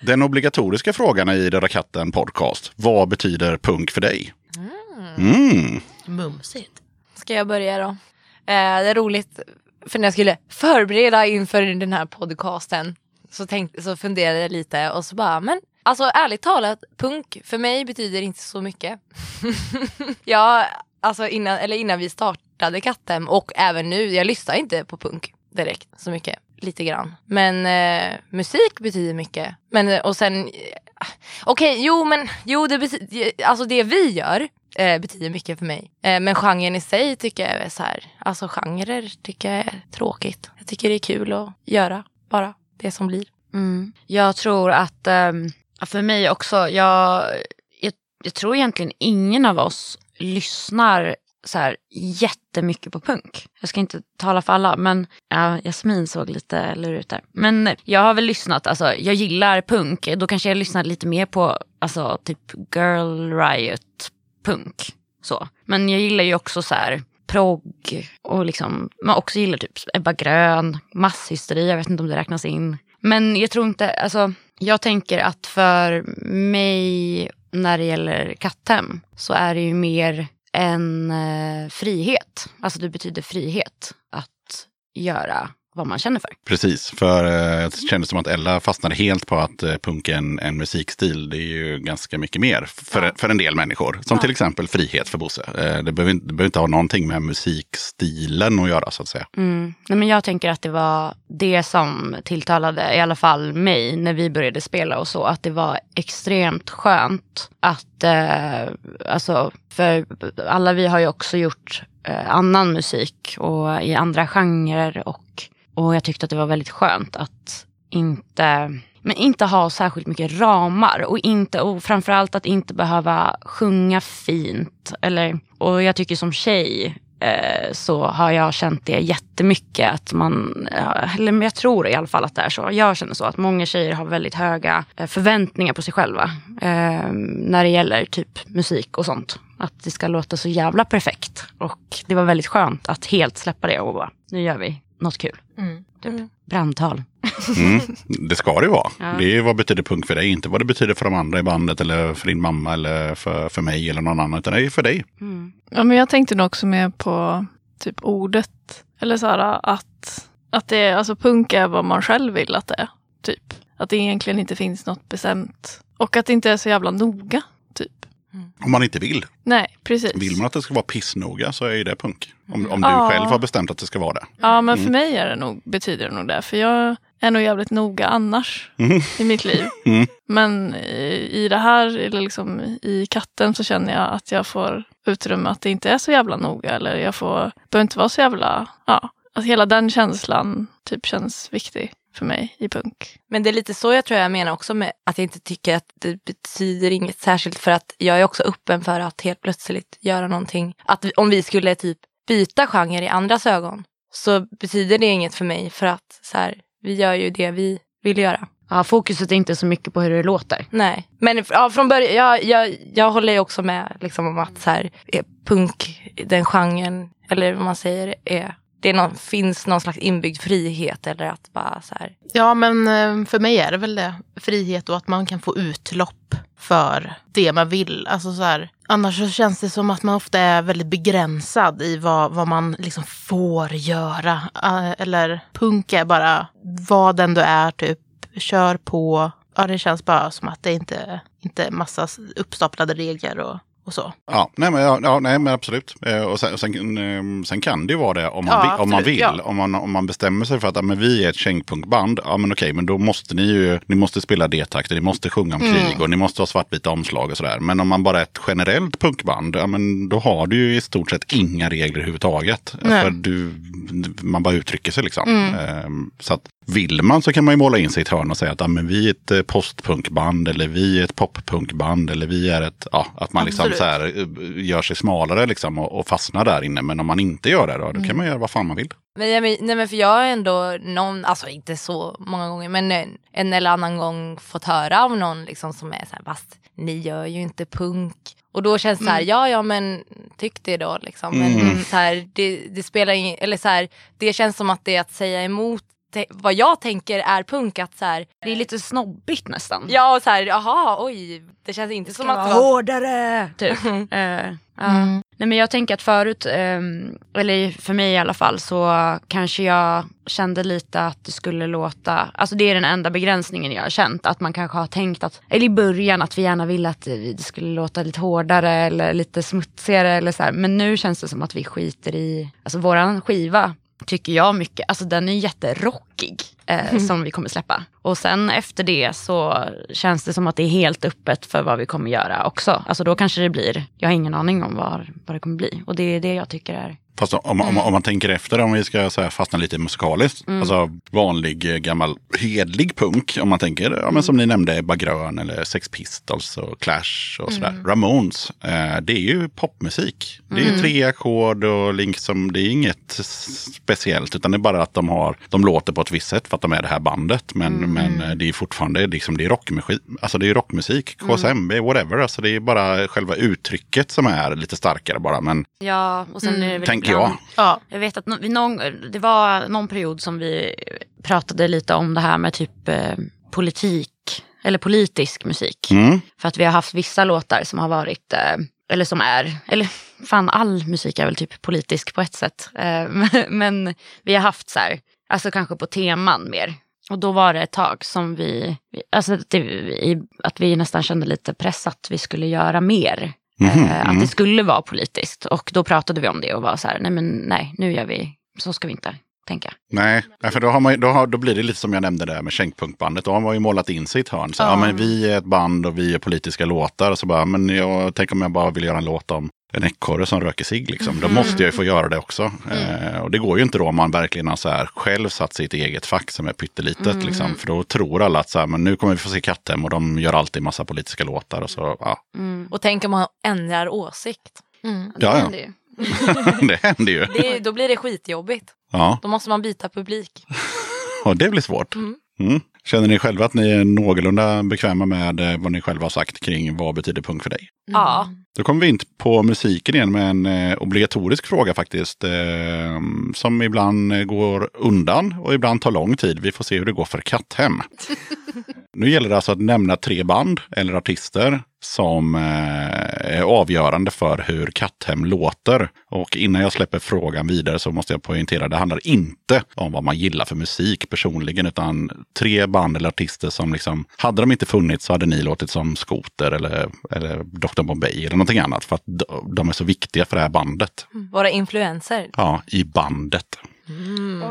[0.09, 2.71] Den obligatoriska frågan i Döda katten podcast.
[2.75, 4.33] Vad betyder punk för dig?
[5.17, 5.81] Mm.
[6.05, 6.71] Mumsigt.
[7.15, 7.89] Ska jag börja då?
[7.89, 7.95] Eh,
[8.45, 9.39] det är roligt,
[9.85, 12.95] för när jag skulle förbereda inför den här podcasten
[13.31, 17.57] så, tänkte, så funderade jag lite och så bara, men alltså ärligt talat, punk för
[17.57, 18.99] mig betyder inte så mycket.
[20.23, 20.65] ja,
[20.99, 25.33] alltså innan, eller innan vi startade Kattem och även nu, jag lyssnar inte på punk
[25.49, 26.39] direkt så mycket.
[26.61, 27.15] Lite grann.
[27.25, 29.55] Men eh, musik betyder mycket.
[29.71, 30.51] Men eh, och sen, eh,
[31.45, 35.91] okej, jo men, jo det betyder, alltså det vi gör eh, betyder mycket för mig.
[36.03, 39.81] Eh, men genren i sig tycker jag är så här, alltså genrer tycker jag är
[39.91, 40.49] tråkigt.
[40.57, 43.25] Jag tycker det är kul att göra bara det som blir.
[43.53, 43.93] Mm.
[44.07, 45.49] Jag tror att ehm,
[45.85, 47.25] för mig också, jag,
[47.81, 51.75] jag, jag tror egentligen ingen av oss lyssnar så här
[52.21, 53.47] jättemycket på punk.
[53.59, 57.21] Jag ska inte tala för alla, men ja, Jasmin såg lite lurig ut där.
[57.31, 61.25] Men jag har väl lyssnat, alltså jag gillar punk, då kanske jag lyssnar lite mer
[61.25, 62.39] på alltså typ
[62.75, 64.11] Girl Riot
[64.45, 64.75] punk.
[65.21, 65.47] Så.
[65.65, 70.13] Men jag gillar ju också så här progg och liksom, man också gillar typ Ebba
[70.13, 72.77] Grön, masshysteri, jag vet inte om det räknas in.
[72.99, 79.33] Men jag tror inte, alltså jag tänker att för mig när det gäller katthem så
[79.33, 80.27] är det ju mer
[80.59, 82.49] en eh, frihet.
[82.59, 86.29] Alltså det betyder frihet att göra vad man känner för.
[86.45, 90.15] Precis, för eh, det kändes som att Ella fastnade helt på att eh, punk är
[90.15, 91.29] en, en musikstil.
[91.29, 93.99] Det är ju ganska mycket mer för, för en del människor.
[94.05, 95.41] Som till exempel frihet för Bosse.
[95.57, 99.07] Eh, det, behöver, inte- det behöver inte ha någonting med musikstilen att göra så att
[99.07, 99.27] säga.
[99.37, 99.73] Mm.
[99.89, 104.13] Nej, men jag tänker att det var det som tilltalade i alla fall mig när
[104.13, 105.23] vi började spela och så.
[105.23, 108.73] Att det var extremt skönt att, eh,
[109.05, 110.05] alltså, för
[110.47, 115.23] alla vi har ju också gjort eh, annan musik och i andra genrer och,
[115.79, 120.39] och jag tyckte att det var väldigt skönt att inte men inte ha särskilt mycket
[120.39, 124.93] ramar och, inte, och framförallt att inte behöva sjunga fint.
[125.01, 129.93] Eller, och jag tycker som tjej eh, så har jag känt det jättemycket.
[129.93, 132.69] Att man, eh, eller jag tror i alla fall att det är så.
[132.71, 136.31] Jag känner så att många tjejer har väldigt höga eh, förväntningar på sig själva.
[136.61, 139.39] Eh, när det gäller typ musik och sånt.
[139.57, 141.45] Att det ska låta så jävla perfekt.
[141.57, 145.17] Och det var väldigt skönt att helt släppa det och bara, nu gör vi något
[145.17, 145.39] kul.
[146.01, 146.13] Typ.
[146.45, 147.03] Brandtal.
[147.57, 147.81] Mm.
[148.29, 148.91] Det ska det ju vara.
[148.99, 149.15] Ja.
[149.19, 151.43] Det är vad betyder punk för dig, inte vad det betyder för de andra i
[151.43, 154.39] bandet eller för din mamma eller för, för mig eller någon annan.
[154.39, 155.05] Utan det är för dig.
[155.69, 157.45] Ja, men jag tänkte nog också mer på
[157.79, 158.83] typ ordet.
[158.99, 162.67] Eller så här att, att det är, alltså punk är vad man själv vill att
[162.67, 162.89] det är.
[163.21, 163.53] Typ.
[163.77, 165.81] Att det egentligen inte finns något bestämt.
[165.97, 167.41] Och att det inte är så jävla noga.
[167.73, 168.05] Typ.
[168.63, 169.25] Om man inte vill.
[169.43, 170.11] Nej, precis.
[170.15, 172.33] Vill man att det ska vara pissnoga så är ju det punk.
[172.53, 173.09] Om, om du Ja.
[173.09, 174.25] själv har bestämt att det ska vara det.
[174.41, 174.91] Ja, men för Mm.
[174.91, 176.41] mig är det nog, betyder det nog det.
[176.41, 179.01] För jag är nog jävligt noga annars Mm.
[179.19, 179.65] i mitt liv.
[179.85, 180.07] Mm.
[180.27, 184.83] Men i, i det här, eller liksom i katten, så känner jag att jag får
[185.07, 186.69] utrymme att det inte är så jävla noga.
[186.71, 189.09] Eller jag får, behöver inte vara så jävla, ja.
[189.33, 193.19] Att hela den känslan typ känns viktig för mig i punk.
[193.29, 195.75] Men det är lite så jag tror jag menar också med att jag inte tycker
[195.75, 199.97] att det betyder inget särskilt för att jag är också öppen för att helt plötsligt
[200.01, 200.75] göra någonting.
[200.85, 205.45] Att om vi skulle typ byta genre i andras ögon så betyder det inget för
[205.45, 208.47] mig för att så här, vi gör ju det vi vill göra.
[208.69, 210.65] Ja, fokuset är inte så mycket på hur det låter.
[210.69, 214.57] Nej, men ja, från början, jag, jag, jag håller ju också med liksom, om att
[214.57, 219.81] så här, är punk, den genren, eller vad man säger, är, det någon, finns någon
[219.81, 223.77] slags inbyggd frihet eller att bara så här, Ja, men eh, för mig är det
[223.77, 224.13] väl det.
[224.35, 228.07] Frihet och att man kan få utlopp för det man vill.
[228.07, 231.97] Alltså så här, annars så känns det som att man ofta är väldigt begränsad i
[231.97, 234.41] vad, vad man liksom får göra.
[234.63, 236.47] Eh, eller punk är bara
[236.89, 237.99] vad den du är, typ.
[238.35, 239.31] Kör på.
[239.55, 243.93] Ja, det känns bara som att det inte inte är massa uppstaplade regler och, och
[243.93, 244.13] så.
[244.31, 245.95] Ja, nej men, ja, nej, men absolut.
[246.05, 248.89] Eh, och sen, sen, eh, sen kan det ju vara det om man, Ja, om
[248.89, 249.19] man vill.
[249.19, 249.41] ja.
[249.43, 252.19] Om, man, om man bestämmer sig för att ja, men vi är ett kängpunkband.
[252.25, 255.55] Ja men okej, men då måste ni ju ni måste spela D-takter, ni måste sjunga
[255.55, 255.73] om Mm.
[255.75, 257.59] krig och ni måste ha svartvita omslag och sådär.
[257.59, 260.81] Men om man bara är ett generellt punkband, ja men då har du ju i
[260.81, 262.75] stort sett inga regler överhuvudtaget.
[262.81, 263.03] Nej.
[263.03, 263.53] För du,
[264.21, 265.29] man bara uttrycker sig liksom.
[265.29, 265.53] Mm.
[265.55, 265.89] Eh,
[266.19, 266.41] så att
[266.73, 268.59] vill man så kan man ju måla in sig i ett hörn och säga att
[268.61, 272.61] ja, men vi är ett eh, postpunkband eller vi är ett poppunkband eller vi är
[272.61, 273.77] ett, ja, att man liksom Absolut.
[273.77, 274.05] så här,
[274.57, 276.81] eh, gör sig smalare liksom och, och fastnar där inne.
[276.81, 278.03] Men om man inte gör det då, då Mm.
[278.07, 278.89] kan man göra vad fan man vill.
[279.17, 282.91] Men, jag nej, men för jag har ändå någon, alltså inte så många gånger, men
[282.91, 286.55] en, en eller annan gång fått höra av någon liksom som är så här, fast
[286.77, 288.15] ni gör ju inte punk.
[288.51, 289.29] Och då känns det så här, Mm.
[289.29, 290.03] ja ja men
[290.37, 291.39] tyck det då liksom.
[291.39, 291.83] Men Mm.
[291.83, 293.87] så här, det, det spelar ingen, eller så här,
[294.17, 295.83] det känns som att det är att säga emot
[296.29, 297.79] vad jag tänker är punk.
[297.79, 299.85] Att så här, Det är lite snobbigt nästan.
[299.89, 301.43] ja och så här, jaha oj.
[301.65, 302.61] Det känns inte som att det var...
[302.61, 303.49] hårdare!
[303.57, 303.77] Typ.
[304.11, 304.85] Eh, ja.
[304.85, 305.21] Mm.
[305.37, 308.89] Nej, men jag tänker att förut, ehm, eller för mig i alla fall, så
[309.27, 313.83] kanske jag kände lite att det skulle låta, alltså det är den enda begränsningen jag
[313.83, 316.89] har känt, att man kanske har tänkt att, eller i början att vi gärna ville
[316.89, 320.51] att det skulle låta lite hårdare eller lite smutsigare eller så här.
[320.51, 323.75] Men nu känns det som att vi skiter i, alltså våran skiva
[324.05, 327.83] tycker jag mycket, alltså den är jätterockig eh, som vi kommer släppa.
[328.01, 331.77] Och sen efter det så känns det som att det är helt öppet för vad
[331.77, 332.83] vi kommer göra också.
[332.87, 335.83] Alltså då kanske det blir, jag har ingen aning om vad, vad det kommer bli.
[335.87, 338.71] Och det är det jag tycker är Fast om, om, om man tänker efter, om
[338.71, 340.47] vi ska så här, fastna lite musikaliskt.
[340.47, 340.59] Mm.
[340.59, 343.37] Alltså vanlig eh, gammal hedlig punk.
[343.41, 347.39] Om man tänker, ja, men som ni nämnde, Ebba Grön eller Sex Pistols och Clash
[347.39, 347.69] och sådär.
[347.69, 347.85] Mm.
[347.87, 348.51] Ramones.
[348.63, 350.39] Eh, det är ju popmusik.
[350.49, 350.79] Det är Mm.
[350.79, 353.19] tre ackord och liksom, det är inget
[353.75, 354.35] speciellt.
[354.35, 356.61] Utan det är bara att de, har, de låter på ett visst sätt för att
[356.61, 357.55] de är det här bandet.
[357.55, 357.93] Men, Mm.
[357.93, 360.01] men eh, det är fortfarande liksom, det är rockmusik.
[360.21, 361.35] Alltså det är rockmusik, Mm.
[361.35, 362.17] KSMB, whatever.
[362.17, 365.41] Alltså det är bara själva uttrycket som är lite starkare bara.
[365.41, 366.69] Men Ja, och sen Mm.
[366.69, 367.81] är det väl Tänker ibland, Ja.
[367.89, 368.77] Jag vet att någon,
[369.11, 370.75] det var någon period som vi
[371.23, 373.15] pratade lite om det här med typ eh,
[373.51, 375.91] politik, eller politisk musik.
[375.91, 376.21] mm.
[376.41, 378.57] För att vi har haft vissa låtar som har varit, eh,
[378.89, 379.87] eller som är, eller
[380.25, 382.69] fan all musik är väl typ politisk på ett sätt.
[382.75, 383.07] Eh,
[383.49, 384.99] men vi har haft så här,
[385.29, 386.73] alltså kanske på teman mer.
[387.09, 388.77] Och då var det ett tag som vi,
[389.11, 393.33] alltså att, det, att vi nästan kände lite press att vi skulle göra mer.
[393.59, 393.89] Mm.
[394.07, 395.45] Att det skulle vara politiskt.
[395.45, 398.05] Och då pratade vi om det och var så här, nej men nej, nu gör
[398.05, 399.15] vi, så ska vi inte
[399.47, 399.73] tänka.
[399.91, 402.41] Nej, för då, har man, då, har, då blir det lite som jag nämnde där
[402.41, 403.25] med Kängpunkbandet.
[403.25, 404.53] Då har man ju målat in sig i ett hörn.
[404.53, 404.69] Så, ja.
[404.69, 404.75] Ja.
[404.75, 407.11] men vi är ett band och vi är politiska låtar.
[407.11, 409.83] Och så bara, men jag tänker om jag bara vill göra en låt om en
[409.83, 411.19] ekorre som röker sig liksom.
[411.19, 411.35] Då Mm.
[411.35, 412.51] måste jag ju få göra det också.
[412.71, 415.53] Eh, och det går ju inte då om man verkligen har så här själv satt
[415.53, 417.07] sig i ett eget fack som är pyttelitet.
[417.07, 417.25] Mm.
[417.27, 417.55] Liksom.
[417.55, 419.89] För då tror alla att så här, men nu kommer vi få se Katthem och
[419.89, 421.61] de gör alltid massa politiska låtar.
[421.61, 422.19] Och så, ja.
[422.69, 424.59] Och tänk om man ändrar åsikt.
[424.83, 425.11] Mm.
[425.19, 425.49] Ja, ja.
[425.51, 425.65] Det är
[426.61, 427.25] ju- det händer ju.
[427.25, 428.65] Det, då blir det skitjobbigt.
[428.91, 430.45] Ja, Då måste man byta publik.
[431.25, 431.95] och det blir svårt.
[431.95, 432.15] Mm.
[432.39, 432.61] Mm.
[432.85, 436.39] Känner ni själva att ni är någorlunda bekväma med eh, vad ni själva har sagt
[436.39, 437.69] kring vad betyder punk för dig?
[437.91, 438.29] Ja.
[438.57, 442.23] Då kommer vi in på musiken igen med en eh, obligatorisk fråga faktiskt.
[442.23, 442.99] Eh,
[443.35, 446.39] som ibland eh, går undan och ibland tar lång tid.
[446.39, 447.81] Vi får se hur det går för Katthem.
[448.93, 452.41] nu gäller det alltså att nämna tre band eller artister som eh,
[453.37, 455.89] är avgörande för hur Katthem låter.
[456.11, 460.03] Och innan jag släpper frågan vidare så måste jag poängtera det handlar inte om vad
[460.03, 464.65] man gillar för musik personligen utan tre band eller artister som liksom, hade de inte
[464.65, 467.83] funnits så hade ni låtit som Skoter eller, eller Dr.
[467.83, 469.03] Bombay eller någonting annat för att
[469.55, 471.05] de- är så viktiga för det här bandet.
[471.31, 472.29] Våra influenser.
[472.37, 473.45] Ja, i bandet.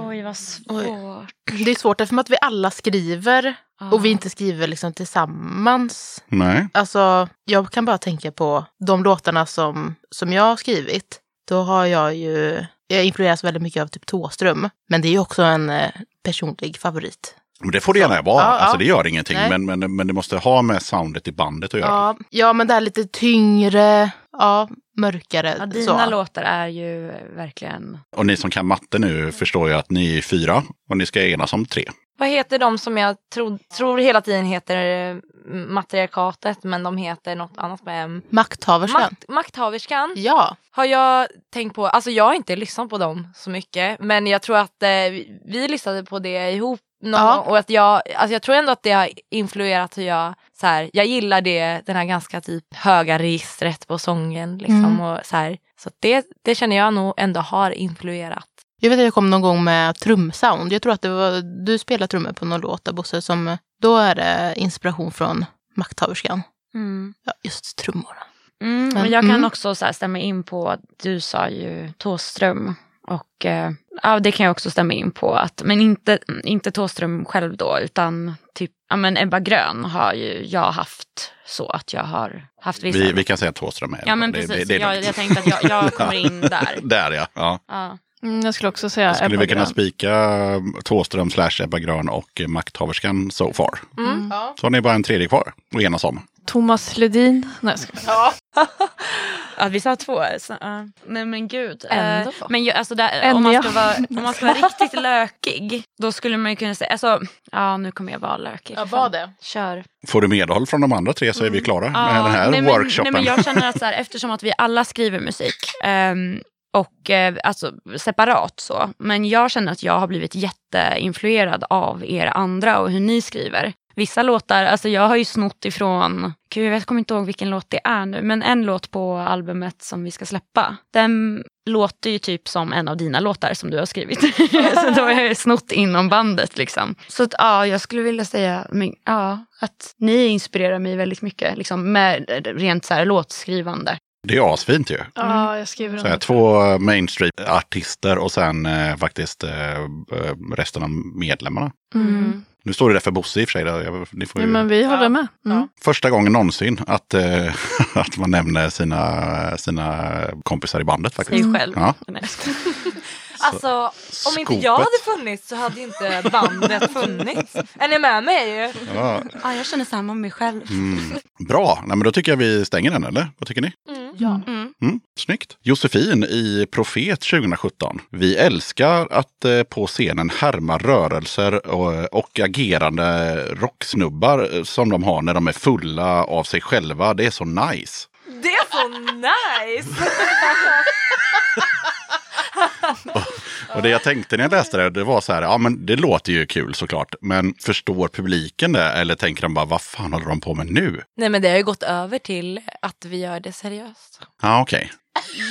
[0.06, 1.28] Oj, vad svårt.
[1.64, 3.90] Det är svårt eftersom att vi alla skriver Ja.
[3.92, 6.22] och vi inte skriver liksom tillsammans.
[6.28, 6.68] Nej.
[6.72, 11.20] Alltså, jag kan bara tänka på de låtarna som, som jag har skrivit.
[11.48, 14.68] Då har jag ju, jag influeras väldigt mycket av typ Tåström.
[14.88, 15.90] Men det är ju också en eh,
[16.24, 17.34] personlig favorit.
[17.60, 18.42] Men det får det gärna vara.
[18.42, 18.58] Ja, ja.
[18.58, 19.36] Alltså det gör ingenting.
[19.36, 19.58] Nej.
[19.58, 21.90] Men, men, men det måste ha med soundet i bandet att göra.
[21.90, 25.54] Ja, ja, men det här lite tyngre, ja, mörkare.
[25.58, 26.10] Ja, dina så.
[26.10, 27.98] låtar är ju verkligen...
[28.16, 31.22] Och ni som kan matte nu förstår ju att ni är fyra och ni ska
[31.26, 31.84] enas om tre.
[32.18, 35.16] Vad heter de som jag tro, tror hela tiden heter eh,
[35.52, 38.22] matriarkatet men de heter något annat med M?
[38.30, 39.00] Makthaverskan.
[39.02, 40.56] Makt, makthaverskan Ja.
[40.70, 41.86] har jag tänkt på.
[41.86, 45.40] Alltså jag har inte lyssnat på dem så mycket men jag tror att eh, vi-
[45.46, 47.38] vi lyssnade på det ihop någon Ja.
[47.40, 50.90] och att jag, alltså jag tror ändå att det har influerat hur jag, så här,
[50.92, 55.00] jag gillar det, den här ganska typ höga registret på sången liksom Mm.
[55.00, 55.58] och så här.
[55.80, 58.46] Så det, det känner jag nog ändå har influerat.
[58.80, 60.72] Jag vet att jag kom någon gång med trumsound.
[60.72, 63.96] Jag tror att det var, du spelade trummor på någon låt där Bosse, som, då
[63.96, 65.44] är det inspiration från
[65.76, 66.42] Makthaverskan.
[66.74, 67.14] Mm.
[67.24, 68.16] Ja, just trummor.
[68.62, 69.44] Mm, Men- jag kan mm.
[69.44, 72.74] också så här stämma in på att du sa ju Tåström.
[73.08, 73.70] Och eh,
[74.02, 75.34] ja, det kan jag också stämma in på.
[75.34, 80.44] Att, men inte, inte Tåström själv då, utan typ ja, men Ebba Grön har ju
[80.46, 82.98] jag haft så att jag har haft vissa.
[82.98, 85.04] Vi, vi kan säga att Thåström är Ja men det, precis, det, det är jag,
[85.04, 86.78] jag tänkte att jag, jag kommer in där.
[86.82, 87.26] Där ja.
[87.34, 87.58] ja.
[87.68, 87.98] Ja.
[88.22, 89.66] Mm, jag skulle också säga Skulle Ebba vi kunna Grön.
[89.66, 90.38] spika
[90.84, 93.78] Thåström slash Ebba Grön och Makthaverskan so far.
[93.98, 94.28] Mm.
[94.30, 94.54] Ja.
[94.60, 96.20] Så har ni bara en tredje kvar att enas om.
[96.44, 97.50] Thomas Ledin.
[97.60, 97.92] Nej, jag ska...
[98.06, 98.32] ja.
[99.58, 100.22] Att vi sa två.
[100.38, 100.84] Så, uh.
[101.06, 101.84] Nej men gud.
[101.90, 102.30] Ändå.
[102.30, 105.82] Eh, men ju, alltså där, om, man ska vara, om man ska vara riktigt lökig.
[105.98, 106.90] Då skulle man ju kunna säga.
[106.90, 107.20] Alltså,
[107.52, 108.74] ja nu kommer jag vara lökig.
[108.78, 109.30] Ja, var det.
[109.40, 109.84] Kör.
[110.06, 112.62] Får du medhåll från de andra tre så är vi klara med den här nej,
[112.62, 113.12] men, workshopen.
[113.12, 116.40] Nej, men jag känner att så här, eftersom att vi alla skriver musik ehm,
[116.72, 118.90] och eh, alltså separat så.
[118.98, 123.72] Men jag känner att jag har blivit jätteinfluerad av er andra och hur ni skriver.
[123.98, 127.50] Vissa låtar, alltså jag har ju snott ifrån, gud jag vet, kommer inte ihåg vilken
[127.50, 130.76] låt det är nu, men en låt på albumet som vi ska släppa.
[130.92, 134.20] Den låter ju typ som en av dina låtar som du har skrivit.
[134.74, 136.94] så då har jag ju snott inom bandet liksom.
[137.08, 141.58] Så att, ja, jag skulle vilja säga men, ja, att ni inspirerar mig väldigt mycket
[141.58, 143.98] liksom, med rent så här, låtskrivande.
[144.28, 144.98] Det är asfint ju.
[145.14, 146.26] Ja, jag skriver Så här, under.
[146.26, 151.72] två mainstream-artister och sen eh, faktiskt eh, eh, resten av medlemmarna.
[151.94, 152.44] Mm.
[152.62, 153.64] Nu står det där för Bosse i och för sig.
[153.64, 153.70] Då.
[153.70, 154.52] Jag, ni får Ja, ju...
[154.52, 155.26] men vi håller med.
[155.46, 155.68] Mm.
[155.80, 157.54] Första gången någonsin att, eh,
[157.94, 161.44] att man nämner sina, sina kompisar i bandet faktiskt.
[161.44, 161.72] Sig själv.
[161.76, 161.94] Ja.
[163.40, 163.92] Alltså
[164.26, 167.56] om inte jag hade funnits så hade inte bandet funnits.
[167.78, 168.74] Är ni med mig?
[168.94, 169.22] Ja.
[169.42, 170.62] Ja, jag känner samma om mig själv.
[170.70, 171.18] Mm.
[171.48, 173.28] Bra, Nej, men då tycker jag vi stänger den eller?
[173.38, 173.72] Vad tycker ni?
[174.16, 174.40] Ja.
[174.46, 174.72] Mm.
[174.82, 175.56] Mm, snyggt.
[175.62, 178.00] Josefin i Profet 2017.
[178.10, 185.02] Vi älskar att eh, på scenen härma rörelser och, och agerande rocksnubbar eh, som de
[185.02, 187.14] har när de är fulla av sig själva.
[187.14, 188.06] Det är så nice.
[188.42, 190.04] Det är så nice!
[193.74, 195.96] Och det jag tänkte när jag läste det, det var så här, ja men det
[195.96, 197.14] låter ju kul såklart.
[197.20, 198.84] Men förstår publiken det?
[198.84, 201.02] Eller tänker de bara, vad fan håller de på med nu?
[201.16, 204.20] Nej men det har ju gått över till att vi gör det seriöst.
[204.42, 204.92] Ja, okej.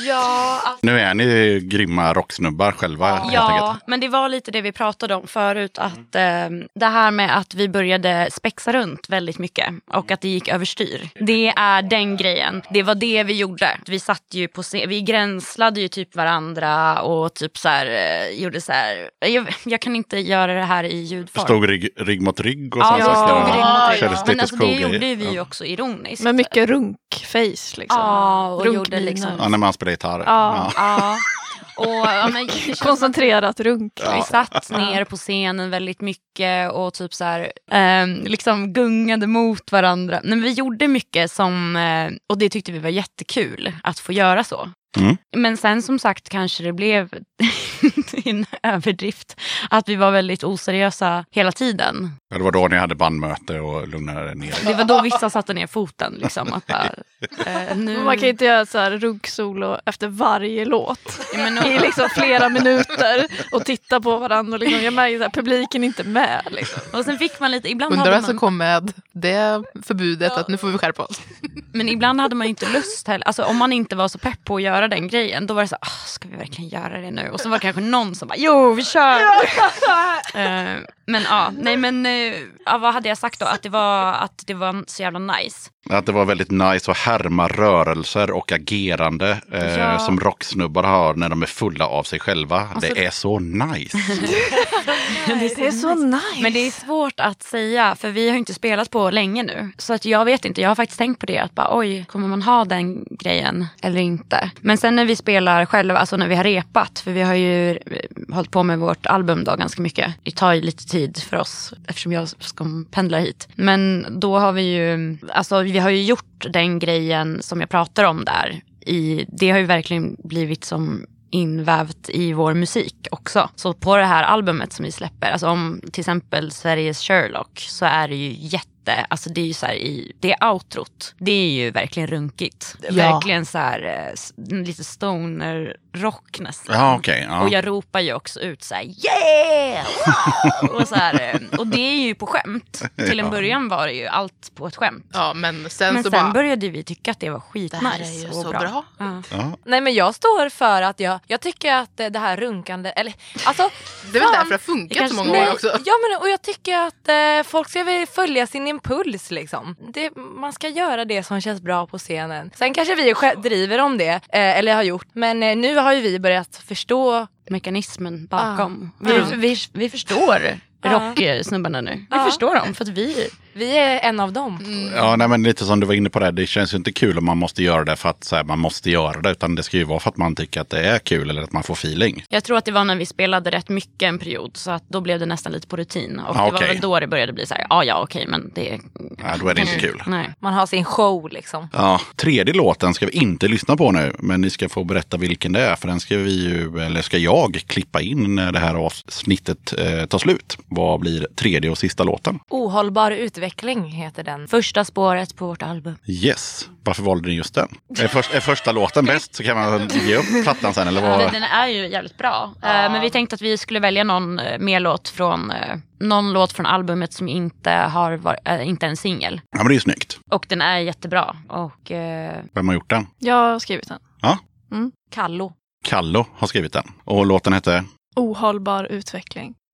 [0.08, 5.16] Ja, Nu är ni grymma rocksnubbar själva Ja, men det var lite det vi pratade
[5.16, 5.78] om förut.
[5.78, 10.28] Att eh, Det här med att vi började spexa runt väldigt mycket och att det
[10.30, 11.10] gick överstyr.
[11.20, 12.62] Det är den grejen.
[12.70, 13.78] Det var det vi gjorde.
[13.88, 18.42] Vi satt ju på scen- vi gränslade ju typ varandra och typ så här, eh,
[18.42, 19.10] gjorde så här.
[19.26, 21.44] Jag, jag kan inte göra det här i ljudform.
[21.46, 23.28] Stod rygg, rygg mot rygg och Ja, sådana vi saker.
[23.28, 24.28] stod rygg mot rygg.
[24.28, 25.42] Men alltså, det gjorde vi ju Ja.
[25.42, 26.24] också ironiskt.
[26.24, 28.00] Med mycket runkface liksom.
[28.00, 29.32] Ja, och gjorde liksom...
[29.40, 30.24] Ja, när man spelar gitarr.
[30.26, 30.72] Ja.
[30.76, 31.18] Ja.
[31.78, 33.94] Och, ja, men, Koncentrerat runk.
[34.16, 39.72] Vi satt ner på scenen väldigt mycket och typ så här, ehm, liksom gungade mot
[39.72, 40.20] varandra.
[40.24, 44.44] Men vi gjorde mycket som, eh, och det tyckte vi var jättekul att få göra
[44.44, 44.70] så.
[44.98, 45.18] Mm.
[45.36, 47.10] Men sen som sagt kanske det blev
[48.26, 49.40] en överdrift.
[49.70, 52.12] Att vi var väldigt oseriösa hela tiden.
[52.30, 54.66] Ja, det var då ni hade bandmöte och lugnade ner er.
[54.66, 56.14] Det var då vissa satte ner foten.
[56.14, 56.90] Liksom, att bara,
[57.46, 58.04] eh, nu...
[58.04, 61.20] Man kan inte göra så här runksolo efter varje låt.
[61.34, 64.54] Ja, men- I liksom flera minuter och titta på varandra.
[64.54, 66.42] Och liksom, jag märker att publiken är inte med.
[66.52, 66.82] Liksom.
[67.00, 70.32] Och sen fick man lite, ibland Undrar hade vem som man, kom med det förbudet
[70.32, 71.22] att nu får vi skärpa oss.
[71.74, 73.28] men ibland hade man inte lust heller.
[73.28, 75.68] Alltså om man inte var så pepp på att göra den grejen, då var det
[75.68, 77.30] så här, "Ah, ska vi verkligen göra det nu?
[77.30, 79.20] Och så var det kanske någon som bara, jo vi kör!
[80.34, 82.34] Eh, men ja, nej men eh,
[82.66, 83.46] ja, vad hade jag sagt då?
[83.46, 85.70] Att det var, att det var så jävla nice.
[85.90, 90.00] Att det var väldigt nice att härma rörelser och agerande eh, Ja.
[90.00, 92.68] som rocksnubbar har när de är fulla av sig själva.
[92.74, 93.98] Alltså- det är så nice.
[95.28, 96.42] Det är så nice.
[96.42, 99.72] Men det är svårt att säga för vi har ju inte spelat på länge nu.
[99.78, 102.28] Så att jag vet inte, jag har faktiskt tänkt på det att bara oj, kommer
[102.28, 104.52] man ha den grejen eller inte?
[104.62, 107.72] Men sen när vi spelar själva, alltså när vi har repat, för vi har ju
[107.72, 107.78] eh,
[108.34, 110.14] hållit på med vårt album då ganska mycket.
[110.24, 113.48] Det tar ju lite tid för oss eftersom jag ska pendla hit.
[113.56, 118.04] Men då har vi ju, alltså vi har ju gjort den grejen som jag pratar
[118.04, 118.62] om där.
[118.86, 123.50] I, det har ju verkligen blivit som invävt i vår musik också.
[123.56, 127.86] Så på det här albumet som vi släpper, alltså om till exempel Sveriges Sherlock så
[127.86, 128.77] är det ju jätte
[129.10, 131.14] Alltså det är ju så här i, det är outrot.
[131.18, 132.76] Det är ju verkligen runkigt.
[132.90, 133.12] Ja.
[133.12, 134.10] Verkligen så här
[134.50, 136.76] eh, lite stoner rock nästan.
[136.76, 137.26] Ja, okej.
[137.30, 137.42] ja.
[137.42, 139.86] Och jag ropar ju också ut så här yeah!
[140.62, 140.70] Wow!
[140.76, 142.82] Och, så här, eh, och det är ju på skämt.
[142.96, 143.32] Till en Ja.
[143.32, 145.06] början var det ju allt på ett skämt.
[145.14, 147.86] Ja, men sen Men så sen bara, började vi tycka att det var det skitnice.
[147.86, 148.84] här är ju och så bra.
[149.00, 149.22] Ja.
[149.32, 149.58] Ja.
[149.66, 153.14] Nej men jag står för att jag, jag tycker att eh, det här runkande, eller
[153.46, 153.70] alltså
[154.12, 155.68] Det är väl därför det har funkat så många Nej, år också.
[155.86, 159.76] Ja men och jag tycker att eh, folk ska väl följa sin impuls liksom.
[159.94, 162.52] Det, man ska göra det som känns bra på scenen.
[162.56, 163.14] Sen kanske vi
[163.50, 165.08] driver om det, eh, eller har gjort.
[165.14, 167.28] Men eh, nu har ju vi börjat förstå.
[167.50, 168.92] Mekanismen bakom.
[169.00, 169.12] Ja.
[169.32, 170.40] Vi, vi, vi förstår
[170.82, 171.92] rocksnubbarna nu.
[171.96, 172.26] Vi Ja.
[172.26, 174.60] förstår dem för att vi, Vi är en av dem.
[174.96, 176.32] Ja, nej, men lite som du var inne på det.
[176.32, 178.60] Det känns ju inte kul om man måste göra det för att så här, man
[178.60, 179.32] måste göra det.
[179.32, 181.52] Utan det ska ju vara för att man tycker att det är kul eller att
[181.52, 182.24] man får feeling.
[182.30, 185.02] Jag tror att det var när vi spelade rätt mycket en period så att då
[185.02, 186.20] blev det nästan lite på rutin.
[186.20, 188.52] Och Ah, det var väl då det började bli så här, ja ja okej men
[188.56, 188.80] det...
[189.24, 190.04] Ja, då är det inte kul.
[190.08, 190.30] Nej.
[190.40, 191.68] Man har sin show liksom.
[191.74, 195.52] Ja, tredje låten ska vi inte lyssna på nu, men ni ska få berätta vilken
[195.52, 195.76] det är.
[195.76, 200.06] För den ska vi ju, eller ska jag klippa in när det här avsnittet eh,
[200.06, 200.58] tar slut.
[200.66, 202.40] Vad blir tredje och sista låten?
[202.50, 203.47] Ohållbar utveckling
[203.92, 204.48] heter den.
[204.48, 205.96] Första spåret på vårt album.
[206.06, 206.70] Yes.
[206.84, 207.68] Varför valde ni just den?
[208.00, 211.20] Är, först, är första låten bäst så kan man ge upp plattan sen eller vad?
[211.20, 212.54] Den, den är ju jävligt bra.
[212.64, 216.34] Eh, men vi tänkte att vi skulle välja någon eh, mer låt från eh, någon
[216.34, 219.42] låt från albumet som inte har var, äh, inte är en singel.
[219.52, 220.20] Ja, men det är ju snyggt.
[220.32, 221.36] Och den är jättebra.
[221.50, 223.08] Och eh, Vem har gjort den?
[223.20, 224.00] Jag har skrivit den.
[224.22, 224.38] Ja,
[225.12, 225.54] Kallo.
[225.84, 226.88] Kallo har skrivit den.
[227.04, 227.84] Och låten hette?
[228.16, 229.54] Ohållbar utveckling.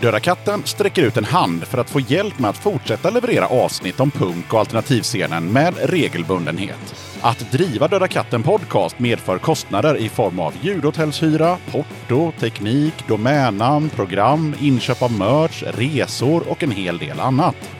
[0.00, 4.00] Döda katten sträcker ut en hand för att få hjälp med att fortsätta leverera avsnitt
[4.00, 6.94] om punk och alternativscenen med regelbundenhet.
[7.20, 14.54] Att driva Döda katten podcast medför kostnader i form av ljudhotellshyra, porto, teknik, domännamn, program,
[14.60, 17.79] inköp av merch, resor och en hel del annat.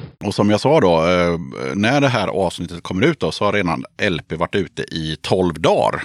[0.23, 1.39] Och som jag sa då, eh,
[1.75, 5.61] när det här avsnittet kommer ut då, så har redan LP varit ute i 12
[5.61, 6.03] dagar.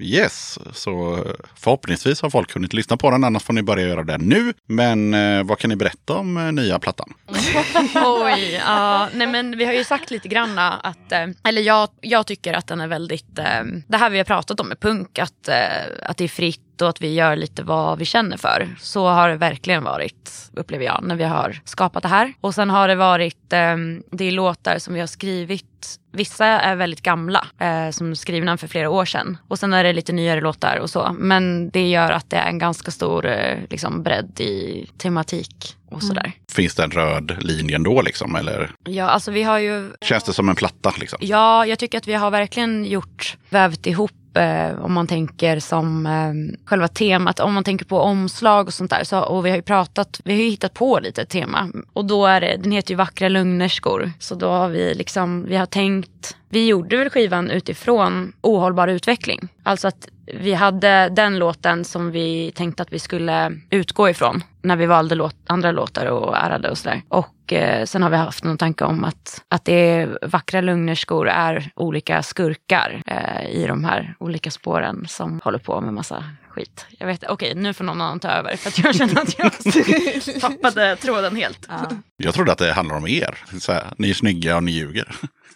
[0.00, 4.02] Yes, så eh, förhoppningsvis har folk hunnit lyssna på den, annars får ni börja göra
[4.02, 4.52] det nu.
[4.68, 7.14] Men eh, vad kan ni berätta om eh, nya plattan?
[7.94, 9.08] Oj, ja.
[9.14, 12.66] Nej men vi har ju sagt lite granna att, eh, eller jag, jag tycker att
[12.66, 15.54] den är väldigt, eh, det här vi har pratat om med punk, att, eh,
[16.02, 18.76] att det är fritt och att vi gör lite vad vi känner för.
[18.80, 22.34] Så har det verkligen varit, upplever jag, när vi har skapat det här.
[22.40, 23.76] Och sen har det varit, eh,
[24.10, 25.64] det är låtar som vi har skrivit
[26.12, 29.36] Vissa är väldigt gamla, eh, som skrivna för flera år sedan.
[29.48, 31.16] Och sen är det lite nyare låtar och så.
[31.18, 36.02] Men det gör att det är en ganska stor eh, liksom bredd i tematik och
[36.02, 36.32] sådär.
[36.52, 38.36] Finns det en röd linje ändå liksom?
[38.36, 41.18] Eller Ja, alltså vi har ju känns det som en platta liksom?
[41.22, 46.06] Ja, jag tycker att vi har verkligen gjort, vävt ihop eh, om man tänker som
[46.06, 49.04] eh, själva temat, om man tänker på omslag och sånt där.
[49.04, 51.70] Så, och vi har ju pratat, vi har ju hittat på lite tema.
[51.92, 54.12] Och då är det, den heter ju Vackra lögnerskor.
[54.18, 56.10] Så då har vi liksom, vi har tänkt,
[56.48, 59.48] vi gjorde väl skivan utifrån ohållbar utveckling.
[59.62, 64.76] Alltså att vi hade den låten som vi tänkte att vi skulle utgå ifrån när
[64.76, 67.02] vi valde låt, andra låtar och ärade och sådär.
[67.08, 71.28] Och eh, sen har vi haft någon tanke om att, att det är vackra lögnerskor
[71.28, 76.86] är olika skurkar eh, i de här olika spåren som håller på med massa skit.
[76.98, 79.52] Jag vet, okej nu får någon annan ta över för att jag känner att jag
[80.40, 81.68] tappade tråden helt.
[82.16, 83.38] Jag trodde att det handlar om er.
[83.60, 85.08] Så här, ni är snygga och ni ljuger.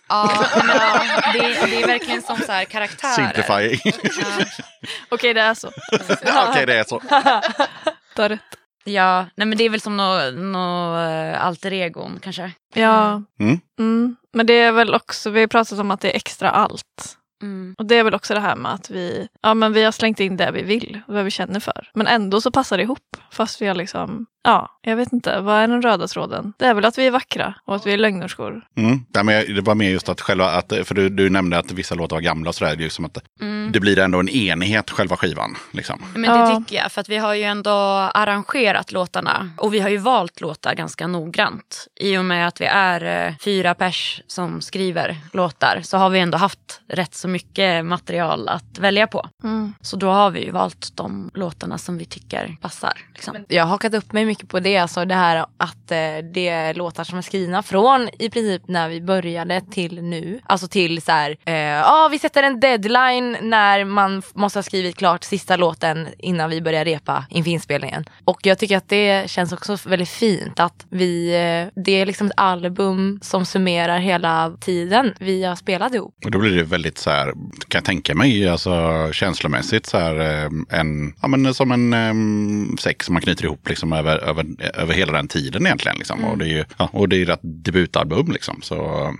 [0.08, 3.12] Ja, men, ja det, det är verkligen som så här karaktärer.
[3.12, 3.80] Simplifying.
[5.08, 5.68] Okej, det är så.
[6.48, 7.00] Okej, det är så.
[8.16, 8.40] Du har rätt.
[8.84, 12.52] Ja, nej men det är väl som något nå eh, alter egon kanske.
[12.74, 13.22] Ja.
[13.40, 13.60] Mm.
[13.78, 14.16] Mm.
[14.32, 17.16] Men det är väl också, vi har pratat om att det är extra allt.
[17.42, 17.74] Mm.
[17.78, 20.20] Och det är väl också det här med att vi, ja, men vi har slängt
[20.20, 21.90] in det vi vill, vad vi känner för.
[21.94, 23.16] Men ändå så passar det ihop.
[23.32, 26.52] Fast vi har liksom, ja, jag vet inte, vad är den röda tråden?
[26.58, 28.62] Det är väl att vi är vackra och att vi är lögnerskor.
[28.76, 29.00] Mm.
[29.12, 31.94] Ja, men det var mer just att själva, att, för du, du nämnde att vissa
[31.94, 32.76] låtar var gamla och sådär.
[32.76, 33.72] Det, är liksom att Mm.
[33.72, 35.56] det blir ändå en enighet själva skivan.
[35.72, 36.02] Liksom.
[36.14, 37.70] Men det tycker jag, för att vi har ju ändå
[38.14, 41.86] arrangerat låtarna och vi har ju valt låtar ganska noggrant.
[42.00, 46.18] I och med att vi är eh, fyra pers som skriver låtar så har vi
[46.20, 49.28] ändå haft rätt så mycket material att välja på.
[49.44, 49.72] Mm.
[49.80, 52.92] Så då har vi ju valt de låtarna som vi tycker passar.
[53.14, 53.36] Liksom.
[53.48, 56.74] Jag har hakat upp mig mycket på det, alltså det här att eh, det är
[56.74, 60.40] låtar som är skrivna från i princip när vi började till nu.
[60.44, 64.96] Alltså till så här, eh, ja vi sätter en deadline när man måste ha skrivit
[64.96, 68.04] klart sista låten innan vi börjar repa inför inspelningen.
[68.24, 72.26] Och jag tycker att det känns också väldigt fint att vi, eh, det är liksom
[72.26, 76.14] ett album som summerar hela tiden vi har spelat ihop.
[76.24, 77.32] Och då blir det väldigt så här,
[77.68, 82.76] kan jag tänka mig, alltså känslomässigt så här eh, en, ja men som en um,
[82.80, 86.24] sex som man knyter ihop liksom över, över, över hela den tiden egentligen liksom.
[86.24, 88.62] Och det är ju, ja, och det är ett debutalbum liksom.
[88.62, 88.76] Så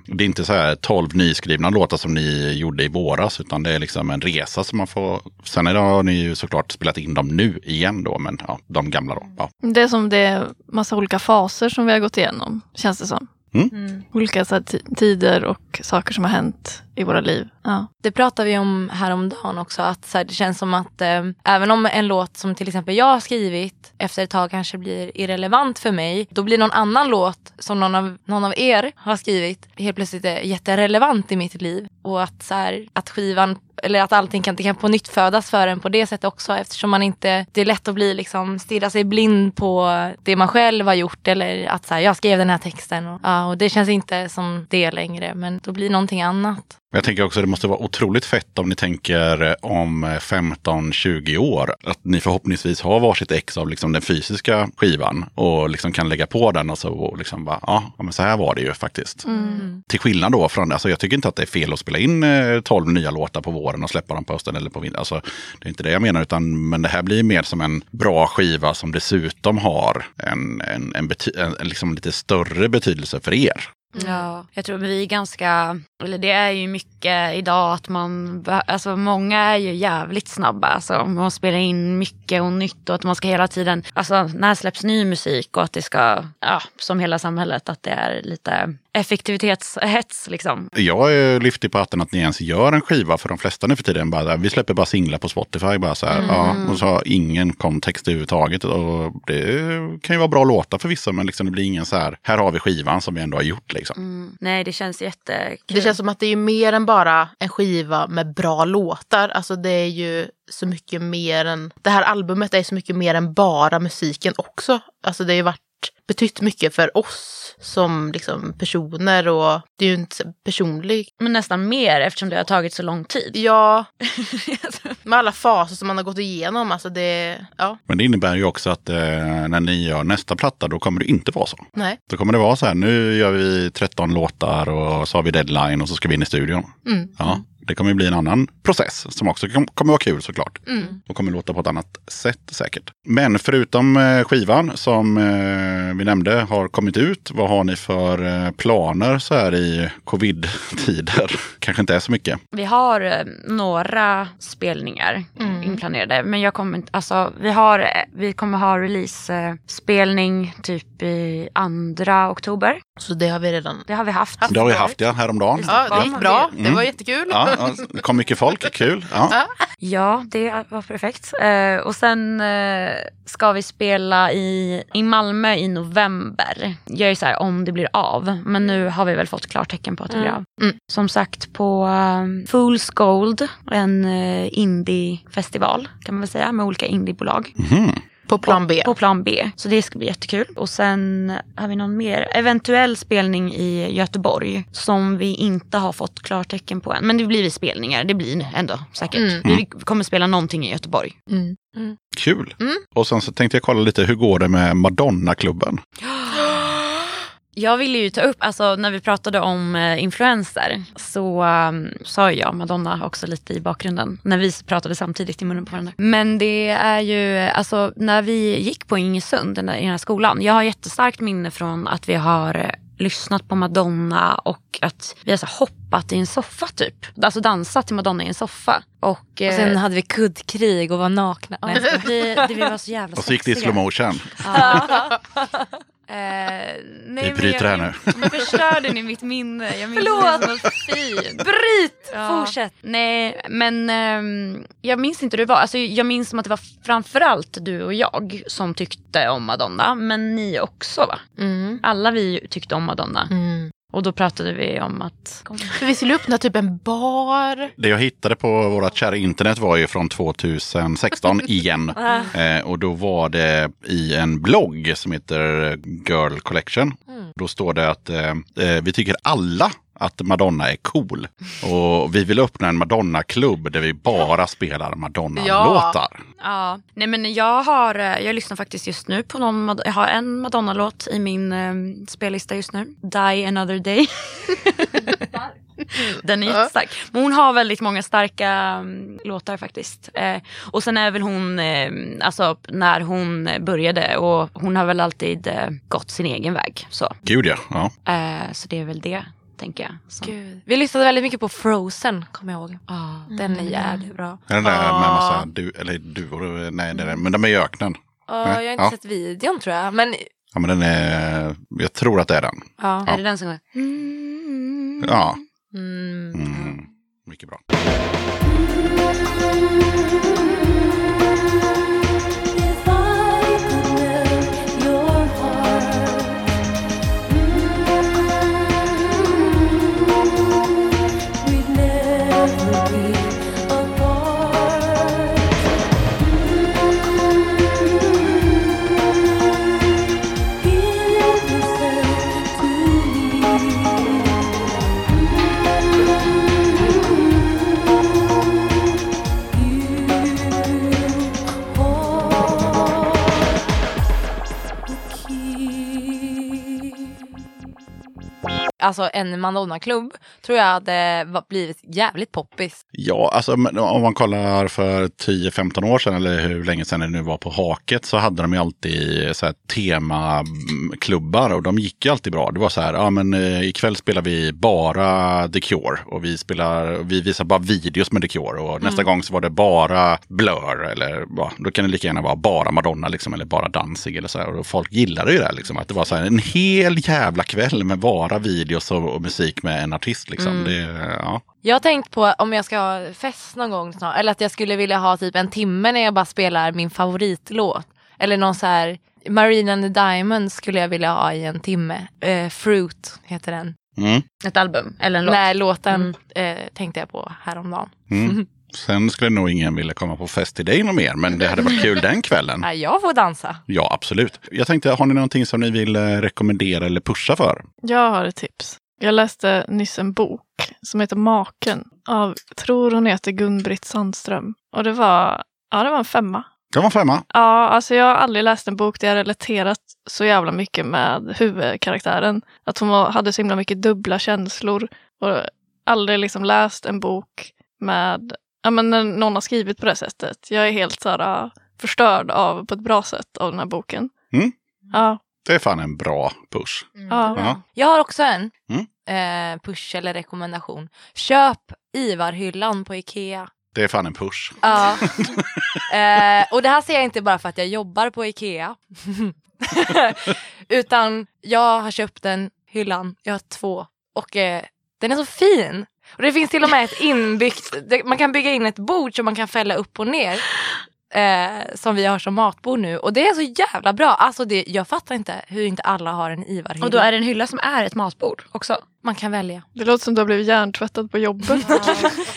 [0.07, 3.71] det är inte så här tolv nyskrivna låtar som ni gjorde i våras, utan det
[3.71, 7.15] är liksom en resa som man får, sen det, har ni ju såklart spelat in
[7.15, 9.27] dem nu igen då, men ja, de gamla då.
[9.39, 9.51] Ja.
[9.63, 13.07] Det är som det är massa olika faser som vi har gått igenom, känns det
[13.07, 13.27] som.
[13.55, 14.03] Mm.
[14.13, 17.49] Olika så här, ti- tider och saker som har hänt i våra liv.
[17.63, 17.87] Ja.
[18.03, 19.83] Det pratade vi om häromdagen också.
[19.83, 22.97] Att så här, det känns som att eh, även om en låt som till exempel
[22.97, 26.27] jag har skrivit efter ett tag kanske blir irrelevant för mig.
[26.31, 30.25] Då blir någon annan låt som någon av, någon av er har skrivit helt plötsligt
[30.25, 31.89] är jätterelevant i mitt liv.
[32.03, 35.51] Och att, så här, att skivan eller att allting kan, det kan på nytt födas
[35.51, 38.59] för en på det sättet också eftersom man inte, det är lätt att bli liksom
[38.59, 39.91] stirra sig blind på
[40.23, 43.21] det man själv har gjort eller att så här, jag skrev den här texten och,
[43.23, 46.77] ja, och det känns inte som det längre men då blir någonting annat.
[46.91, 51.37] Jag tänker också att det måste vara otroligt fett om ni tänker eh, om 15-20
[51.37, 51.75] år.
[51.85, 56.27] Att ni förhoppningsvis har varsitt ex av liksom den fysiska skivan och liksom kan lägga
[56.27, 59.25] på den och så och liksom bara, ja, men så här var det ju faktiskt.
[59.25, 59.83] Mm.
[59.89, 62.23] Till skillnad då från, alltså jag tycker inte att det är fel att spela in
[62.23, 64.99] eh, 12 nya låtar på våren och släppa dem på hösten eller på vintern.
[64.99, 65.21] Alltså,
[65.59, 68.27] det är inte det jag menar, utan men det här blir mer som en bra
[68.27, 73.71] skiva som dessutom har en, en, en, en, en liksom lite större betydelse för er.
[73.95, 74.13] Mm.
[74.13, 78.97] Ja, jag tror vi är ganska, eller det är ju mycket idag att man, alltså
[78.97, 80.67] många är ju jävligt snabba.
[80.67, 84.55] Alltså man spelar in mycket och nytt och att man ska hela tiden, alltså när
[84.55, 88.75] släpps ny musik och att det ska, ja, som hela samhället, att det är lite
[88.99, 90.69] effektivitetshets liksom.
[90.73, 93.77] Jag är lyftig på hatten att ni ens gör en skiva för de flesta nu
[93.77, 94.11] för tiden.
[94.11, 95.79] Bara, vi släpper bara singlar på Spotify.
[95.79, 98.65] Bara så här, ja, och så har ingen kontext överhuvudtaget.
[98.65, 99.61] Och det
[100.03, 102.39] kan ju vara bra låtar för vissa men liksom det blir ingen så här, här
[102.39, 103.73] har vi skivan som vi ändå har gjort.
[103.73, 104.37] Liksom.
[104.41, 105.59] Nej, det känns jättekul.
[105.67, 109.29] Det känns som att det är mer än bara en skiva med bra låtar.
[109.29, 111.73] Alltså det är ju så mycket mer än...
[111.83, 114.81] Det här albumet är så mycket mer än bara musiken också.
[115.03, 115.61] Alltså det har ju varit
[116.09, 121.09] betytt mycket för oss som liksom personer och det är ju inte så personlig.
[121.21, 123.31] Men nästan mer eftersom det har tagit så lång tid.
[123.35, 123.85] Ja,
[125.03, 126.73] med alla faser som man har gått igenom.
[126.73, 128.97] Alltså det, ja, Men det innebär ju också att eh,
[129.49, 131.57] när ni gör nästa platta då kommer det inte vara så.
[131.75, 131.99] nej.
[132.11, 135.31] Då kommer det vara så här, nu gör vi 13 låtar och så har vi
[135.31, 136.65] deadline och så ska vi in i studion.
[136.87, 137.09] Mm.
[137.19, 140.59] Ja, det kommer bli en annan process som också kom- kommer vara kul såklart.
[140.69, 140.85] Mm.
[141.09, 142.91] Och kommer låta på ett annat sätt säkert.
[143.09, 148.27] Men förutom eh, skivan som eh, vi nämnde har kommit ut, vad har ni för
[148.47, 151.33] eh, planer så här i covid-tider?
[151.59, 152.39] Kanske inte är så mycket.
[152.51, 155.25] Vi har några spelningar
[155.65, 156.23] inplanerade.
[156.23, 162.81] Men jag kommer inte, alltså vi har, vi kommer ha release-spelning typ i andra oktober.
[162.99, 163.83] Så det har vi redan.
[163.87, 164.41] Det har vi haft.
[164.51, 165.65] Det har vi haft ja, häromdagen.
[165.67, 166.51] Ja, det gick bra.
[166.53, 166.75] Det Mm.
[166.75, 167.25] var jättekul.
[167.31, 167.49] Ja,
[167.93, 169.07] det kom mycket folk, kul.
[169.15, 169.47] Ja.
[169.79, 171.33] Ja, det var perfekt.
[171.41, 172.91] Eh, och sen eh,
[173.25, 176.75] ska vi spela i, i Malmö i november.
[176.85, 178.39] Jag är ju så här om det blir av.
[178.47, 180.45] Men nu har vi väl fått klartecken på att det blir av.
[180.63, 180.77] Mm.
[180.93, 184.05] Som sagt på um, Fools Gold, en
[184.89, 187.53] indiefestival kan man väl säga med olika indiebolag.
[187.57, 187.93] Mhm.
[188.29, 188.83] På plan B.
[188.85, 189.51] På plan B.
[189.57, 190.47] Så det ska bli jättekul.
[190.57, 196.23] Och sen har vi någon mer eventuell spelning i Göteborg som vi inte har fått
[196.23, 197.07] klartecken på än.
[197.07, 199.45] Men det blir spelningar, det blir ändå säkert.
[199.45, 199.57] Mm.
[199.57, 201.13] Vi kommer spela någonting i Göteborg.
[201.31, 201.57] Mm.
[202.17, 202.55] Kul.
[202.61, 202.77] Mm.
[202.95, 205.81] Och sen så tänkte jag kolla lite, hur går det med Madonna-klubben?
[207.59, 212.33] Jag ville ju ta upp, alltså när vi pratade om eh, influenser så um, sa
[212.33, 214.19] jag Madonna också lite i bakgrunden.
[214.23, 215.93] När vi pratade samtidigt i munnen på varandra.
[215.97, 219.99] Men det är ju, alltså när vi gick på Ingesund den där, i den här
[219.99, 220.43] skolan.
[220.43, 225.39] Jag har jättestarkt minne från att vi har lyssnat på Madonna och att vi har
[225.39, 227.07] så hoppat i en soffa typ.
[227.23, 228.83] Alltså dansat till Madonna i en soffa.
[229.01, 231.57] Och, Och eh, sen hade vi kuddkrig och var nakna.
[231.57, 232.03] Skojar.
[232.07, 234.21] vi, det, vi var så jävla Och så gick det i slow motion.
[234.45, 235.21] Ja.
[236.11, 238.13] Eh, nej, Vi men bryter jag- här nu.
[238.17, 239.77] Nu förstörde ni mitt minne.
[239.79, 240.61] Jag minns Förlåt.
[240.63, 241.45] det fint.
[241.45, 242.11] Bryt!
[242.13, 242.29] Ja.
[242.45, 242.73] Fortsätt.
[242.81, 245.57] Nej, men ehm, jag minns inte hur det var.
[245.57, 249.95] Alltså, jag minns som att det var framförallt du och jag som tyckte om Madonna.
[249.95, 251.19] Men ni också va?
[251.39, 251.81] Mm.
[251.83, 253.29] Alla vi tyckte om Madonna.
[253.31, 253.71] Mm.
[253.93, 255.45] Och då pratade vi om att...
[255.79, 257.71] För vi skulle öppna typ en bar.
[257.77, 261.93] Det jag hittade på vårt kära internet var ju från 2016 igen.
[262.35, 265.71] Eh, och då var det i en blogg som heter
[266.09, 266.95] Girl Collection.
[267.37, 271.29] Då står det att eh, eh, vi tycker alla att Madonna är cool.
[271.63, 276.21] Och vi vill öppna en Madonna-klubb där vi bara spelar Madonna-låtar.
[276.43, 280.07] Ja, nej men jag har, eh, jag lyssnar faktiskt just nu på någon, jag har
[280.07, 281.75] en Madonna-låt i min eh,
[282.09, 282.95] spellista just nu.
[283.03, 284.09] Die another day.
[286.23, 286.89] Den är jättestark.
[287.13, 290.11] Men hon har väldigt många starka mm, låtar faktiskt.
[290.15, 290.37] Eh,
[290.73, 295.47] och sen är väl hon, eh, alltså när hon började och hon har väl alltid
[295.47, 296.87] eh, gått sin egen väg.
[296.91, 297.57] Så, Gud ja.
[297.71, 298.13] ja.
[298.13, 299.23] eh, så det är väl det,
[299.59, 299.93] tänker jag.
[300.09, 300.61] som- Gud.
[300.67, 302.79] Vi lyssnade väldigt mycket på Frozen, kommer jag ihåg.
[303.39, 304.39] Den är jävligt bra.
[304.47, 304.99] Den där med Ja.
[305.01, 307.95] massa du, eller duvor, nej det är men de är i öknen.
[308.31, 308.91] Nej, jag har inte ja.
[308.91, 309.95] sett videon tror jag.
[309.95, 310.15] Men
[310.55, 312.61] Ja men den är, jag tror att det är den.
[312.83, 313.07] ja.
[313.07, 313.59] Är det den som är?
[315.09, 315.37] Ja.
[315.75, 316.33] Mm.
[316.35, 316.85] Mm.
[317.27, 317.59] Mycket bra.
[358.79, 360.13] Alltså en Madonna-klubb
[360.47, 362.85] tror jag hade blivit jävligt poppis.
[362.91, 367.23] Ja, alltså om man kollar för 10-15 år sedan eller hur länge sedan det nu
[367.23, 372.11] var på Haket så hade de ju alltid så här temaklubbar och de gick ju
[372.11, 372.51] alltid bra.
[372.51, 376.39] Det var så här, ja men eh, ikväll spelar vi bara The Cure och vi
[376.39, 380.19] spelar, vi visar bara videos med The Cure och nästa gång så var det bara
[380.29, 384.17] Blur eller ja, då kan det lika gärna vara bara Madonna liksom eller bara Danzig
[384.17, 384.59] eller så här.
[384.59, 387.43] Och folk gillade ju det här, liksom att det var så här en hel jävla
[387.45, 390.65] kväll med bara videos och, och musik med en artist liksom.
[390.65, 390.77] Det,
[391.23, 391.41] ja.
[391.63, 394.17] Jag har tänkt på om jag ska ha fest någon gång snart.
[394.17, 397.87] Eller att jag skulle vilja ha typ en timme när jag bara spelar min favoritlåt.
[398.19, 402.07] Eller någon så här Marina and the Diamonds skulle jag vilja ha i en timme.
[402.21, 403.75] Eh, Fruit heter den.
[403.97, 404.23] Mm.
[404.45, 405.33] Ett album eller en låt?
[405.33, 407.89] Nej, låten eh, tänkte jag på häromdagen.
[408.11, 408.47] Mm.
[408.75, 411.63] Sen skulle nog ingen vilja komma på fest till dig något mer, men det hade
[411.63, 412.61] varit kul den kvällen.
[412.69, 413.57] Nej, jag får dansa.
[413.67, 414.41] Ja, absolut.
[414.51, 417.65] Jag tänkte, har ni någonting som ni vill eh, rekommendera eller pusha för?
[417.83, 418.77] Jag har ett tips.
[419.01, 420.43] Jag läste nyss en bok
[420.83, 424.55] som heter Maken av, tror hon heter Gun-Britt Sandström.
[424.77, 426.45] Och det var, ja det var en femma.
[426.73, 427.23] Det var femma.
[427.35, 429.79] Ja, alltså jag har aldrig läst en bok där jag relaterat
[430.11, 432.43] så jävla mycket med huvudkaraktären.
[432.65, 434.89] Att hon hade så himla mycket dubbla känslor.
[435.21, 435.37] Och
[435.87, 438.33] aldrig liksom läst en bok med,
[438.63, 440.51] ja men när någon har skrivit på det sättet.
[440.51, 443.67] Jag är helt så här, äh, förstörd av, på ett bra sätt av den här
[443.67, 444.11] boken.
[444.33, 444.53] Mm.
[444.93, 446.85] Ja, Det är fan en bra push.
[447.11, 447.37] ja.
[447.39, 447.63] Ja.
[447.75, 449.55] Jag har också en Mm.
[449.55, 450.89] eh, push eller rekommendation.
[451.15, 451.61] Köp
[451.97, 453.49] Ivar-hyllan på Ikea.
[453.75, 454.53] Det är fan en push.
[454.63, 454.91] Ja.
[455.93, 458.77] eh, och det här säger jag inte bara för att jag jobbar på Ikea.
[460.69, 463.87] Utan jag har köpt den hyllan, jag har två.
[464.15, 464.63] Och eh,
[465.01, 465.87] den är så fin.
[466.17, 467.75] Och det finns till och med ett inbyggt,
[468.05, 470.41] man kan bygga in ett bord som man kan fälla upp och ner.
[471.15, 472.99] Eh, som vi har som matbord nu.
[472.99, 474.09] Och det är så jävla bra.
[474.15, 476.87] Alltså det, jag fattar inte hur inte alla har en Ivar-hylla.
[476.87, 478.77] Och då är det en hylla som är ett matbord också?
[479.05, 479.63] Man kan välja.
[479.75, 481.49] Det låter som du har blivit hjärntvättad på jobbet.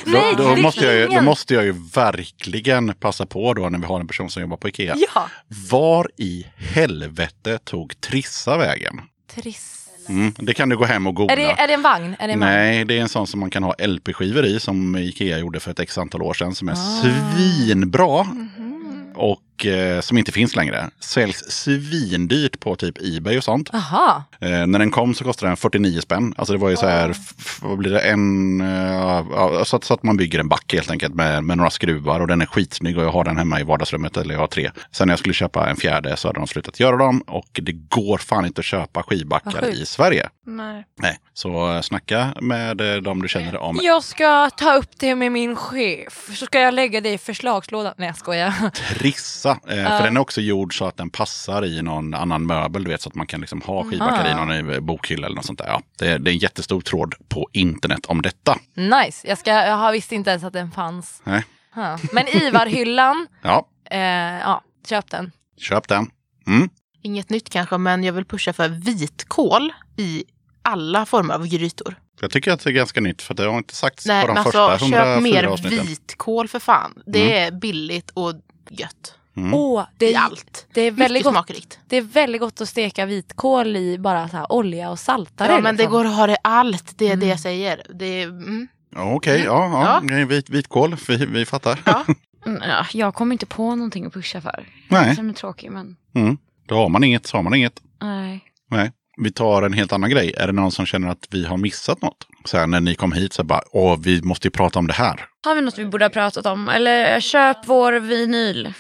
[0.06, 3.70] Nej, då, det då, måste jag, ju- då måste jag ju verkligen passa på då
[3.70, 4.96] när vi har en person som jobbar på Ikea.
[5.16, 5.28] Ja.
[5.72, 9.02] Var i helvete tog Trissa vägen?
[9.36, 9.81] Triss.
[10.12, 11.34] Mm, det kan du gå hem och googla.
[11.34, 12.16] Är det, är det en vagn?
[12.20, 12.52] Är det en vagn?
[12.54, 15.72] Nej, det är en sån som man kan ha LP-skivor i som Ikea gjorde för
[15.72, 16.76] ett x antal år sedan som är Ah.
[16.76, 18.24] svinbra.
[18.24, 19.12] Mhm.
[19.16, 20.90] Och eh, som inte finns längre.
[21.00, 23.70] Säljs svindyrt på typ Ebay och sånt.
[23.74, 24.24] Aha.
[24.40, 26.34] Eh, när den kom så kostade den 49 spänn.
[26.38, 27.16] Alltså det var ju så här,
[27.62, 31.16] vad blir det, en, eh, så, att, så att man bygger en back helt enkelt
[31.16, 34.18] med, med några skruvar och den är skitsnygg och jag har den hemma i vardagsrummet
[34.18, 34.72] eller jag har tre.
[34.92, 37.72] Sen när jag skulle köpa en fjärde så hade de slutat göra dem och det
[37.72, 40.30] går fan inte att köpa skivbackar i Sverige.
[40.46, 40.86] Nej.
[41.02, 43.80] Nej, så eh, snacka med eh, dem du känner om.
[43.82, 46.30] Jag ska ta upp det med min chef.
[46.36, 47.94] Så ska jag lägga det i förslagslådan.
[47.98, 48.54] Nej jag skojar.
[48.98, 52.84] Trissa, eh, för den är också gjord så att den passar i någon annan möbel,
[52.84, 54.46] du vet, så att man kan liksom ha skivbackar i Ah.
[54.46, 55.68] någon bokhylla eller något sånt där.
[55.68, 58.58] Ja, det, det är en jättestor tråd på internet om detta.
[58.76, 59.28] Nice.
[59.28, 61.22] Jag, ska, jag har visst inte ens att den fanns.
[61.24, 61.46] Nej.
[61.76, 61.98] Ha.
[62.14, 64.00] Men Ivar-hyllan, Ja, eh,
[64.40, 65.32] ja, köp den.
[65.58, 66.10] köp den.
[66.48, 66.70] Mm.
[67.04, 70.24] Inget nytt kanske, men jag vill pusha för vitkål i
[70.64, 71.96] alla former av grytor.
[72.22, 74.34] Jag tycker att det är ganska nytt för det har inte sagts Nej, på de
[74.34, 75.86] men första alltså 104 köp mer avsnitten.
[75.86, 77.04] vitkål för fan.
[77.06, 78.34] Det är billigt och
[78.70, 79.16] gött.
[79.38, 79.54] Mm.
[79.54, 80.68] Åh, det, I är, allt.
[80.74, 81.80] det, är väldigt Mycket gott, smakrikt.
[81.88, 85.52] det är väldigt gott att steka vitkål i bara så här olja och saltare.
[85.52, 85.92] Ja men det liksom.
[85.92, 87.82] går att ha det allt, det är det jag säger.
[87.94, 88.68] Det är, mm.
[88.96, 90.00] Ja, Okej, ja, ja.
[90.04, 91.80] Nej, Vit, vitkål, vi, vi fattar.
[92.46, 94.68] Mm, ja, jag kommer inte på någonting att pusha för.
[94.90, 95.08] Nej.
[95.08, 96.38] Jag känner mig tråkig men Mm.
[96.68, 97.82] Då har man inget, så har man inget.
[98.02, 98.44] nej.
[98.72, 98.92] Nej.
[99.18, 100.34] Vi tar en helt annan grej.
[100.38, 102.28] Är det någon som känner att vi har missat något?
[102.46, 104.94] Så här, när ni kom hit så bara, åh, vi måste ju prata om det
[104.94, 105.26] här.
[105.46, 106.70] Har vi något vi borde ha pratat om?
[106.70, 108.74] Eller köp vår vinyl.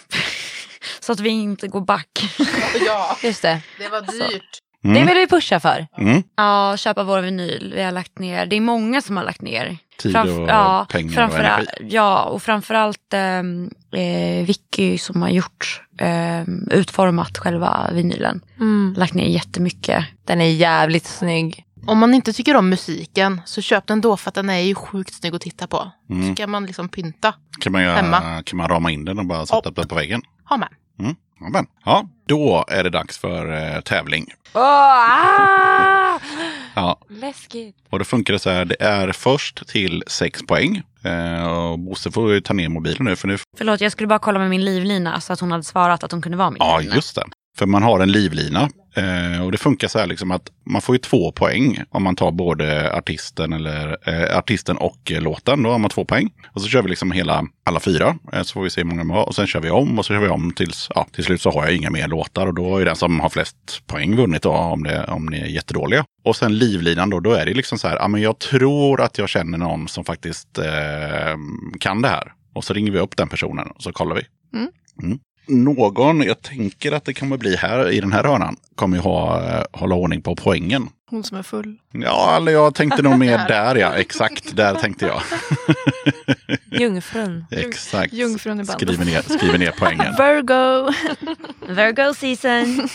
[0.99, 2.38] Så att vi inte går back.
[2.86, 3.62] Ja, Just det.
[3.80, 4.44] det var dyrt.
[4.84, 4.95] Mm.
[4.95, 5.88] Det vill vi pusha för.
[5.98, 6.24] Mm.
[6.36, 7.74] Ja, köpa vår vinyl.
[7.76, 8.45] Vi har lagt ner.
[8.45, 9.78] Det är många som har lagt ner.
[9.99, 11.95] Tid Framf- och ja, pengar och framförallt- energi.
[11.95, 18.41] Ja, och framförallt ehm, eh, Vicky som har gjort, ehm, utformat själva vinylen.
[18.60, 18.95] Mm.
[18.98, 20.06] Lagt ner jättemycket.
[20.28, 21.66] Den är jävligt snygg.
[21.88, 24.76] Om man inte tycker om musiken så köp den då för att den är ju
[24.76, 25.91] sjukt snygg att titta på.
[26.10, 26.30] Mm.
[26.30, 27.34] Så kan man liksom pynta.
[27.62, 28.44] Kan man, göra, Hemma.
[28.45, 30.22] kan man rama in den och bara sätta upp den på väggen?
[30.52, 30.69] Ha med.
[30.99, 31.15] Mm.
[31.40, 31.65] Ja, men.
[31.86, 34.26] ja, då är det dags för eh, tävling.
[34.53, 36.19] Åh, ah!
[36.76, 37.76] Ja, Läskigt.
[37.90, 38.65] och då funkar det så här.
[38.65, 40.82] Det är först till sex poäng.
[41.03, 43.15] Eh, och Bosse får ju ta ner mobilen nu.
[43.15, 46.03] För nu Förlåt, jag skulle bara kolla med min livlina så att hon hade svarat
[46.03, 46.95] att hon kunde vara min Ja, livlina.
[46.95, 47.23] just det.
[47.57, 48.69] För man har en livlina.
[48.95, 52.15] Eh, och det funkar så här liksom att man får ju två poäng om man
[52.15, 55.64] tar både artisten, eller, eh, artisten och eh, låten.
[55.64, 56.30] Då har man två poäng.
[56.53, 58.18] Och så kör vi liksom hela, alla fyra.
[58.34, 59.26] Eh, så får vi se hur många man har.
[59.26, 61.52] Och sen kör vi om och så kör vi om tills, ja, till slut så
[61.52, 62.48] har jag inga mer låtar.
[62.48, 65.45] Och då är den som har flest poäng vunnit då, om, det, om ni är
[65.45, 66.06] jättedåliga.
[66.23, 69.18] Och sen livlinan då, då är det liksom så här, ja men jag tror att
[69.18, 71.38] jag känner någon som faktiskt eh,
[71.80, 72.34] kan det här.
[72.53, 74.22] Och så ringer vi upp den personen och så kollar vi.
[75.03, 75.19] Mm.
[75.48, 79.50] Någon, jag tänker att det kommer bli här i den här hörnan, kommer ju ha,
[79.50, 80.90] eh, hålla ordning på poängen.
[81.10, 81.78] Hon som är full.
[81.92, 85.22] Ja, eller jag tänkte nog mer där ja, exakt där tänkte jag.
[86.82, 87.46] Jungfrun.
[87.52, 88.14] Exakt.
[88.14, 88.76] Jungfrun i bandet.
[88.76, 90.16] Skriver ner, skriver ner poängen.
[90.18, 90.94] Virgo.
[91.68, 92.90] Virgo season.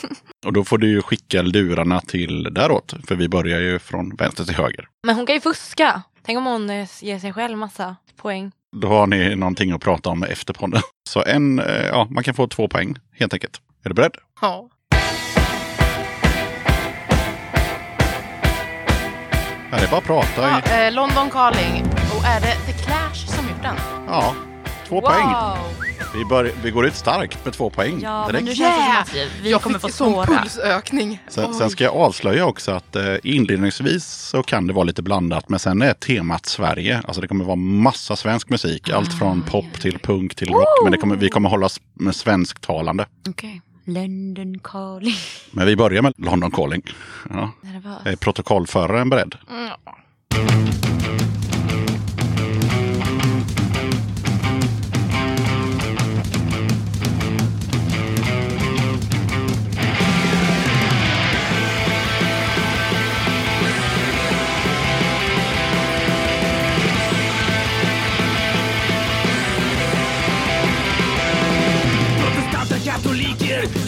[0.47, 4.45] Och då får du ju skicka lurarna till däråt, för vi börjar ju från vänster
[4.45, 4.89] till höger.
[5.07, 6.03] Men hon kan ju fuska.
[6.27, 8.53] Tänk om hon eh, ger sig själv massa poäng.
[8.81, 10.83] Då har ni någonting att prata om efter podden.
[11.09, 13.61] Så en, eh, ja, man kan få två poäng helt enkelt.
[13.85, 14.17] Är du beredd?
[14.41, 14.69] Ja.
[19.71, 20.43] Ja, det är bara att prata.
[20.67, 21.83] ja eh, London Calling.
[22.19, 23.77] Och är det The Clash som gjort den?
[24.09, 24.35] Ja,
[24.89, 25.27] två poäng.
[26.15, 28.01] Vi, bör, vi går ut starkt med två poäng.
[28.03, 28.45] Ja, men direkt.
[28.49, 28.77] nu känns
[29.13, 30.27] det som att vi, jag kommer få svåra.
[30.27, 31.23] pulsökning.
[31.29, 35.49] Sen, sen ska jag avslöja också att eh, inledningsvis så kan det vara lite blandat.
[35.49, 37.01] Men sen är temat Sverige.
[37.05, 38.89] Alltså det kommer vara massa svensk musik.
[38.91, 40.67] Allt från pop till punk till rock.
[40.83, 43.07] Men det kommer, vi kommer hålla s- med svensktalande.
[43.29, 43.61] Okej.
[43.89, 45.15] London calling.
[45.51, 46.83] Men vi börjar med London Calling.
[47.31, 47.51] Ja.
[48.05, 49.35] Är protokollföraren beredd?
[50.29, 51.26] Protestanter,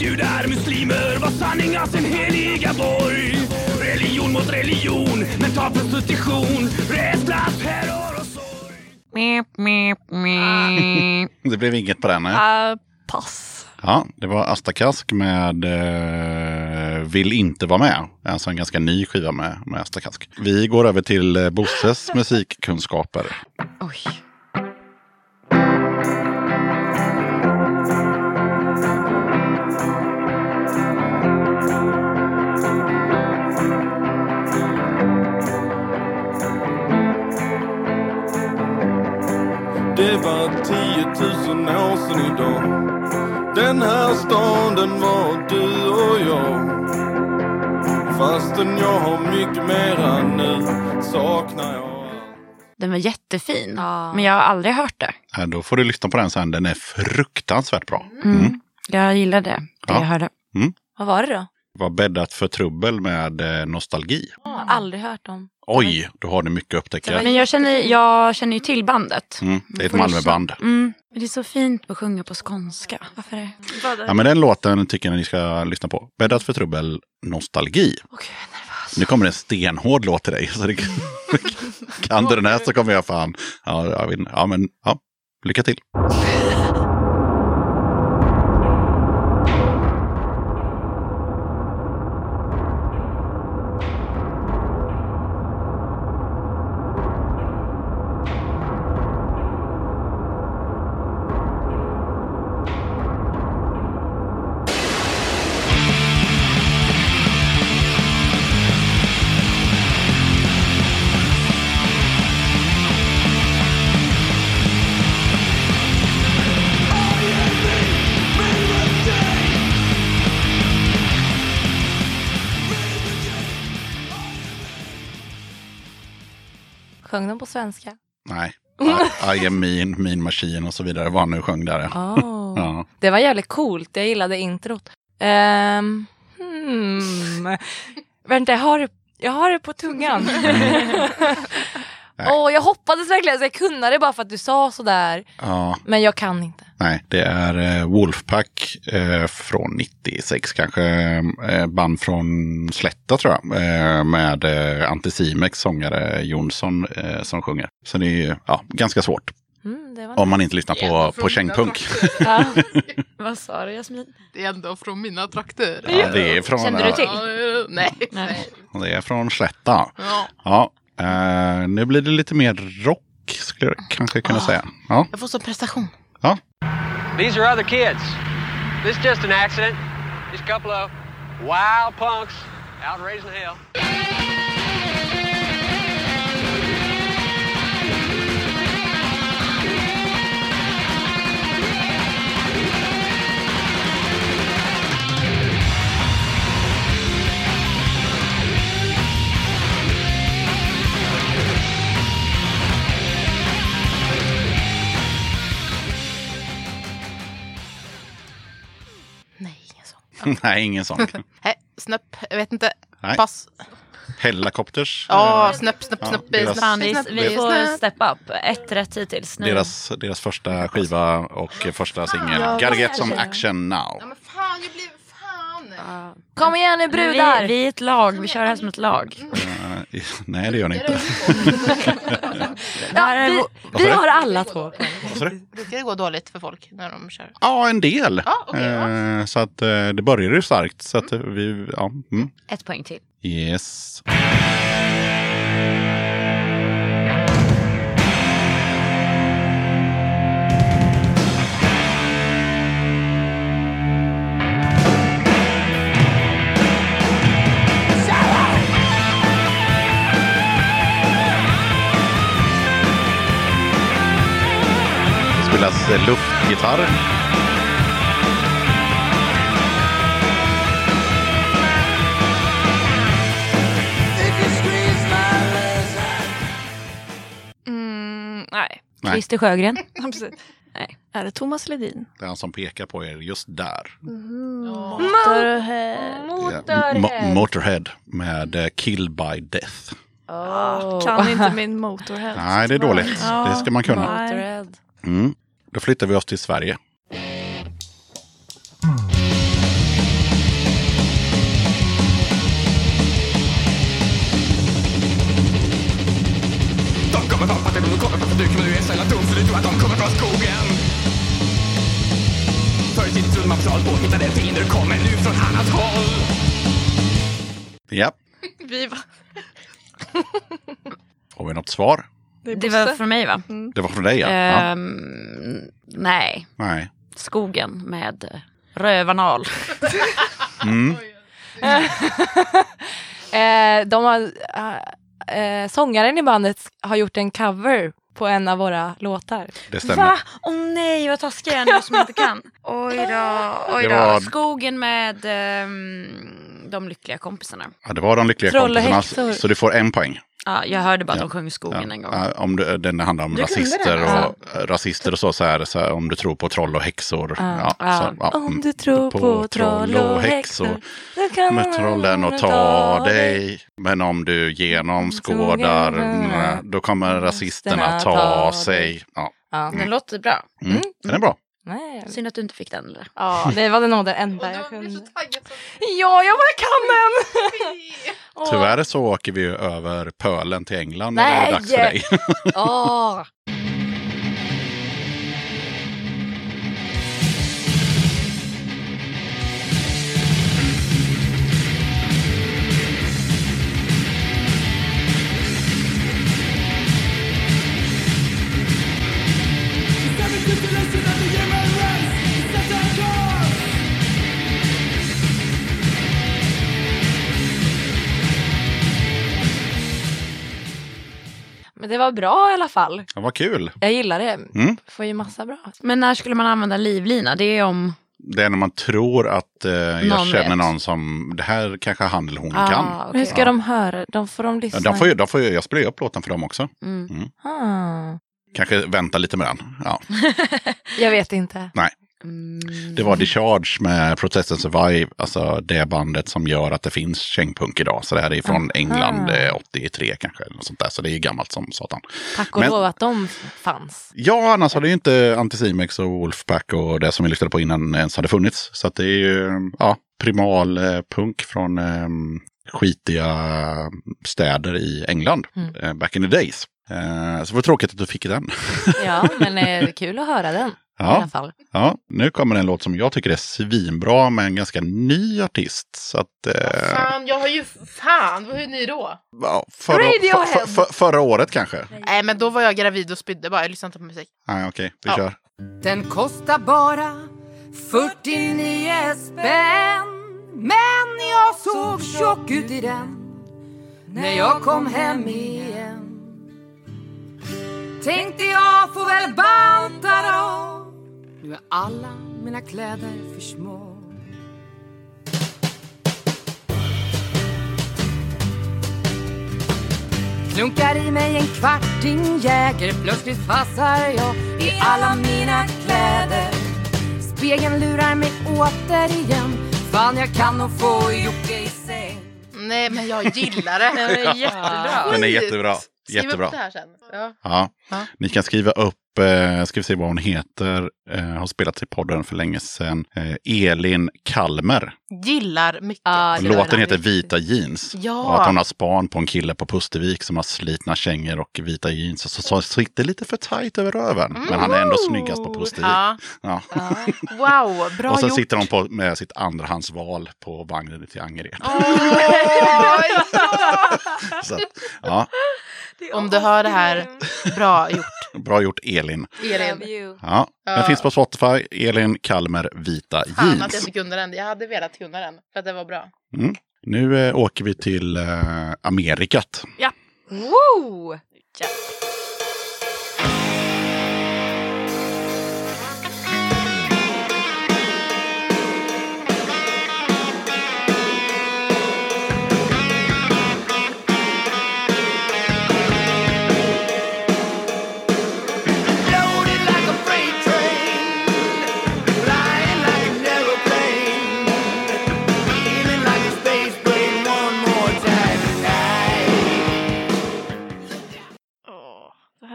[0.00, 3.38] judar, muslimer var sanningar sin heliga borg.
[3.80, 8.74] Religion mot religion, mental prostitution, rädsla, terror och sorg.
[11.50, 12.26] Det blev inget på den.
[12.26, 12.32] Uh,
[13.06, 13.58] pass.
[13.82, 18.08] Ja, det var Asta Kask med eh, Vill inte vara med.
[18.24, 20.30] Alltså en ganska ny skiva med, med Asta Kask.
[20.40, 23.26] Vi går över till eh, Bosses musikkunskaper.
[23.80, 24.27] Oj.
[40.28, 42.62] Det var 10 000 år sedan idag
[43.54, 46.68] Den här staden var du och jag
[48.18, 50.62] Fastän jag har mycket mera nu
[51.02, 52.10] saknar jag
[52.76, 53.74] Den var jättefin.
[53.76, 54.12] Ja.
[54.14, 55.12] Men jag har aldrig hört det.
[55.38, 56.50] Eh, Då får du lyssna på den sen.
[56.50, 58.06] Den är fruktansvärt bra.
[58.24, 58.60] Mm.
[58.88, 59.94] Jag gillade det, det Ja.
[59.94, 60.28] jag hörde.
[60.98, 61.46] Vad var det då?
[61.74, 64.28] Det var bäddat för trubbel med eh, nostalgi.
[64.44, 65.48] Jag har aldrig hört om.
[65.70, 67.22] Oj, då har du mycket att upptäcka.
[67.22, 69.38] Men jag känner, jag känner ju till bandet.
[69.42, 70.52] Mm, det är ett Malmöband.
[70.60, 70.92] Mm.
[71.10, 72.98] Men det är så fint att sjunga på skånska.
[73.14, 73.50] Varför det?
[74.06, 76.08] Ja, men den låten tycker jag ni ska lyssna på.
[76.18, 77.96] Bäddat för trubbel, nostalgi.
[78.96, 80.46] Nu kommer det en stenhård låt till dig.
[80.46, 80.74] Så det,
[82.00, 83.34] kan du den här så kommer jag fan...
[83.64, 84.30] Ja, jag inte.
[84.34, 84.98] ja men ja,
[85.44, 85.78] lycka till.
[127.48, 127.96] svenska?
[128.24, 128.52] Nej.
[128.80, 131.08] I, I am mean, mean machine och så vidare.
[131.08, 131.86] Vad han nu sjöng där.
[131.86, 132.52] Oh.
[132.56, 132.86] Ja.
[132.98, 133.90] Det var jävligt coolt.
[133.92, 134.90] Jag gillade introt.
[135.20, 136.06] Um,
[136.38, 137.56] hmm.
[138.28, 138.88] Vänta, jag har,
[139.18, 140.28] jag har det på tungan.
[142.26, 145.24] Åh, jag hoppades verkligen att jag kunde det bara för att du sa sådär.
[145.40, 145.76] ja.
[145.84, 146.64] Men jag kan inte.
[146.80, 150.82] Nej, det är eh, Wolfpack eh, från 96 kanske.
[151.48, 152.26] Eh, band från
[152.72, 153.62] Slätta tror jag.
[153.62, 157.68] Eh, med eh, Anticimex sångare Jonsson eh, som sjunger.
[157.86, 159.30] Så det är ju, ja, ganska svårt.
[159.64, 161.86] Mm, det var Om man inte lyssnar på, på kängpunk.
[162.20, 162.44] Ja.
[163.16, 164.06] Vad sa du Jasmin?
[164.32, 165.84] Det är ändå från mina trakter.
[165.88, 167.04] Ja, det är från, Kände du till?
[167.04, 167.92] Ja, nej.
[168.12, 168.48] Nej.
[168.82, 169.90] Det är från Slätta.
[169.96, 170.28] Ja.
[170.44, 172.54] Ja, eh, nu blir det lite mer
[172.84, 174.64] rock skulle jag kanske kunna säga.
[174.88, 175.06] Ja.
[175.10, 175.88] Jag får så prestation.
[177.18, 178.00] These are other kids.
[178.84, 179.76] This is just an accident.
[180.30, 180.90] Just a couple of
[181.40, 182.34] wild punks
[182.80, 183.56] out raising hell.
[210.42, 210.98] Nej, ingen sång.
[211.44, 212.16] Nej, snöpp.
[212.30, 212.72] Jag vet inte.
[213.00, 213.16] Nej.
[213.16, 213.48] Pass.
[214.18, 215.06] Helicopters.
[215.08, 216.24] Ja, snöpp, snöpp, Ja, snöpp.
[216.28, 216.94] deras- snöpp, Fan, vi,
[217.36, 218.30] får step up.
[218.44, 219.38] Ett rätt hittills.
[219.38, 219.46] Nu.
[219.46, 222.40] Deras, deras första skiva och första singel.
[222.40, 223.96] Ja, Gotta get some action now.
[224.00, 224.88] Ja, men fan, jag blir...
[225.76, 226.14] Fan!
[226.34, 227.40] Kom igen nu brudar!
[227.42, 229.16] Vi, vi är ett lag, vi kör det här som ett lag.
[230.24, 230.92] Nej, det gör ni inte.
[232.94, 233.42] Är vi,
[233.84, 234.72] vi har alla två.
[235.52, 237.32] Brukar det gå dåligt för folk när de kör?
[237.40, 238.22] Ja, en del.
[238.26, 238.90] Ja, okej, ja.
[239.20, 240.82] Eh, Så att eh, det började ju starkt.
[240.82, 241.90] Så att eh, vi, ja.
[242.12, 242.30] Mm.
[242.48, 242.98] Ett poäng till.
[243.22, 244.02] Yes.
[265.48, 266.80] Spelas luftgitarr.
[277.66, 278.80] Mm, nej.
[279.02, 279.12] Nej.
[279.12, 279.76] Christer Sjögren.
[280.74, 280.96] Nej.
[281.12, 282.04] Är det Thomas Ledin?
[282.18, 283.98] Det är han som pekar på er just där.
[284.00, 285.96] Motorhead.
[286.66, 289.92] Ja, Mo- Motorhead med eh, Kill by Death.
[290.26, 292.34] Ah, kan inte min Motorhead.
[292.36, 293.20] Nej, det är dåligt.
[293.48, 294.00] Det ska man kunna.
[294.00, 294.66] Motorhead.
[295.04, 295.34] Mm.
[295.70, 296.76] Då flyttar vi oss till Sverige.
[307.12, 309.34] De kommer från parten, de kommer från fabriken men du är så jävla dum så
[309.34, 310.66] du tror att de kommer från skogen
[312.94, 316.04] Förr i tiden trodde man på hittade fiender kommer nu från annat håll
[317.90, 318.12] Ja,
[318.58, 318.98] Vi var...
[321.36, 322.06] har vi något svar?
[322.56, 323.42] Det, var från mig va?
[323.74, 324.28] Det var från dig ja.
[324.30, 324.34] ja.
[324.60, 326.90] Ehm, nej, Nej.
[327.16, 328.40] skogen med eh,
[328.74, 329.44] rövarnal.
[330.64, 330.96] Mm.
[333.32, 334.20] Eh, de har,
[335.36, 339.46] eh, sångaren i bandet har gjort en cover på en av våra låtar.
[339.70, 339.96] Det stämmer.
[340.04, 340.18] Va?
[340.42, 342.42] Åh nej vad taskig jag är nu som inte kan.
[342.62, 343.88] Oj då, oj då.
[343.94, 346.06] var- Skogen med ehm,
[346.70, 347.64] de lyckliga kompisarna.
[347.86, 349.32] Ja, det var de lyckliga Troll kompisarna.
[349.34, 350.20] Så du får en poäng.
[350.48, 351.24] Ja, jag hörde bara att Ja.
[351.24, 352.12] de sjöng skogen en gång.
[352.14, 355.64] Ja, om du, den handlar om Du rasister den, och, rasister och så, så här,
[355.64, 357.36] så här, om du tror på troll och häxor.
[357.38, 357.74] Ja.
[357.78, 358.60] Ja, så, ja, Om mm.
[358.60, 360.80] du tror på, troll och häxor
[361.16, 363.60] då kan Med trollen och ta dig.
[363.76, 369.04] Men om du genomskådar, mm, då kommer rasisterna ta sig.
[369.14, 369.72] Ja, Ja.
[369.78, 370.42] Den låter bra.
[370.64, 370.82] mm.
[371.02, 371.36] Den är bra.
[371.68, 372.04] Nej.
[372.08, 372.84] Synd att du inte fick den.
[372.84, 373.06] Eller?
[373.14, 374.90] Ja, det var nog det enda jag kunde.
[376.00, 378.50] Ja, jag bara kan den!
[378.50, 382.02] Tyvärr så åker vi över pölen till England när det är dags för dig.
[382.54, 383.22] Åh.
[411.88, 413.02] Men det var bra i alla fall.
[413.14, 413.70] Ja, vad kul.
[413.80, 414.38] Jag gillar det.
[414.54, 414.76] Mm.
[414.88, 415.56] Får ju massa bra.
[415.80, 417.36] Men när skulle man använda livlina?
[417.36, 420.58] Det är om Det är när man tror att eh, jag Någon känner vet.
[420.58, 423.08] någon som, det här kanske han eller hon Ah, kan.
[423.08, 423.20] okej.
[423.20, 424.04] Hur ska de höra?
[424.12, 424.80] De får de Ja, lyssna?
[424.80, 426.68] de får, de får, jag spelar ju upp låten för dem också.
[426.82, 427.08] Mm.
[427.10, 427.28] Mm.
[427.42, 428.18] Ah.
[428.54, 429.58] Kanske vänta lite med den.
[429.84, 430.00] Ja.
[430.98, 431.70] Jag vet inte.
[431.74, 431.90] Nej.
[432.96, 437.18] Det var Discharge med Protest and Survive, alltså det bandet som gör att det finns
[437.20, 438.04] kängpunk idag.
[438.04, 438.70] Så det här är från Aha.
[438.74, 440.88] England, eh, 83 kanske, eller något sånt där.
[440.90, 442.00] Så det är gammalt som satan.
[442.36, 443.28] Tack och Men- lov att de
[443.62, 444.10] fanns.
[444.14, 447.94] Ja, annars hade ju inte Anticimex och Wolfpack och det som vi lyssnade på innan
[447.94, 448.70] ens hade funnits.
[448.72, 452.08] Så det är ju ja, primal eh, punk från eh,
[452.72, 453.36] skitiga
[454.26, 455.74] städer i England, Mm.
[455.74, 456.64] eh, back in the days.
[456.90, 458.50] Eh, så det var tråkigt att du fick den.
[459.04, 460.70] Ja, men eh, det är kul att höra den.
[461.00, 461.16] I Ja.
[461.16, 461.52] alla fall.
[461.72, 465.88] Ja, nu kommer en låt som jag tycker är svinbra med en ganska ny artist.
[465.96, 467.64] Så att, eh, Fan, jag har ju...
[467.86, 469.18] Fan, hur är ni då?
[469.42, 470.46] ja, förra, Radiohead.
[470.46, 471.84] för, för, för, förra året kanske.
[472.06, 473.62] Nej, men då var jag gravid och spydde bara.
[473.62, 474.28] Jag lyssnade inte på musik.
[474.48, 475.16] Nej, okej, vi Ja.
[475.16, 475.34] kör.
[475.82, 477.28] Den kostar bara
[477.90, 478.92] 49
[479.26, 480.08] spänn
[480.54, 483.16] Men jag såg tjock ut i den
[484.06, 486.04] När jag kom hem igen
[488.04, 490.77] Tänkte jag får väl banta då
[491.48, 492.12] Nu är alla
[492.44, 493.96] mina kläder för små
[500.54, 506.52] Klunkar i mig en kvarting Jäger Plötsligt passar jag i alla mina kläder
[507.36, 511.08] Spegeln lurar mig återigen Fan jag kan nog få
[511.48, 512.20] det i säng
[512.52, 513.92] Nej, men jag gillar det.
[513.96, 515.12] Den är jättebra.
[515.12, 515.76] Den är jättebra.
[516.08, 516.46] Skriv Jättebra.
[516.46, 516.88] upp det här sen.
[517.12, 517.32] Ja.
[517.42, 517.70] Ja.
[517.90, 518.06] Ja.
[518.18, 521.86] Ni kan skriva upp, eh, ska vi se vad hon heter, eh, har spelat i
[521.86, 523.04] podden för länge sedan.
[523.16, 524.92] Eh, Elin Kalmer.
[525.24, 526.08] Gillar mycket.
[526.38, 527.94] Och Låten heter Vita jeans.
[527.94, 528.22] Ja.
[528.22, 531.60] Och att hon har span på en kille på Pustervik som har slitna kängor och
[531.62, 532.24] vita jeans.
[532.24, 534.32] Och så, så sitter lite för tajt över röven.
[534.50, 535.86] Men han är ändå snyggast på Pustervik.
[535.86, 536.18] Ja.
[536.42, 536.62] Ja.
[537.30, 538.36] Wow, bra och sen gjort.
[538.36, 541.56] sitter hon på, med sitt andrahandsval på vagnen till Angered.
[544.44, 544.60] Så, att,
[545.02, 545.26] ja,
[546.12, 547.06] Om du hör det här,
[547.56, 548.04] bra gjort.
[548.44, 549.26] bra gjort Elin.
[549.44, 550.16] Elin.
[550.22, 551.66] Ja, den finns på Spotify.
[551.70, 553.74] Elin Kalmer Vita Fan att jag jeans.
[553.74, 554.32] inte kunde den.
[554.32, 556.10] Jag hade velat kunna den för att det var bra.
[556.36, 556.54] Mm.
[556.82, 558.22] Nu eh, åker vi till eh,
[558.82, 559.64] Amerikat.
[559.78, 559.92] Ja.
[560.30, 561.08] Woo!
[561.10, 561.97] Loaded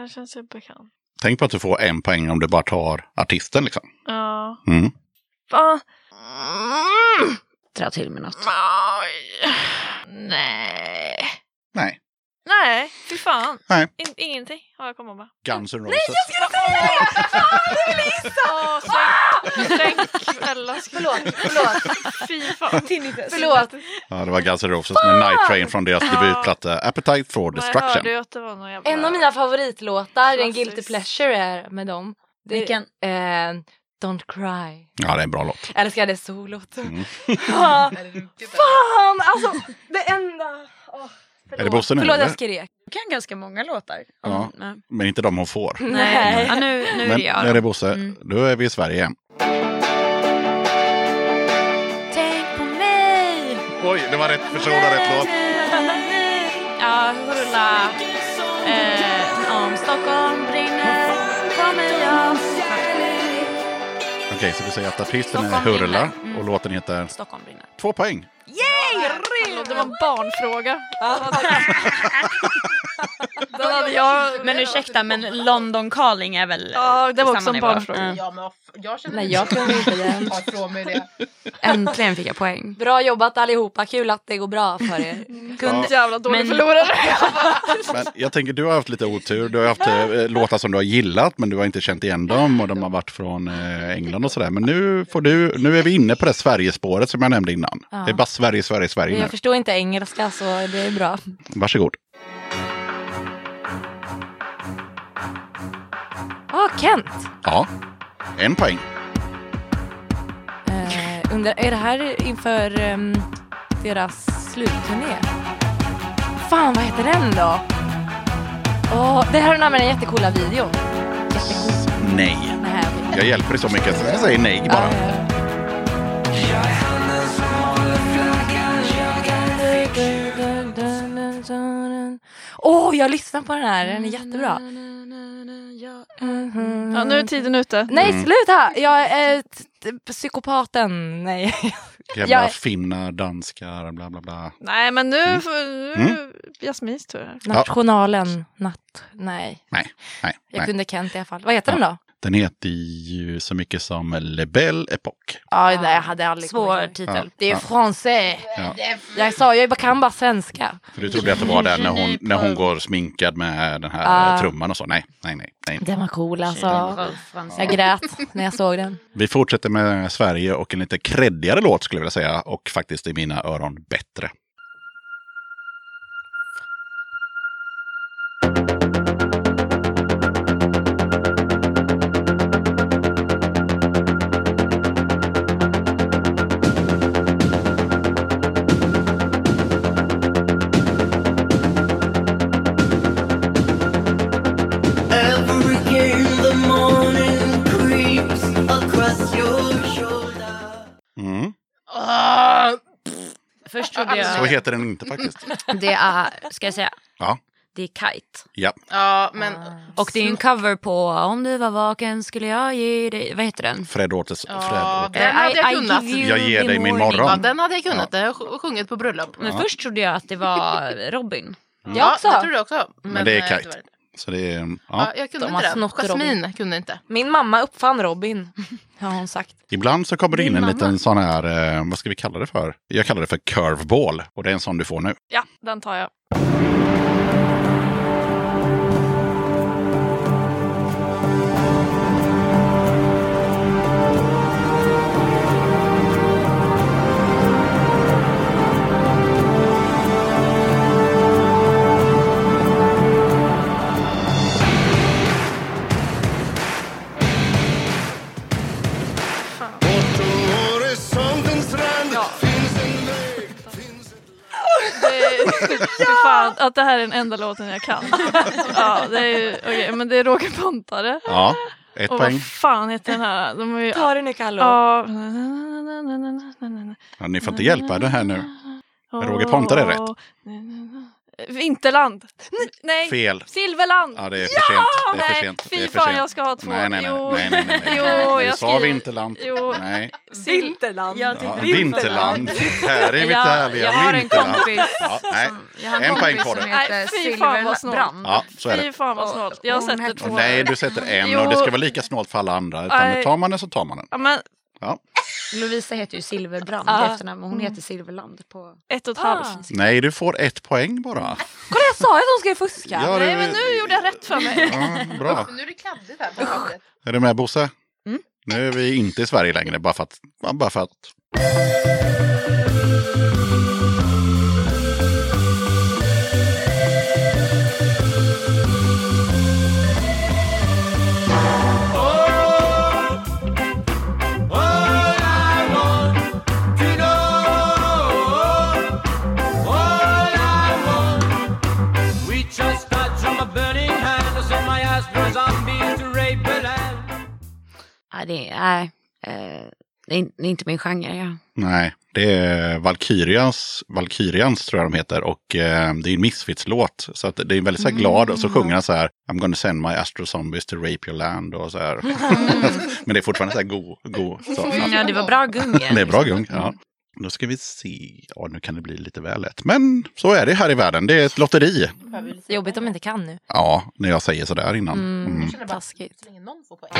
[0.03, 0.93] här känns ju bekant.
[1.21, 3.63] Tänk på att du får en poäng om du bara tar artisten.
[3.63, 3.83] Liksom.
[4.05, 4.63] Ja.
[4.67, 4.91] Mm.
[5.51, 5.79] Va?
[7.77, 8.37] Dra till med något.
[10.07, 11.25] Nej.
[11.73, 11.99] Nej.
[12.45, 13.59] Nej, fy fan.
[13.69, 13.87] Nej.
[13.97, 15.27] In, ingenting har jag kommit med.
[15.45, 15.99] Guns N' Roses.
[18.51, 18.79] Åh,
[19.67, 20.75] sänk, sänk Ella.
[20.91, 21.97] Förlåt, förlåt.
[22.27, 22.81] Fy fan.
[23.29, 23.73] Förlåt.
[24.09, 27.55] Ja, det var Guns N' Roses med Night Train från deras debutplatta Appetite for jag
[27.55, 27.89] Destruction.
[27.91, 28.89] hörde ju att det var någon jävla...
[28.91, 32.15] En av mina favoritlåtar, en guilty pleasure är med dem.
[32.49, 32.83] Det är, Vilken?
[32.83, 33.63] Eh,
[34.03, 34.87] Don't cry.
[34.95, 35.71] Ja, det är en bra låt.
[35.75, 36.77] Jag älskar det solot.
[36.77, 37.03] Mm.
[37.47, 37.95] Fan,
[39.25, 39.51] alltså
[39.87, 40.45] det enda...
[41.53, 42.69] Åh, Är det Bosse nu, Förlåt, jag skrek.
[42.85, 43.97] Jag kan ganska många låtar.
[44.23, 44.51] Ja,
[44.89, 45.77] men inte de hon får.
[45.79, 46.59] Nej, ja, nu,
[46.97, 47.61] nu är Men det jag nu är det.
[47.61, 47.93] Bosse.
[47.93, 48.15] Mm.
[48.21, 49.09] Då är vi i Sverige.
[52.13, 53.57] Tänk på mig.
[53.83, 55.27] Oj, det var rätt person och rätt låt.
[56.79, 57.89] Ja, hurra.
[58.67, 61.13] Eh, om Stockholm brinner
[61.57, 62.37] kommer jag.
[64.35, 66.09] Okej, så vi säger att artisten är Stockholm Hurla brinner.
[66.23, 66.37] Mm.
[66.37, 67.65] och låten heter Stockholm brinner.
[67.81, 68.27] Två poäng.
[69.67, 70.81] Det var en barnfråga.
[73.71, 74.45] Hade jag...
[74.45, 78.15] Men ursäkta, men London Calling är väl Ja, det var också samma en barnfråga.
[78.17, 78.33] Ja.
[78.35, 80.29] Ja, men jag känner Nej, jag kunde inte den.
[80.29, 81.03] Ta ifrån mig det.
[81.61, 82.73] Äntligen fick jag poäng.
[82.79, 85.23] Bra jobbat allihopa, kul att det går bra för er.
[85.59, 85.87] Kunde...
[85.89, 86.87] Jävla dålig Men- förlorare.
[87.93, 89.49] Men jag tänker, du har haft lite otur.
[89.49, 92.27] Du har haft eh, låtar som du har gillat, men du har inte känt igen
[92.27, 92.61] dem.
[92.61, 94.49] Och de har varit från eh, England och sådär.
[94.49, 97.79] Men nu, får du, nu är vi inne på det Sverigespåret som jag nämnde innan.
[97.91, 97.97] Ja.
[97.97, 99.21] Det är bara Sverige, Sverige, Sverige nu.
[99.21, 101.17] Jag förstår inte engelska så det är bra.
[101.47, 101.95] Varsågod.
[106.77, 107.05] Kent.
[107.43, 107.67] Ja,
[108.37, 108.79] en poäng.
[110.69, 113.15] Uh, undrar, är det här inför um,
[113.83, 115.15] deras slutturné?
[116.49, 117.59] Fan, vad heter den då?
[118.95, 120.69] Oh, det här är namnet den jättecoola videon.
[121.33, 122.15] Jättecool.
[122.15, 122.57] Nej.
[122.61, 122.85] nej.
[123.17, 124.77] Jag hjälper dig så mycket så jag säger nej bara.
[124.77, 125.23] Ah.
[132.63, 133.85] Åh, jag lyssnar på den här.
[133.87, 134.57] Den är jättebra.
[136.95, 137.87] Ja, nu är tiden ute.
[137.91, 138.23] Nej, Mm.
[138.23, 138.71] sluta!
[138.79, 139.43] Jag är
[140.11, 141.23] psykopaten.
[141.23, 141.53] Nej.
[142.15, 144.51] Jävla Jag- finnar, danskar, bla bla bla.
[144.59, 145.41] Nej, men nu, Mm.
[145.45, 146.31] nu Mm.
[146.59, 147.37] Jasmins tur.
[147.45, 148.45] Nationalen.
[148.55, 149.03] Natt.
[149.13, 149.63] Nej.
[149.69, 149.87] Nej,
[150.23, 150.67] nej, Jag nej.
[150.67, 151.41] kunde Kent i alla fall.
[151.45, 151.97] Vad heter den då?
[152.23, 155.37] Den heter ju så mycket som Le Belle Époque.
[155.51, 157.29] Ja, nej, jag hade aldrig Svår titel.
[157.37, 157.57] Det är Ja.
[157.57, 158.35] français.
[158.57, 158.75] Ja.
[159.17, 160.79] Jag sa, jag kan bara svenska.
[160.93, 163.91] För du trodde att det var den när hon, när hon går sminkad med den
[163.91, 164.85] här eh, trumman och så.
[164.85, 165.49] Nej, nej, nej.
[165.67, 165.79] nej.
[165.81, 166.65] Den var cool alltså.
[167.57, 168.01] Jag grät
[168.31, 168.97] när jag såg den.
[169.13, 172.41] Vi fortsätter med Sverige och en lite kreddigare låt skulle jag vilja säga.
[172.41, 174.29] Och faktiskt i mina öron bättre.
[204.05, 204.35] Trodde jag...
[204.35, 205.37] Så heter den inte faktiskt.
[205.81, 206.89] Det är, ska jag säga,
[207.19, 207.37] Ja,
[207.75, 208.39] det är Kite.
[208.53, 208.73] ja.
[208.89, 209.53] Ja, men...
[209.95, 213.45] Och det är en cover på Om du var vaken skulle jag ge dig, vad
[213.45, 213.85] heter den?
[213.85, 214.45] Fred Åtes...
[214.49, 216.03] Ja, Fred den hade jag I- I kunnat.
[216.03, 217.27] Jag ger dig min morgon.
[217.27, 218.11] Ja, den hade jag kunnat.
[218.11, 219.35] Den har jag sj- sjungit på bröllop.
[219.39, 219.59] Men Ja.
[219.61, 221.55] först trodde jag att det var Robin.
[221.95, 222.27] Ja, också.
[222.29, 222.87] det trodde jag också.
[223.01, 223.81] Men, det är eh, Kite.
[224.17, 224.59] Så det är...
[224.59, 225.13] Ja, Ja.
[225.15, 226.07] jag kunde De inte det.
[226.07, 226.99] Jasmin kunde inte.
[227.07, 228.49] Min mamma uppfann Robin.
[228.99, 229.55] Har hon sagt.
[229.71, 230.73] Ibland så kommer det in en mamma.
[230.73, 232.75] liten sån här, eh, vad ska vi kalla det för?
[232.87, 234.23] Jag kallar det för curveball.
[234.33, 235.15] Och det är en sån du får nu.
[235.27, 236.09] Ja, den tar jag.
[265.69, 268.03] Det, fy fan, att det här är den enda låten jag kan.
[268.75, 271.19] Ja, det är, ju- okej, men det är Roger Pontare.
[271.25, 271.55] Ja,
[271.95, 272.31] ett Och poäng.
[272.33, 273.55] vad fan heter den här?
[273.55, 274.61] De har ju, Ta det nu Kallo.
[274.61, 275.05] ja.
[277.19, 278.43] Ja, ni får inte hjälpa det här nu.
[279.11, 279.99] Roger Pontare är rätt.
[281.47, 282.25] Vinterland.
[282.83, 283.43] Nej, Fel.
[283.47, 284.15] Silverland.
[284.17, 284.85] Ja, det är för sent.
[285.13, 285.63] Det är för Nej, sent.
[285.69, 286.17] Det fy är för fan sent.
[286.17, 286.69] jag ska ha två.
[286.69, 287.11] Nej, nej, nej.
[287.13, 287.31] Jo.
[287.31, 287.95] nej, nej, nej, nej.
[287.97, 289.37] Jo, Du jag sa skriver- Vinterland.
[289.41, 289.73] Jo.
[289.79, 290.11] Nej.
[290.45, 291.19] Vinterland.
[291.19, 292.49] Jag Ja, tyckte vinterland.
[292.87, 294.55] Här är mitt Jag- härliga jag har en vinterland.
[294.55, 295.49] kompis Ja, nej.
[295.83, 296.61] Jag har en, En poäng kompis du.
[296.61, 297.95] som Nej, heter fy fan vad snålt.
[297.95, 298.25] Silverbrand.
[298.27, 298.83] Ja, så är det.
[298.83, 299.59] Fy fan vad snålt.
[299.63, 300.35] Jag Hon sätter hette- två.
[300.35, 301.39] Nej, du sätter en Jo.
[301.39, 302.85] och det ska vara lika snålt för alla andra.
[302.85, 303.23] Utan Nej.
[303.23, 304.07] tar man den så tar man den.
[304.11, 304.39] Ja, men
[304.81, 304.97] Ja.
[305.59, 307.09] Lovisa heter ju Silverbrand Ja.
[307.09, 308.73] i efternamn, men hon heter Silverland på...
[308.93, 309.27] ett och ett Ah.
[309.43, 309.69] halvt.
[309.69, 311.37] Nej, du får ett poäng bara.
[311.69, 313.01] Kolla jag sa att hon skulle fuska.
[313.05, 314.69] Ja, det- Nej, men nu gjorde jag rätt för mig.
[314.73, 315.47] Ja, bra.
[315.51, 316.81] Nu är det kladdigt här på pappret.
[317.05, 317.69] Är du med Bosse?
[318.07, 318.19] Mm.
[318.45, 320.19] Nu är vi inte i Sverige längre, bara för att...
[320.53, 320.89] Bara för att
[348.13, 348.81] Nej, det är,
[349.27, 349.63] eh,
[350.07, 351.15] det är in- det är inte min genre.
[351.17, 351.37] Ja.
[351.55, 355.21] Nej, det är Valkyrians, Valkyrians tror jag de heter.
[355.23, 357.07] Och eh, det är en Misfits-låt.
[357.13, 358.29] Så att det är väldigt så här glad.
[358.29, 359.09] Och så sjunger han så här.
[359.31, 361.55] I'm gonna send my astro zombies to rape your land.
[361.55, 361.99] Och så här.
[363.05, 364.39] Men det är fortfarande så här go, go.
[364.55, 364.71] Så.
[364.91, 365.71] Ja, det var bra gung.
[365.79, 366.73] Det är bra gung, ja.
[367.15, 368.23] Då ska vi se.
[368.35, 369.63] Ja, nu kan det bli lite väl lätt.
[369.65, 371.07] Men så är det här i världen.
[371.07, 371.89] Det är ett lotteri.
[372.47, 373.39] Jobbigt om jag inte kan nu.
[373.47, 374.99] Ja, när jag säger sådär innan.
[374.99, 375.35] Mm.
[375.53, 375.67] Mm.
[375.67, 376.19] Taskigt.
[376.19, 376.91] Så länge någon får poäng.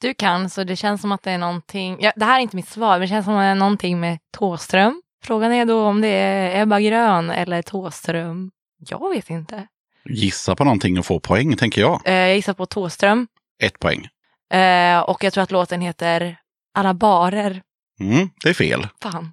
[0.00, 1.96] Du kan, så det känns som att det är någonting.
[2.00, 4.00] Ja, det här är inte mitt svar, men det känns som att det är någonting
[4.00, 5.02] med Tåström.
[5.24, 8.50] Frågan är då om det är Ebba Grön eller Tåström.
[8.88, 9.66] Jag vet inte.
[10.04, 12.00] Gissa på någonting och få poäng, tänker jag.
[12.04, 13.28] Eh, jag gissar på Tåström.
[13.62, 14.08] Ett poäng.
[14.52, 16.36] Eh, och jag tror att låten heter
[16.74, 17.62] Alla barer.
[18.00, 18.86] Mm, det är fel.
[19.02, 19.32] Fan.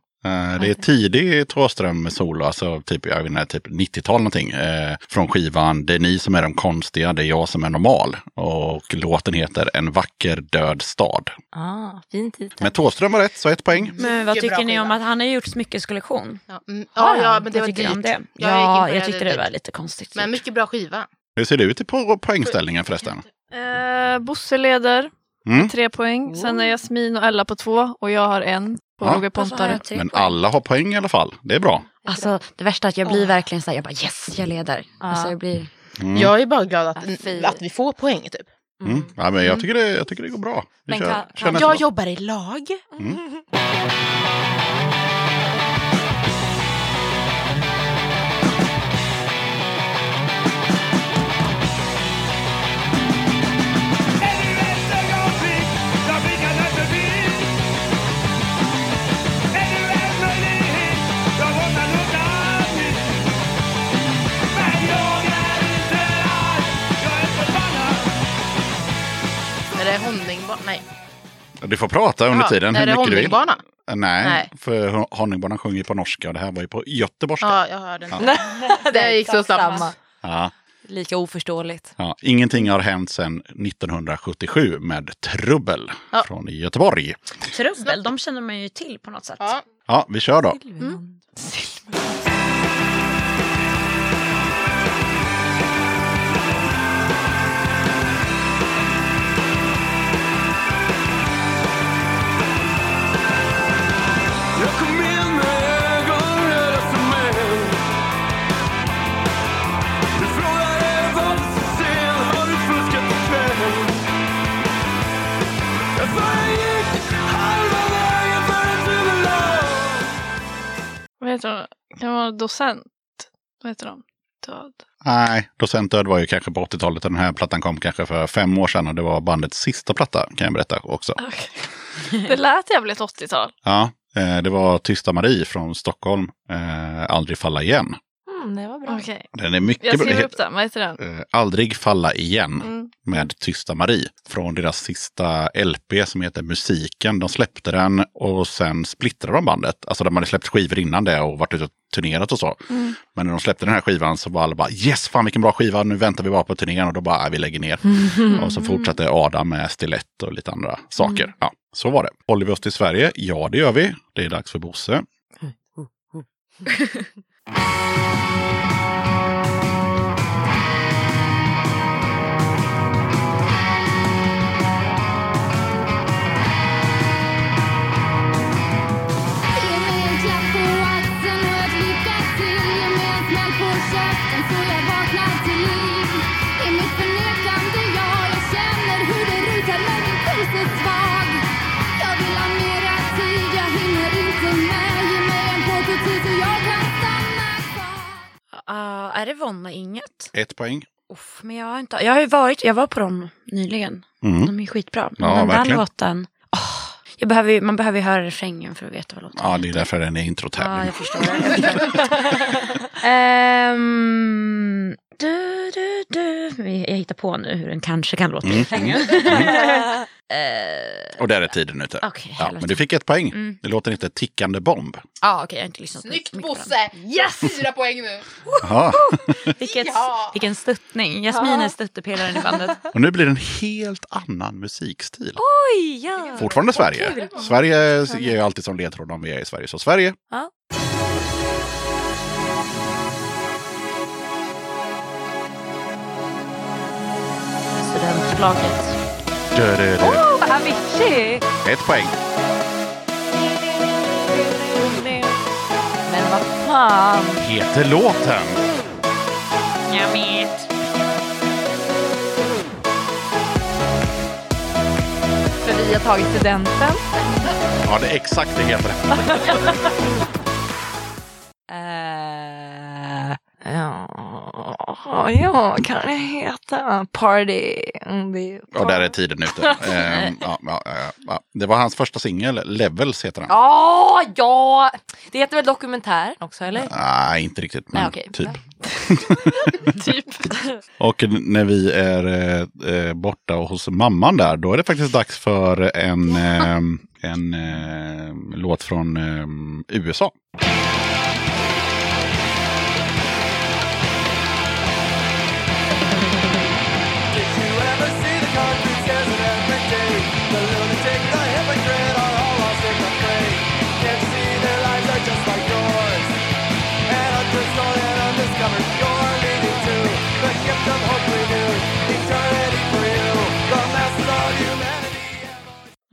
[0.53, 4.49] Eh, Det är tidig Thåström solo, alltså typ, jag vet inte, typ 90-tal någonting.
[4.49, 7.69] Eh, från skivan Det är ni som är de konstiga, det är jag som är
[7.69, 8.17] normal.
[8.35, 11.29] Och låten heter En vacker död stad.
[11.55, 12.57] Ah, fin titel.
[12.61, 13.91] Men Thåström var rätt, så ett poäng.
[13.95, 16.39] Men vad tycker ni om att han har gjort smyckeskollektion?
[16.47, 18.05] Ja, mm, ja, ja, men det Vad var tycker ni om dyrt.
[18.11, 18.21] det?
[18.43, 19.37] Jag Ja, jag det tyckte lite.
[19.37, 20.15] det var lite konstigt.
[20.15, 21.07] Men mycket bra skiva.
[21.35, 23.21] Hur ser det ut på poängställningen förresten?
[23.53, 25.09] Eh, Bosse leder
[25.47, 25.59] Mm.
[25.59, 26.35] med tre poäng.
[26.35, 28.77] Sen är Jasmin och Ella på två och jag har en.
[29.01, 29.13] Och Ja.
[29.15, 29.79] Roger Pontare.
[29.91, 31.33] Men alla har poäng i alla fall.
[31.43, 31.83] Det är bra.
[32.07, 34.83] Alltså det värsta är att jag blir verkligen så här, jag bara yes, jag leder.
[34.99, 35.65] Alltså, jag blir...
[36.01, 36.17] Mm.
[36.17, 37.43] Jag är bara glad att, fy.
[37.43, 38.47] att vi får poäng typ.
[38.85, 39.03] Mm.
[39.15, 40.63] Ja, men jag, tycker det, jag tycker det går bra.
[40.85, 41.79] Vi Men kör, kan- kan- Jag låt.
[41.81, 42.67] jobbar i lag.
[42.99, 43.17] Mm.
[69.99, 70.61] det honningbana?
[70.65, 70.81] Nej.
[71.61, 73.31] Du får prata under Ja, tiden är hur det mycket du vill.
[73.31, 73.55] honningbana?
[73.95, 74.51] Nej, Nej.
[74.57, 77.47] för Honningbanan sjunger ju på norska och det här var ju på göteborgska.
[77.47, 78.19] Ja, jag hörde Ja.
[78.83, 78.91] det.
[78.91, 79.79] Det gick så snabbt.
[79.79, 79.93] Samma.
[80.21, 80.51] Ja.
[80.89, 81.93] Lika oförståeligt.
[81.97, 86.23] Ja, ingenting har hänt sedan 1977 med Trubbel Ja.
[86.27, 87.13] från Göteborg.
[87.57, 89.35] Trubbel, de känner man ju till på något sätt.
[89.39, 89.61] Ja.
[89.87, 90.57] Ja, vi kör då.
[90.63, 92.16] Jag
[121.27, 121.67] Vad heter de?
[121.99, 122.83] Kan det vara docent?
[123.63, 124.03] Vad heter de?
[124.47, 124.73] Död.
[125.05, 128.27] Nej, Docent Död var ju kanske på 80-talet och den här plattan kom kanske för
[128.27, 131.13] fem år sedan och det var bandets sista platta kan jag berätta också.
[132.11, 133.51] Det lät jävligt 80-tal.
[133.63, 137.95] Ja, eh, det var Tysta Marie från Stockholm, eh, Aldrig falla igen.
[138.43, 138.97] Mm, det var bra.
[139.01, 139.25] Okej.
[139.33, 140.05] Den är mycket Jag bra.
[140.05, 140.53] skriver upp den.
[140.53, 141.17] Vad heter den?
[141.17, 142.89] Eh, Aldrig falla igen Mm.
[143.05, 147.19] med Tysta Marie från deras sista LP som heter Musiken.
[147.19, 149.85] De släppte den och sen splittrade de bandet.
[149.87, 152.55] Alltså de hade släppt skivor innan det och varit ute och turnerat och så.
[152.69, 152.93] Mm.
[153.15, 155.51] Men när de släppte den här skivan så var alla bara yes, fan vilken bra
[155.51, 157.79] skiva, nu väntar vi bara på turnén och då bara, "Ah, vi lägger ner.
[158.43, 161.33] Och så fortsatte Adam med Stilett och lite andra saker.
[161.39, 162.09] Ja, så var det.
[162.27, 163.11] Håller vi oss till Sverige?
[163.15, 163.93] Ja, det gör vi.
[164.13, 165.03] Det är dags för Bosse.
[167.47, 168.86] Ge
[198.73, 200.29] är det Vonna inget?
[200.33, 200.83] Ett poäng.
[201.13, 204.05] Uff, men jag har inte, jag har ju varit, jag var på dem nyligen.
[204.23, 204.45] Mm.
[204.45, 205.09] De är skitbra.
[205.17, 205.77] Men Ja, den där verkligen.
[205.79, 206.59] låten, åh,
[207.17, 209.69] jag behöver, ju- man behöver ju höra refrängen för att veta vad låten Ja, det
[209.69, 210.91] är därför den är Ja, introtävling.
[210.91, 211.21] förstår.
[211.25, 212.87] Jag förstår.
[213.07, 216.69] Ehm, du, du, du.
[216.69, 218.47] Jag hittar på nu hur den kanske kan låta.
[218.47, 218.65] Mm.
[220.29, 221.99] Eh, Och där är tiden ute.
[222.03, 223.27] Okej, ja, men du fick ett poäng.
[223.29, 223.57] Mm.
[223.61, 224.97] Det låter inte tickande bomb.
[225.21, 226.31] Ja, okej, jag har inte lyssnat på Snyggt.
[226.31, 226.89] Bosse!
[227.05, 227.57] Yes!
[227.59, 228.19] Fyra poäng nu.
[229.59, 230.29] Vilket, Ja.
[230.33, 231.23] Vilken stöttning.
[231.23, 232.77] Jasmin är stöttepelaren i bandet.
[232.93, 235.35] Och nu blir det en helt annan musikstil.
[235.75, 236.37] Oj, ja.
[236.39, 237.29] Fortfarande Sverige.
[237.47, 239.67] Sverige ger ju alltid som ledtråd om vi är i Sverige.
[239.67, 240.13] Så Sverige.
[240.31, 240.49] Ja.
[247.97, 250.01] Studentlaget.
[250.01, 251.39] Oh, Avicii!
[251.69, 252.05] Ett poäng.
[256.11, 257.23] Men vad fan.
[257.37, 258.41] Heter låten.
[259.93, 260.73] Jag vet.
[265.65, 266.93] För vi har tagit studenten.
[267.85, 268.91] Ja, det är exakt det heter.
[271.71, 273.35] Eh,
[273.73, 277.75] ja, ja, kan det heta Party?
[278.05, 279.67] Mm, det- Och där är tiden ute.
[279.93, 280.81] Ehm, ja, ja,
[281.27, 281.39] ja.
[281.53, 282.61] Det var hans första singel.
[282.65, 283.47] Levels heter den.
[283.49, 284.91] Ja, ja!
[285.31, 286.83] Det heter väl dokumentär också, eller?
[286.91, 287.93] Nej, inte riktigt.
[287.93, 288.29] Men Nej, okej.
[288.33, 288.49] typ.
[290.05, 290.25] typ.
[290.97, 295.37] Och när vi är eh, eh, borta hos mamman där, då är det faktiskt dags
[295.37, 296.77] för en, eh,
[297.31, 299.47] en eh, låt från eh,
[299.97, 300.31] USA.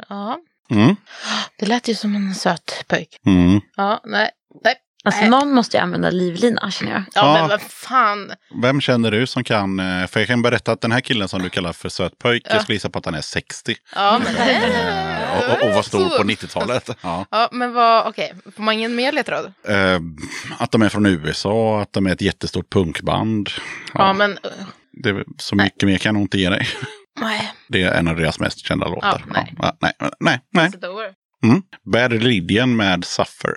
[0.09, 0.39] Ja,
[0.71, 0.97] Mm.
[1.59, 3.09] det lät ju som en söt pojk.
[3.27, 3.61] Mm.
[3.77, 4.31] Ja, nej.
[4.65, 4.75] nej.
[5.07, 5.31] Alltså nej.
[5.31, 7.01] någon måste ju använda livlina känner jag.
[7.15, 7.33] Ja, Ja.
[7.33, 8.31] men vad fan.
[8.63, 11.43] Vem känner du som kan, eh, för jag kan berätta att den här killen som
[11.43, 12.55] du kallar för sötpöjk, Ja.
[12.55, 13.75] jag skulle gissa på att han är 60.
[13.95, 16.91] Ja, men Eh, och, och, och var stor Så- på 90-talet.
[17.03, 17.27] Ja.
[17.31, 18.35] Ja, men vad, okej.
[18.57, 19.53] Får man ingen mer ledtråd?
[19.69, 20.01] Eh,
[20.59, 23.49] att de är från USA, att de är ett jättestort punkband.
[23.95, 24.39] Ja, men...
[25.03, 26.69] Det, är- så mycket mer kan jag nog inte ge dig.
[27.25, 27.53] Nej.
[27.69, 29.25] Det är en av deras mest kända låtar.
[29.27, 29.55] Ja, nej.
[29.59, 30.91] Ja, nej, nej, nej.
[30.91, 31.15] Over.
[31.45, 31.63] Mm.
[31.83, 33.51] Bad Religion med Suffer.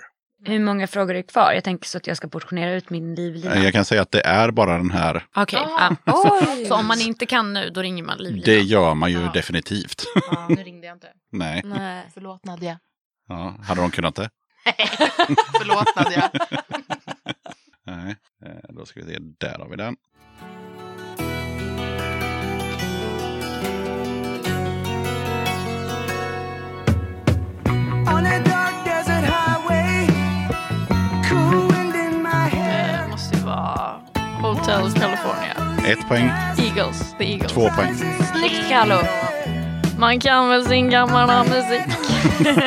[0.44, 1.52] Hur många frågor är kvar?
[1.52, 3.54] Jag tänker så att jag ska portionera ut min livlina.
[3.54, 5.24] Eh, Jag kan säga att det är bara den här.
[5.36, 5.96] Okej, Ah.
[6.04, 6.42] ja.
[6.68, 8.44] så, om man inte kan nu, då ringer man livlina.
[8.44, 10.02] Det gör man ju definitivt.
[10.30, 11.08] Ja, nu ringde jag inte.
[11.32, 11.62] nej.
[11.64, 12.06] Nej.
[12.14, 12.78] Förlåt Nadja.
[13.28, 14.30] Ja, hade de kunnat det?
[15.58, 16.30] Förlåt Nadja.
[17.86, 18.16] Nej.
[18.68, 19.96] Då ska vi se, där har vi den.
[32.52, 33.90] Det måste ju vara
[34.42, 35.54] Hotel California.
[35.86, 37.14] Ett poäng, Eagles.
[37.18, 37.52] The Eagles.
[37.52, 37.94] två poäng.
[38.32, 38.96] Snyggt Carlo!
[39.98, 41.82] Man kan väl sin gamla musik.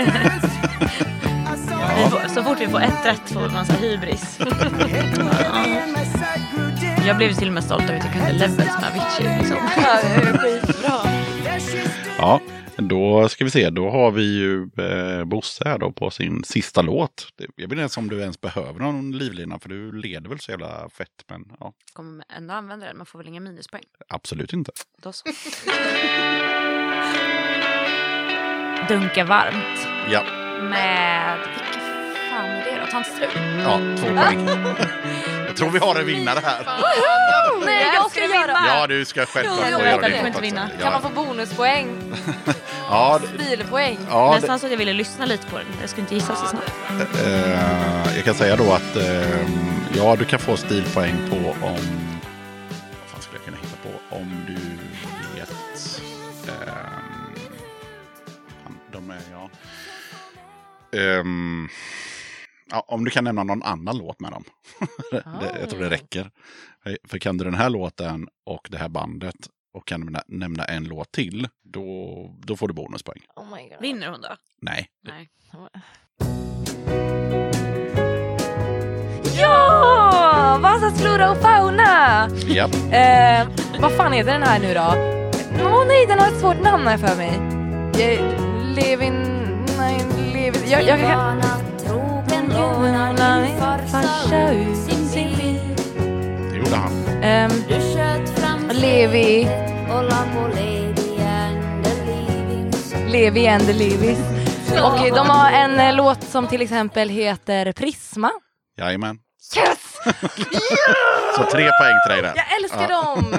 [1.97, 4.39] Vi får, så fort vi får ett rätt får man så här hybris.
[7.07, 9.37] Jag blev till och med stolt över att jag kunde levels med Avicii.
[9.39, 9.57] Liksom.
[9.77, 10.93] Ja, det är skitbra.
[12.17, 12.39] Ja,
[12.87, 13.69] då ska vi se.
[13.69, 17.27] Då har vi ju eh, Bosse här då på sin sista låt.
[17.37, 20.51] Jag vet inte ens om du ens behöver någon livlina för du leder väl så
[20.51, 21.09] jävla fett.
[21.29, 23.83] Men ja, Kommer ändå använda den, man får väl inga minuspoäng.
[24.07, 24.71] absolut inte.
[25.03, 25.23] Då så.
[28.87, 30.23] Dunka varmt Ja,
[30.61, 31.37] med...
[32.31, 32.87] Fan är det då?
[32.91, 33.29] Tant Strut?
[33.63, 34.47] ja två poäng.
[35.47, 36.65] Jag tror vi har en vinnare här.
[37.65, 40.69] Nej, jag ska göra Ja, du ska självklart få göra kan din inte vinna.
[40.81, 41.87] Kan man få bonuspoäng?
[42.89, 43.97] ja, det- Stilpoäng?
[44.09, 45.67] ja, det- Nästan så att jag ville lyssna lite på den.
[45.81, 46.71] Jag skulle inte gissa så snabbt.
[47.25, 49.49] Eh, jag kan säga då att eh,
[49.97, 51.79] ja, du kan få stilpoäng på om...
[53.01, 54.15] Vad fan skulle jag kunna hitta på?
[54.15, 54.53] Om du
[55.39, 56.01] vet...
[58.63, 59.49] fan, de är, ja.
[60.99, 61.69] Ehm,
[62.72, 64.43] ja, om du kan nämna någon annan låt med dem.
[65.11, 66.31] det, jag tror det räcker.
[67.03, 69.35] För kan du den här låten och det här bandet
[69.73, 73.22] och kan nämna, nämna en låt till, då, då får du bonuspoäng.
[73.35, 73.81] Oh my god.
[73.81, 74.35] Vinner hon då?
[74.61, 74.88] Nej.
[75.03, 75.30] Nej.
[79.38, 80.60] Ja!
[80.61, 82.30] Vasas flora och fauna!
[82.48, 82.69] Ja.
[82.91, 83.48] Eh,
[83.80, 85.11] vad fan heter den här nu då?
[85.65, 87.30] Åh nej, den har ett svårt namn här för mig.
[88.03, 88.22] Eh,
[88.76, 89.14] Levin...
[89.77, 90.61] Nej, Levin...
[90.69, 91.41] Jag, jag kan...
[93.91, 94.77] farsa ut
[95.11, 95.59] sin bil.
[96.51, 96.91] Det gjorde han.
[97.23, 97.51] Ehm,
[98.71, 99.47] Levi...
[103.07, 104.19] Levi and the Levis.
[104.83, 108.31] Och de har en eh, låt som till exempel heter Prisma.
[108.77, 109.17] Jajamän.
[109.57, 109.79] Yes!
[111.35, 112.33] Så tre poäng till dig där.
[112.35, 113.15] Jag älskar Ja.
[113.15, 113.35] dem!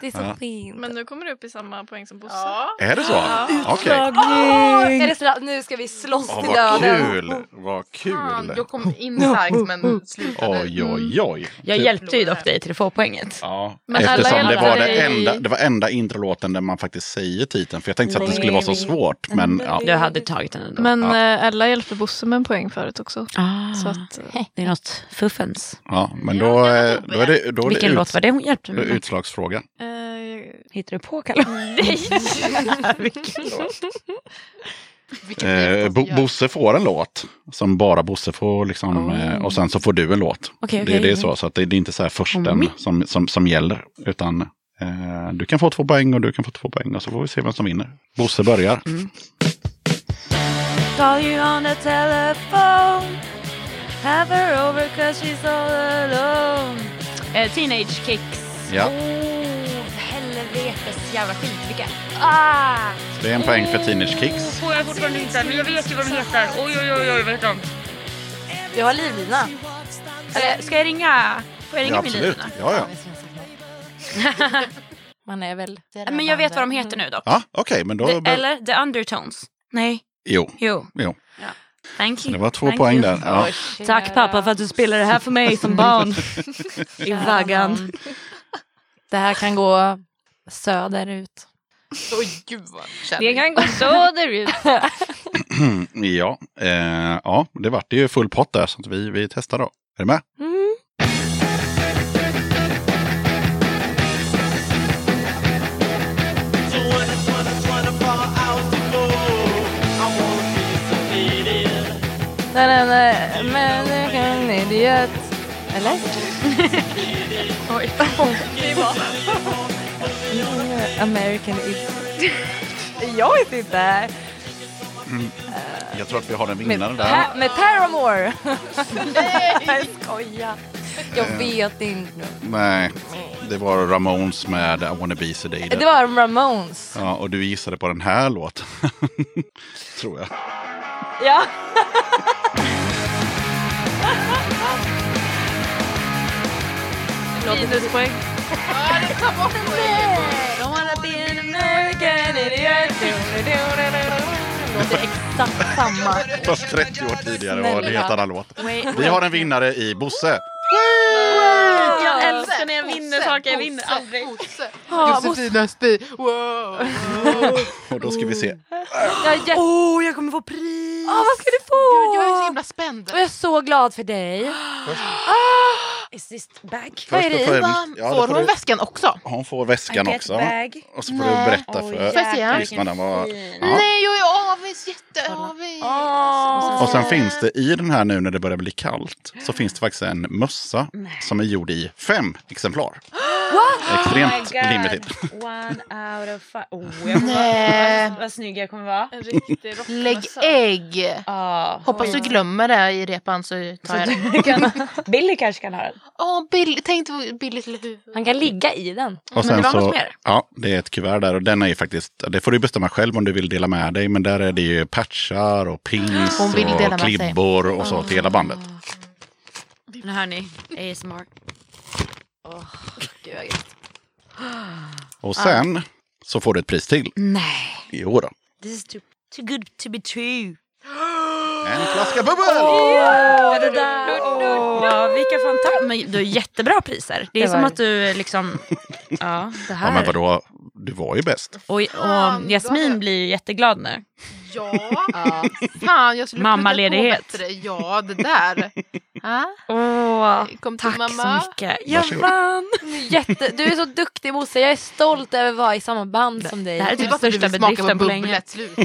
[0.00, 0.36] Det är så Ja.
[0.40, 0.76] fint.
[0.78, 2.34] Men nu kommer du upp i samma poäng som Bosse.
[2.80, 3.22] Är det så?
[3.66, 3.92] Okej.
[4.16, 7.10] Åh, är det så, nu ska vi slåss Åh, till vad döden.
[7.12, 7.34] kul!
[7.50, 8.54] Vad Fan, kul!
[8.56, 10.60] jag kom in starkt men slutade.
[10.62, 11.48] Oj, oj, oj.
[11.62, 13.38] Jag hjälpte ju dock dig till att få poänget.
[13.42, 17.08] Ja, Men alla eftersom det var det enda, det var enda introlåten där man faktiskt
[17.12, 17.82] säger titeln.
[17.82, 19.28] För jag tänkte så att det skulle vara så svårt.
[19.34, 19.80] Men ja.
[19.86, 20.82] Du hade tagit den ändå.
[20.82, 21.16] Men Ja.
[21.34, 23.26] eh, Ella hjälpte Bosse med en poäng förut också.
[23.36, 25.80] Ah, Så att, eh, det är något fuffens.
[25.84, 28.40] ja men då, eh, då är det, då är Vilken det låt var det hon
[28.40, 28.96] hjälpte mig är med?
[28.96, 29.56] utslagsfråga.
[29.80, 29.86] eh,
[30.72, 31.44] Hittar du på Kalle?
[31.48, 31.76] Nej!
[32.98, 33.80] Vilken låt?
[35.42, 39.80] Eh, Bo, Bosse får en låt som bara Bosse får liksom, eh, och sen så
[39.80, 40.52] får du en låt.
[40.60, 42.46] Okej, det, okej, det är så, så att det, det är inte så här försten
[42.46, 42.68] Mm.
[42.76, 43.84] som, som, som gäller.
[44.06, 44.40] Utan
[44.80, 47.22] eh, du kan få två poäng och du kan få två poäng och så får
[47.22, 47.90] vi se vem som vinner.
[48.16, 48.80] Bosse börjar.
[50.96, 53.18] Call you on the telephone
[54.02, 56.80] Have her over cause she's all alone
[57.34, 58.70] eh, Teenage Kicks.
[58.72, 58.86] Ja.
[58.86, 59.39] Oh,
[60.90, 61.58] helvetes jävla skit.
[61.68, 61.84] Vilka...
[62.20, 62.92] Ah!
[63.22, 64.60] Det är en poäng för Teenage Kicks.
[64.60, 66.48] Får jag fortfarande inte, men jag vet ju vad de heter.
[66.58, 67.58] Oj, oj, oj, oj vad heter de?
[68.78, 69.48] Jag har livlina.
[70.34, 71.42] Eller ska jag ringa?
[71.60, 72.36] Får jag ringa Ja, min absolut.
[72.36, 72.50] lina?
[72.60, 72.86] Ja, ja.
[75.26, 75.80] Man är väl...
[76.10, 77.22] Men jag vet vad de heter nu dock.
[77.26, 78.06] Ja, okej, men då...
[78.06, 79.42] The, eller The Undertones.
[79.72, 80.00] Nej.
[80.28, 80.50] Jo.
[80.58, 80.86] Jo.
[80.94, 81.14] jo.
[81.96, 82.32] Thank you.
[82.32, 83.02] Det var två Thank poäng you.
[83.02, 83.20] där.
[83.24, 83.48] Ja.
[83.86, 86.14] Tack pappa för att du spelade det här för mig som barn.
[86.98, 87.92] I vaggan.
[89.10, 89.98] Det här kan gå
[90.50, 91.46] söderut.
[92.18, 94.54] Oj, gud vad Det kan gå söderut.
[95.94, 99.64] ja, eh, ja, det vart ju full pott där så att vi, vi testar då.
[99.64, 100.20] Är du med?
[100.40, 100.76] Mm.
[112.54, 115.10] Nej, nej, nej, men jag kan idiot.
[115.74, 115.92] Eller?
[117.76, 117.90] Oj.
[118.56, 119.59] Det var...
[121.00, 122.32] American idiot.
[123.16, 124.08] Jag vet inte.
[125.06, 125.30] Mm.
[125.98, 127.10] Jag tror att vi har en Med, vinnare där.
[127.10, 128.32] pa- med Paramore.
[129.14, 130.54] Nej, jag skojar.
[131.14, 132.26] Jag vet inte.
[132.40, 132.90] Nej,
[133.48, 135.76] det var Ramones med I wanna be sedated.
[135.78, 136.96] Det var Ramones.
[136.98, 138.66] Ja, och du gissade på den här låten.
[140.00, 140.28] tror jag.
[141.24, 141.42] Ja.
[147.46, 148.10] Minuspoäng.
[150.58, 152.90] Don't wanna be an American idiot.
[154.78, 156.14] Låter exakt samma.
[156.46, 157.98] Fast 30 år tidigare var det Snälla.
[158.00, 158.46] helt annan låt.
[158.64, 158.86] Wait.
[158.98, 160.38] Vi har en vinnare i Bosse.
[162.04, 163.50] Jag älskar när jag vinner saker.
[163.50, 164.22] Jag vinner aldrig.
[164.90, 165.68] Josefina.
[166.18, 166.88] Wow.
[167.88, 168.56] Och då ska vi se.
[169.24, 169.54] Jag, är jätte...
[169.60, 171.06] oh, jag kommer få pris!
[171.08, 172.14] Åh, vad ska du få?
[172.14, 173.10] Jag är så himla spänd.
[173.12, 174.50] Och jag är så glad för dig.
[176.12, 177.00] Is this bag?
[177.10, 177.46] Vad är det och i?
[177.46, 179.20] främst- ja, Får får hon du- väskan också?
[179.24, 180.32] Hon får väskan I get också.
[180.32, 180.82] bag.
[180.96, 181.44] Och så får du Nej.
[181.46, 183.24] berätta Oj, för jäklar, lyssnarna vad...
[183.24, 183.66] vilken Ja.
[183.76, 184.88] Nej, jag är avis.
[184.88, 185.84] Jätteavis.
[186.82, 189.72] Och sen finns det i den här nu när det börjar bli kallt så finns
[189.72, 190.59] det faktiskt en mössa
[191.20, 193.00] som är gjord i fem exemplar.
[193.52, 194.00] What?
[194.00, 195.04] Extremt oh limited.
[195.42, 196.66] One out of five.
[196.70, 198.10] Oh, jag Nej.
[198.10, 199.08] vad, vad snygg jag kommer vara.
[199.12, 201.16] En riktig Lägg ägg.
[201.26, 203.54] Ah, Hoppas du glömmer det i repan så
[203.86, 204.70] tar jag kan,
[205.06, 205.92] Billy kanske kan ha den.
[206.18, 207.98] Åh, Bill, tänk till huvud.
[208.14, 209.12] Han kan ligga i den.
[209.12, 210.16] Och Men sen det var något så, mer.
[210.24, 212.88] ja, det är ett kuvert där och den är ju faktiskt, det får du bestämma
[212.88, 214.08] själv om du vill dela med dig.
[214.08, 218.58] Men där är det ju patchar och pins och klibbor och så till hela bandet.
[220.04, 220.48] Nu hör ni
[220.92, 221.24] ASMR.
[222.44, 222.64] Oh,
[223.24, 223.66] gud vad gött.
[225.20, 225.82] Och sen
[226.26, 227.12] så får du ett pris till.
[227.16, 227.66] Nej.
[227.90, 228.30] Jo då.
[228.62, 229.00] This is too,
[229.36, 230.56] too good to be true.
[231.66, 232.44] En flaska bubbel!
[232.62, 234.20] Åh, det där.
[234.22, 236.10] Åh, vilka fantastiska.
[236.12, 237.28] Du har jättebra priser.
[237.32, 238.58] Det är Det som var att du liksom...
[239.08, 239.92] Ja, det Ja här.
[239.92, 240.42] men vadå,
[240.74, 241.58] du var ju bäst.
[241.66, 244.04] Och, och Jasmin blir ju jätteglad nu.
[244.54, 245.44] Ja.
[245.86, 247.32] Fan, jag skulle Mammaledighet.
[247.32, 247.46] bättre.
[247.46, 248.70] Ja, det där.
[249.68, 251.40] Åh, Kom till tack mamma.
[251.40, 251.78] så mycket.
[251.86, 252.70] Jag vann.
[253.08, 254.60] Jätte, du är så duktig Bosse.
[254.60, 256.78] Jag är stolt över att vara i samma band som dig.
[256.78, 258.40] Det här är typ största bedriften på länge.
[258.46, 258.82] Sluta.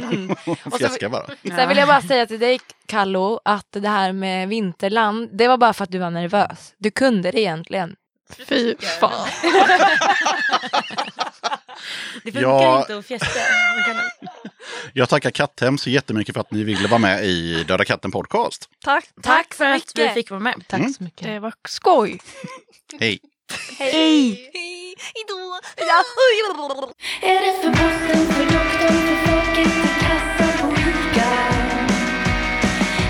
[0.77, 1.25] Fjäska bara.
[1.55, 5.57] Sen vill jag bara säga till dig Kallo att det här med Vinterland, det var
[5.57, 6.73] bara för att du var nervös.
[6.77, 7.95] Du kunde det egentligen.
[8.49, 9.27] Fy fan.
[12.23, 12.79] Det funkar Ja.
[12.81, 13.39] inte att fjäska.
[13.85, 14.29] Kan-
[14.93, 18.69] Jag tackar Katthem så jättemycket för att ni ville vara med i Döda katten podcast.
[18.83, 20.13] Tack, tack för att vi mycket.
[20.13, 20.63] fick vara med.
[20.67, 20.93] Tack Mm.
[20.93, 21.23] så mycket.
[21.27, 22.19] Det var skoj.
[22.99, 23.19] Hej!
[23.77, 24.51] Hej!
[27.21, 31.31] Är det för bossen, för doktorn, för folket i kassan på Ica?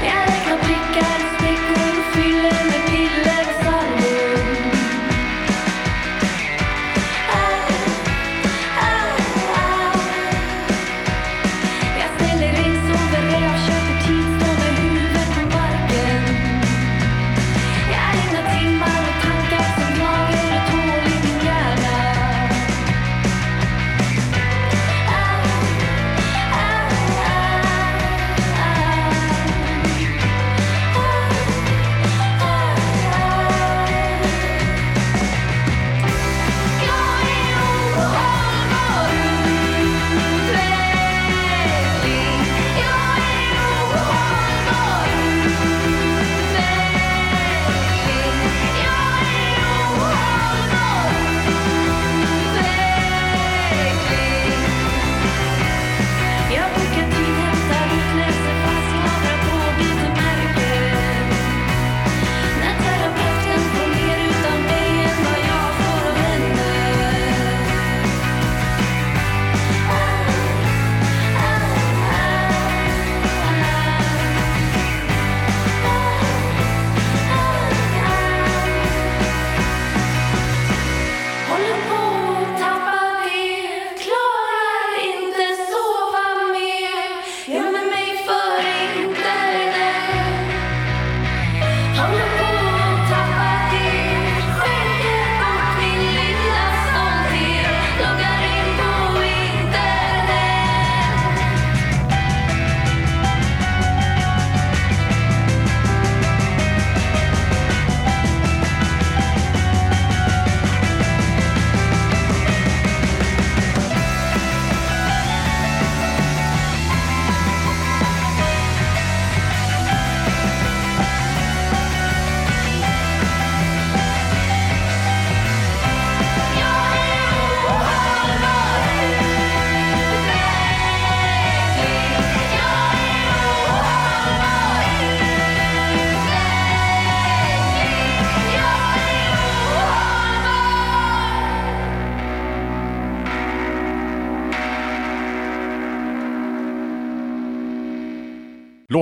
[0.04, 1.35] Jag räknar prickar,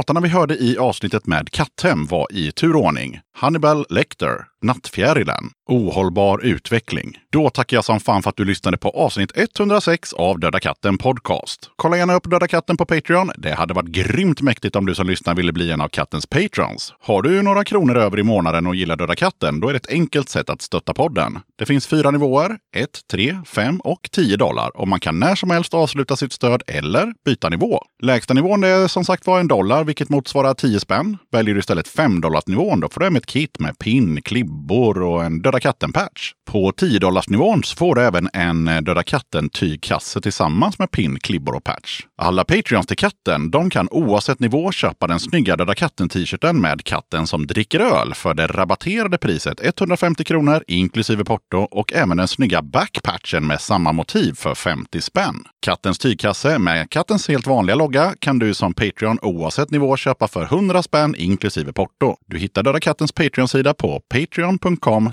[0.03, 3.19] Låtarna vi hörde i avsnittet med Katthem var i turordning.
[3.35, 7.17] Hannibal Lecter, Nattfjärilen, Ohållbar utveckling.
[7.31, 10.97] Då tackar jag som fan för att du lyssnade på avsnitt 106 av Döda katten
[10.97, 11.69] Podcast.
[11.75, 13.31] Kolla gärna upp Döda katten på Patreon.
[13.37, 16.93] Det hade varit grymt mäktigt om du som lyssnar ville bli en av kattens patrons.
[16.99, 19.91] Har du några kronor över i månaden och gillar Döda katten, då är det ett
[19.91, 21.39] enkelt sätt att stötta podden.
[21.55, 25.49] Det finns fyra nivåer, 1, 3, 5 och 10 dollar och man kan när som
[25.49, 27.83] helst avsluta sitt stöd eller byta nivå.
[28.03, 31.17] Lägsta nivån är som sagt var en dollar, vilket motsvarar 10 spänn.
[31.31, 34.21] Väljer du istället 5 dollars nivån, då får du hem ett kit med pin,
[34.53, 36.31] strumpor och en Döda katten-patch.
[36.51, 41.55] På 10 nivån så får du även en eh, Döda katten-tygkasse tillsammans med pin, klibbor
[41.55, 42.01] och patch.
[42.17, 47.27] Alla Patreons till katten, de kan oavsett nivå köpa den snygga Döda katten-t-shirten med katten
[47.27, 52.61] som dricker öl för det rabatterade priset 150 kronor inklusive porto och även den snygga
[52.61, 55.43] backpatchen med samma motiv för 50 spänn.
[55.61, 60.43] Kattens tygkasse med kattens helt vanliga logga kan du som Patreon oavsett nivå köpa för
[60.43, 62.15] 100 spänn inklusive porto.
[62.25, 64.01] Du hittar Döda kattens Patreon-sida på
[64.43, 65.11] patreon.com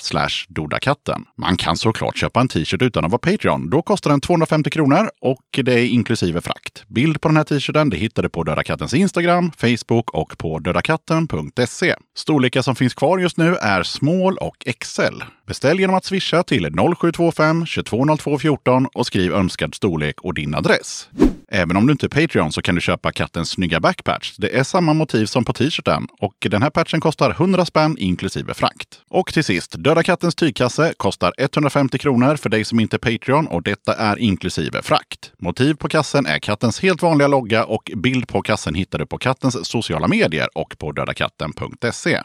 [0.49, 1.25] dodakatten.
[1.37, 3.71] Man kan såklart köpa en t-shirt utan att vara Patreon.
[3.71, 6.85] Då kostar den 250 kronor och det är inklusive frakt.
[6.89, 10.59] Bild på den här t-shirten det hittar du på Döda kattens Instagram, Facebook och på
[10.59, 11.95] dödakatten.se.
[12.17, 15.23] Storlekar som finns kvar just nu är small och XL.
[15.51, 16.63] Beställ genom att swisha till
[16.97, 21.09] 0725 220214 och skriv önskad storlek och din adress.
[21.53, 24.35] Även om du inte är Patreon så kan du köpa kattens snygga backpatch.
[24.39, 28.55] Det är samma motiv som på t-shirten och den här patchen kostar 100 spänn inklusive
[28.55, 29.01] frakt.
[29.09, 33.47] Och till sist, Döda kattens tygkasse kostar 150 kronor för dig som inte är Patreon
[33.47, 35.33] och detta är inklusive frakt.
[35.39, 39.19] Motiv på kassen är kattens helt vanliga logga och bild på kassen hittar du på
[39.19, 42.21] kattens sociala medier och på dödakatten.se.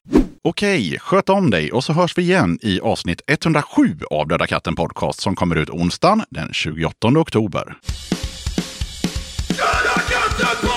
[0.48, 4.48] Okej, sköt om dig och så hörs vi igen i avsnitt avsnitt 107 av Döda
[4.48, 7.76] katten Podcast som kommer ut onsdagen den 28 oktober.
[9.48, 10.75] Döda katten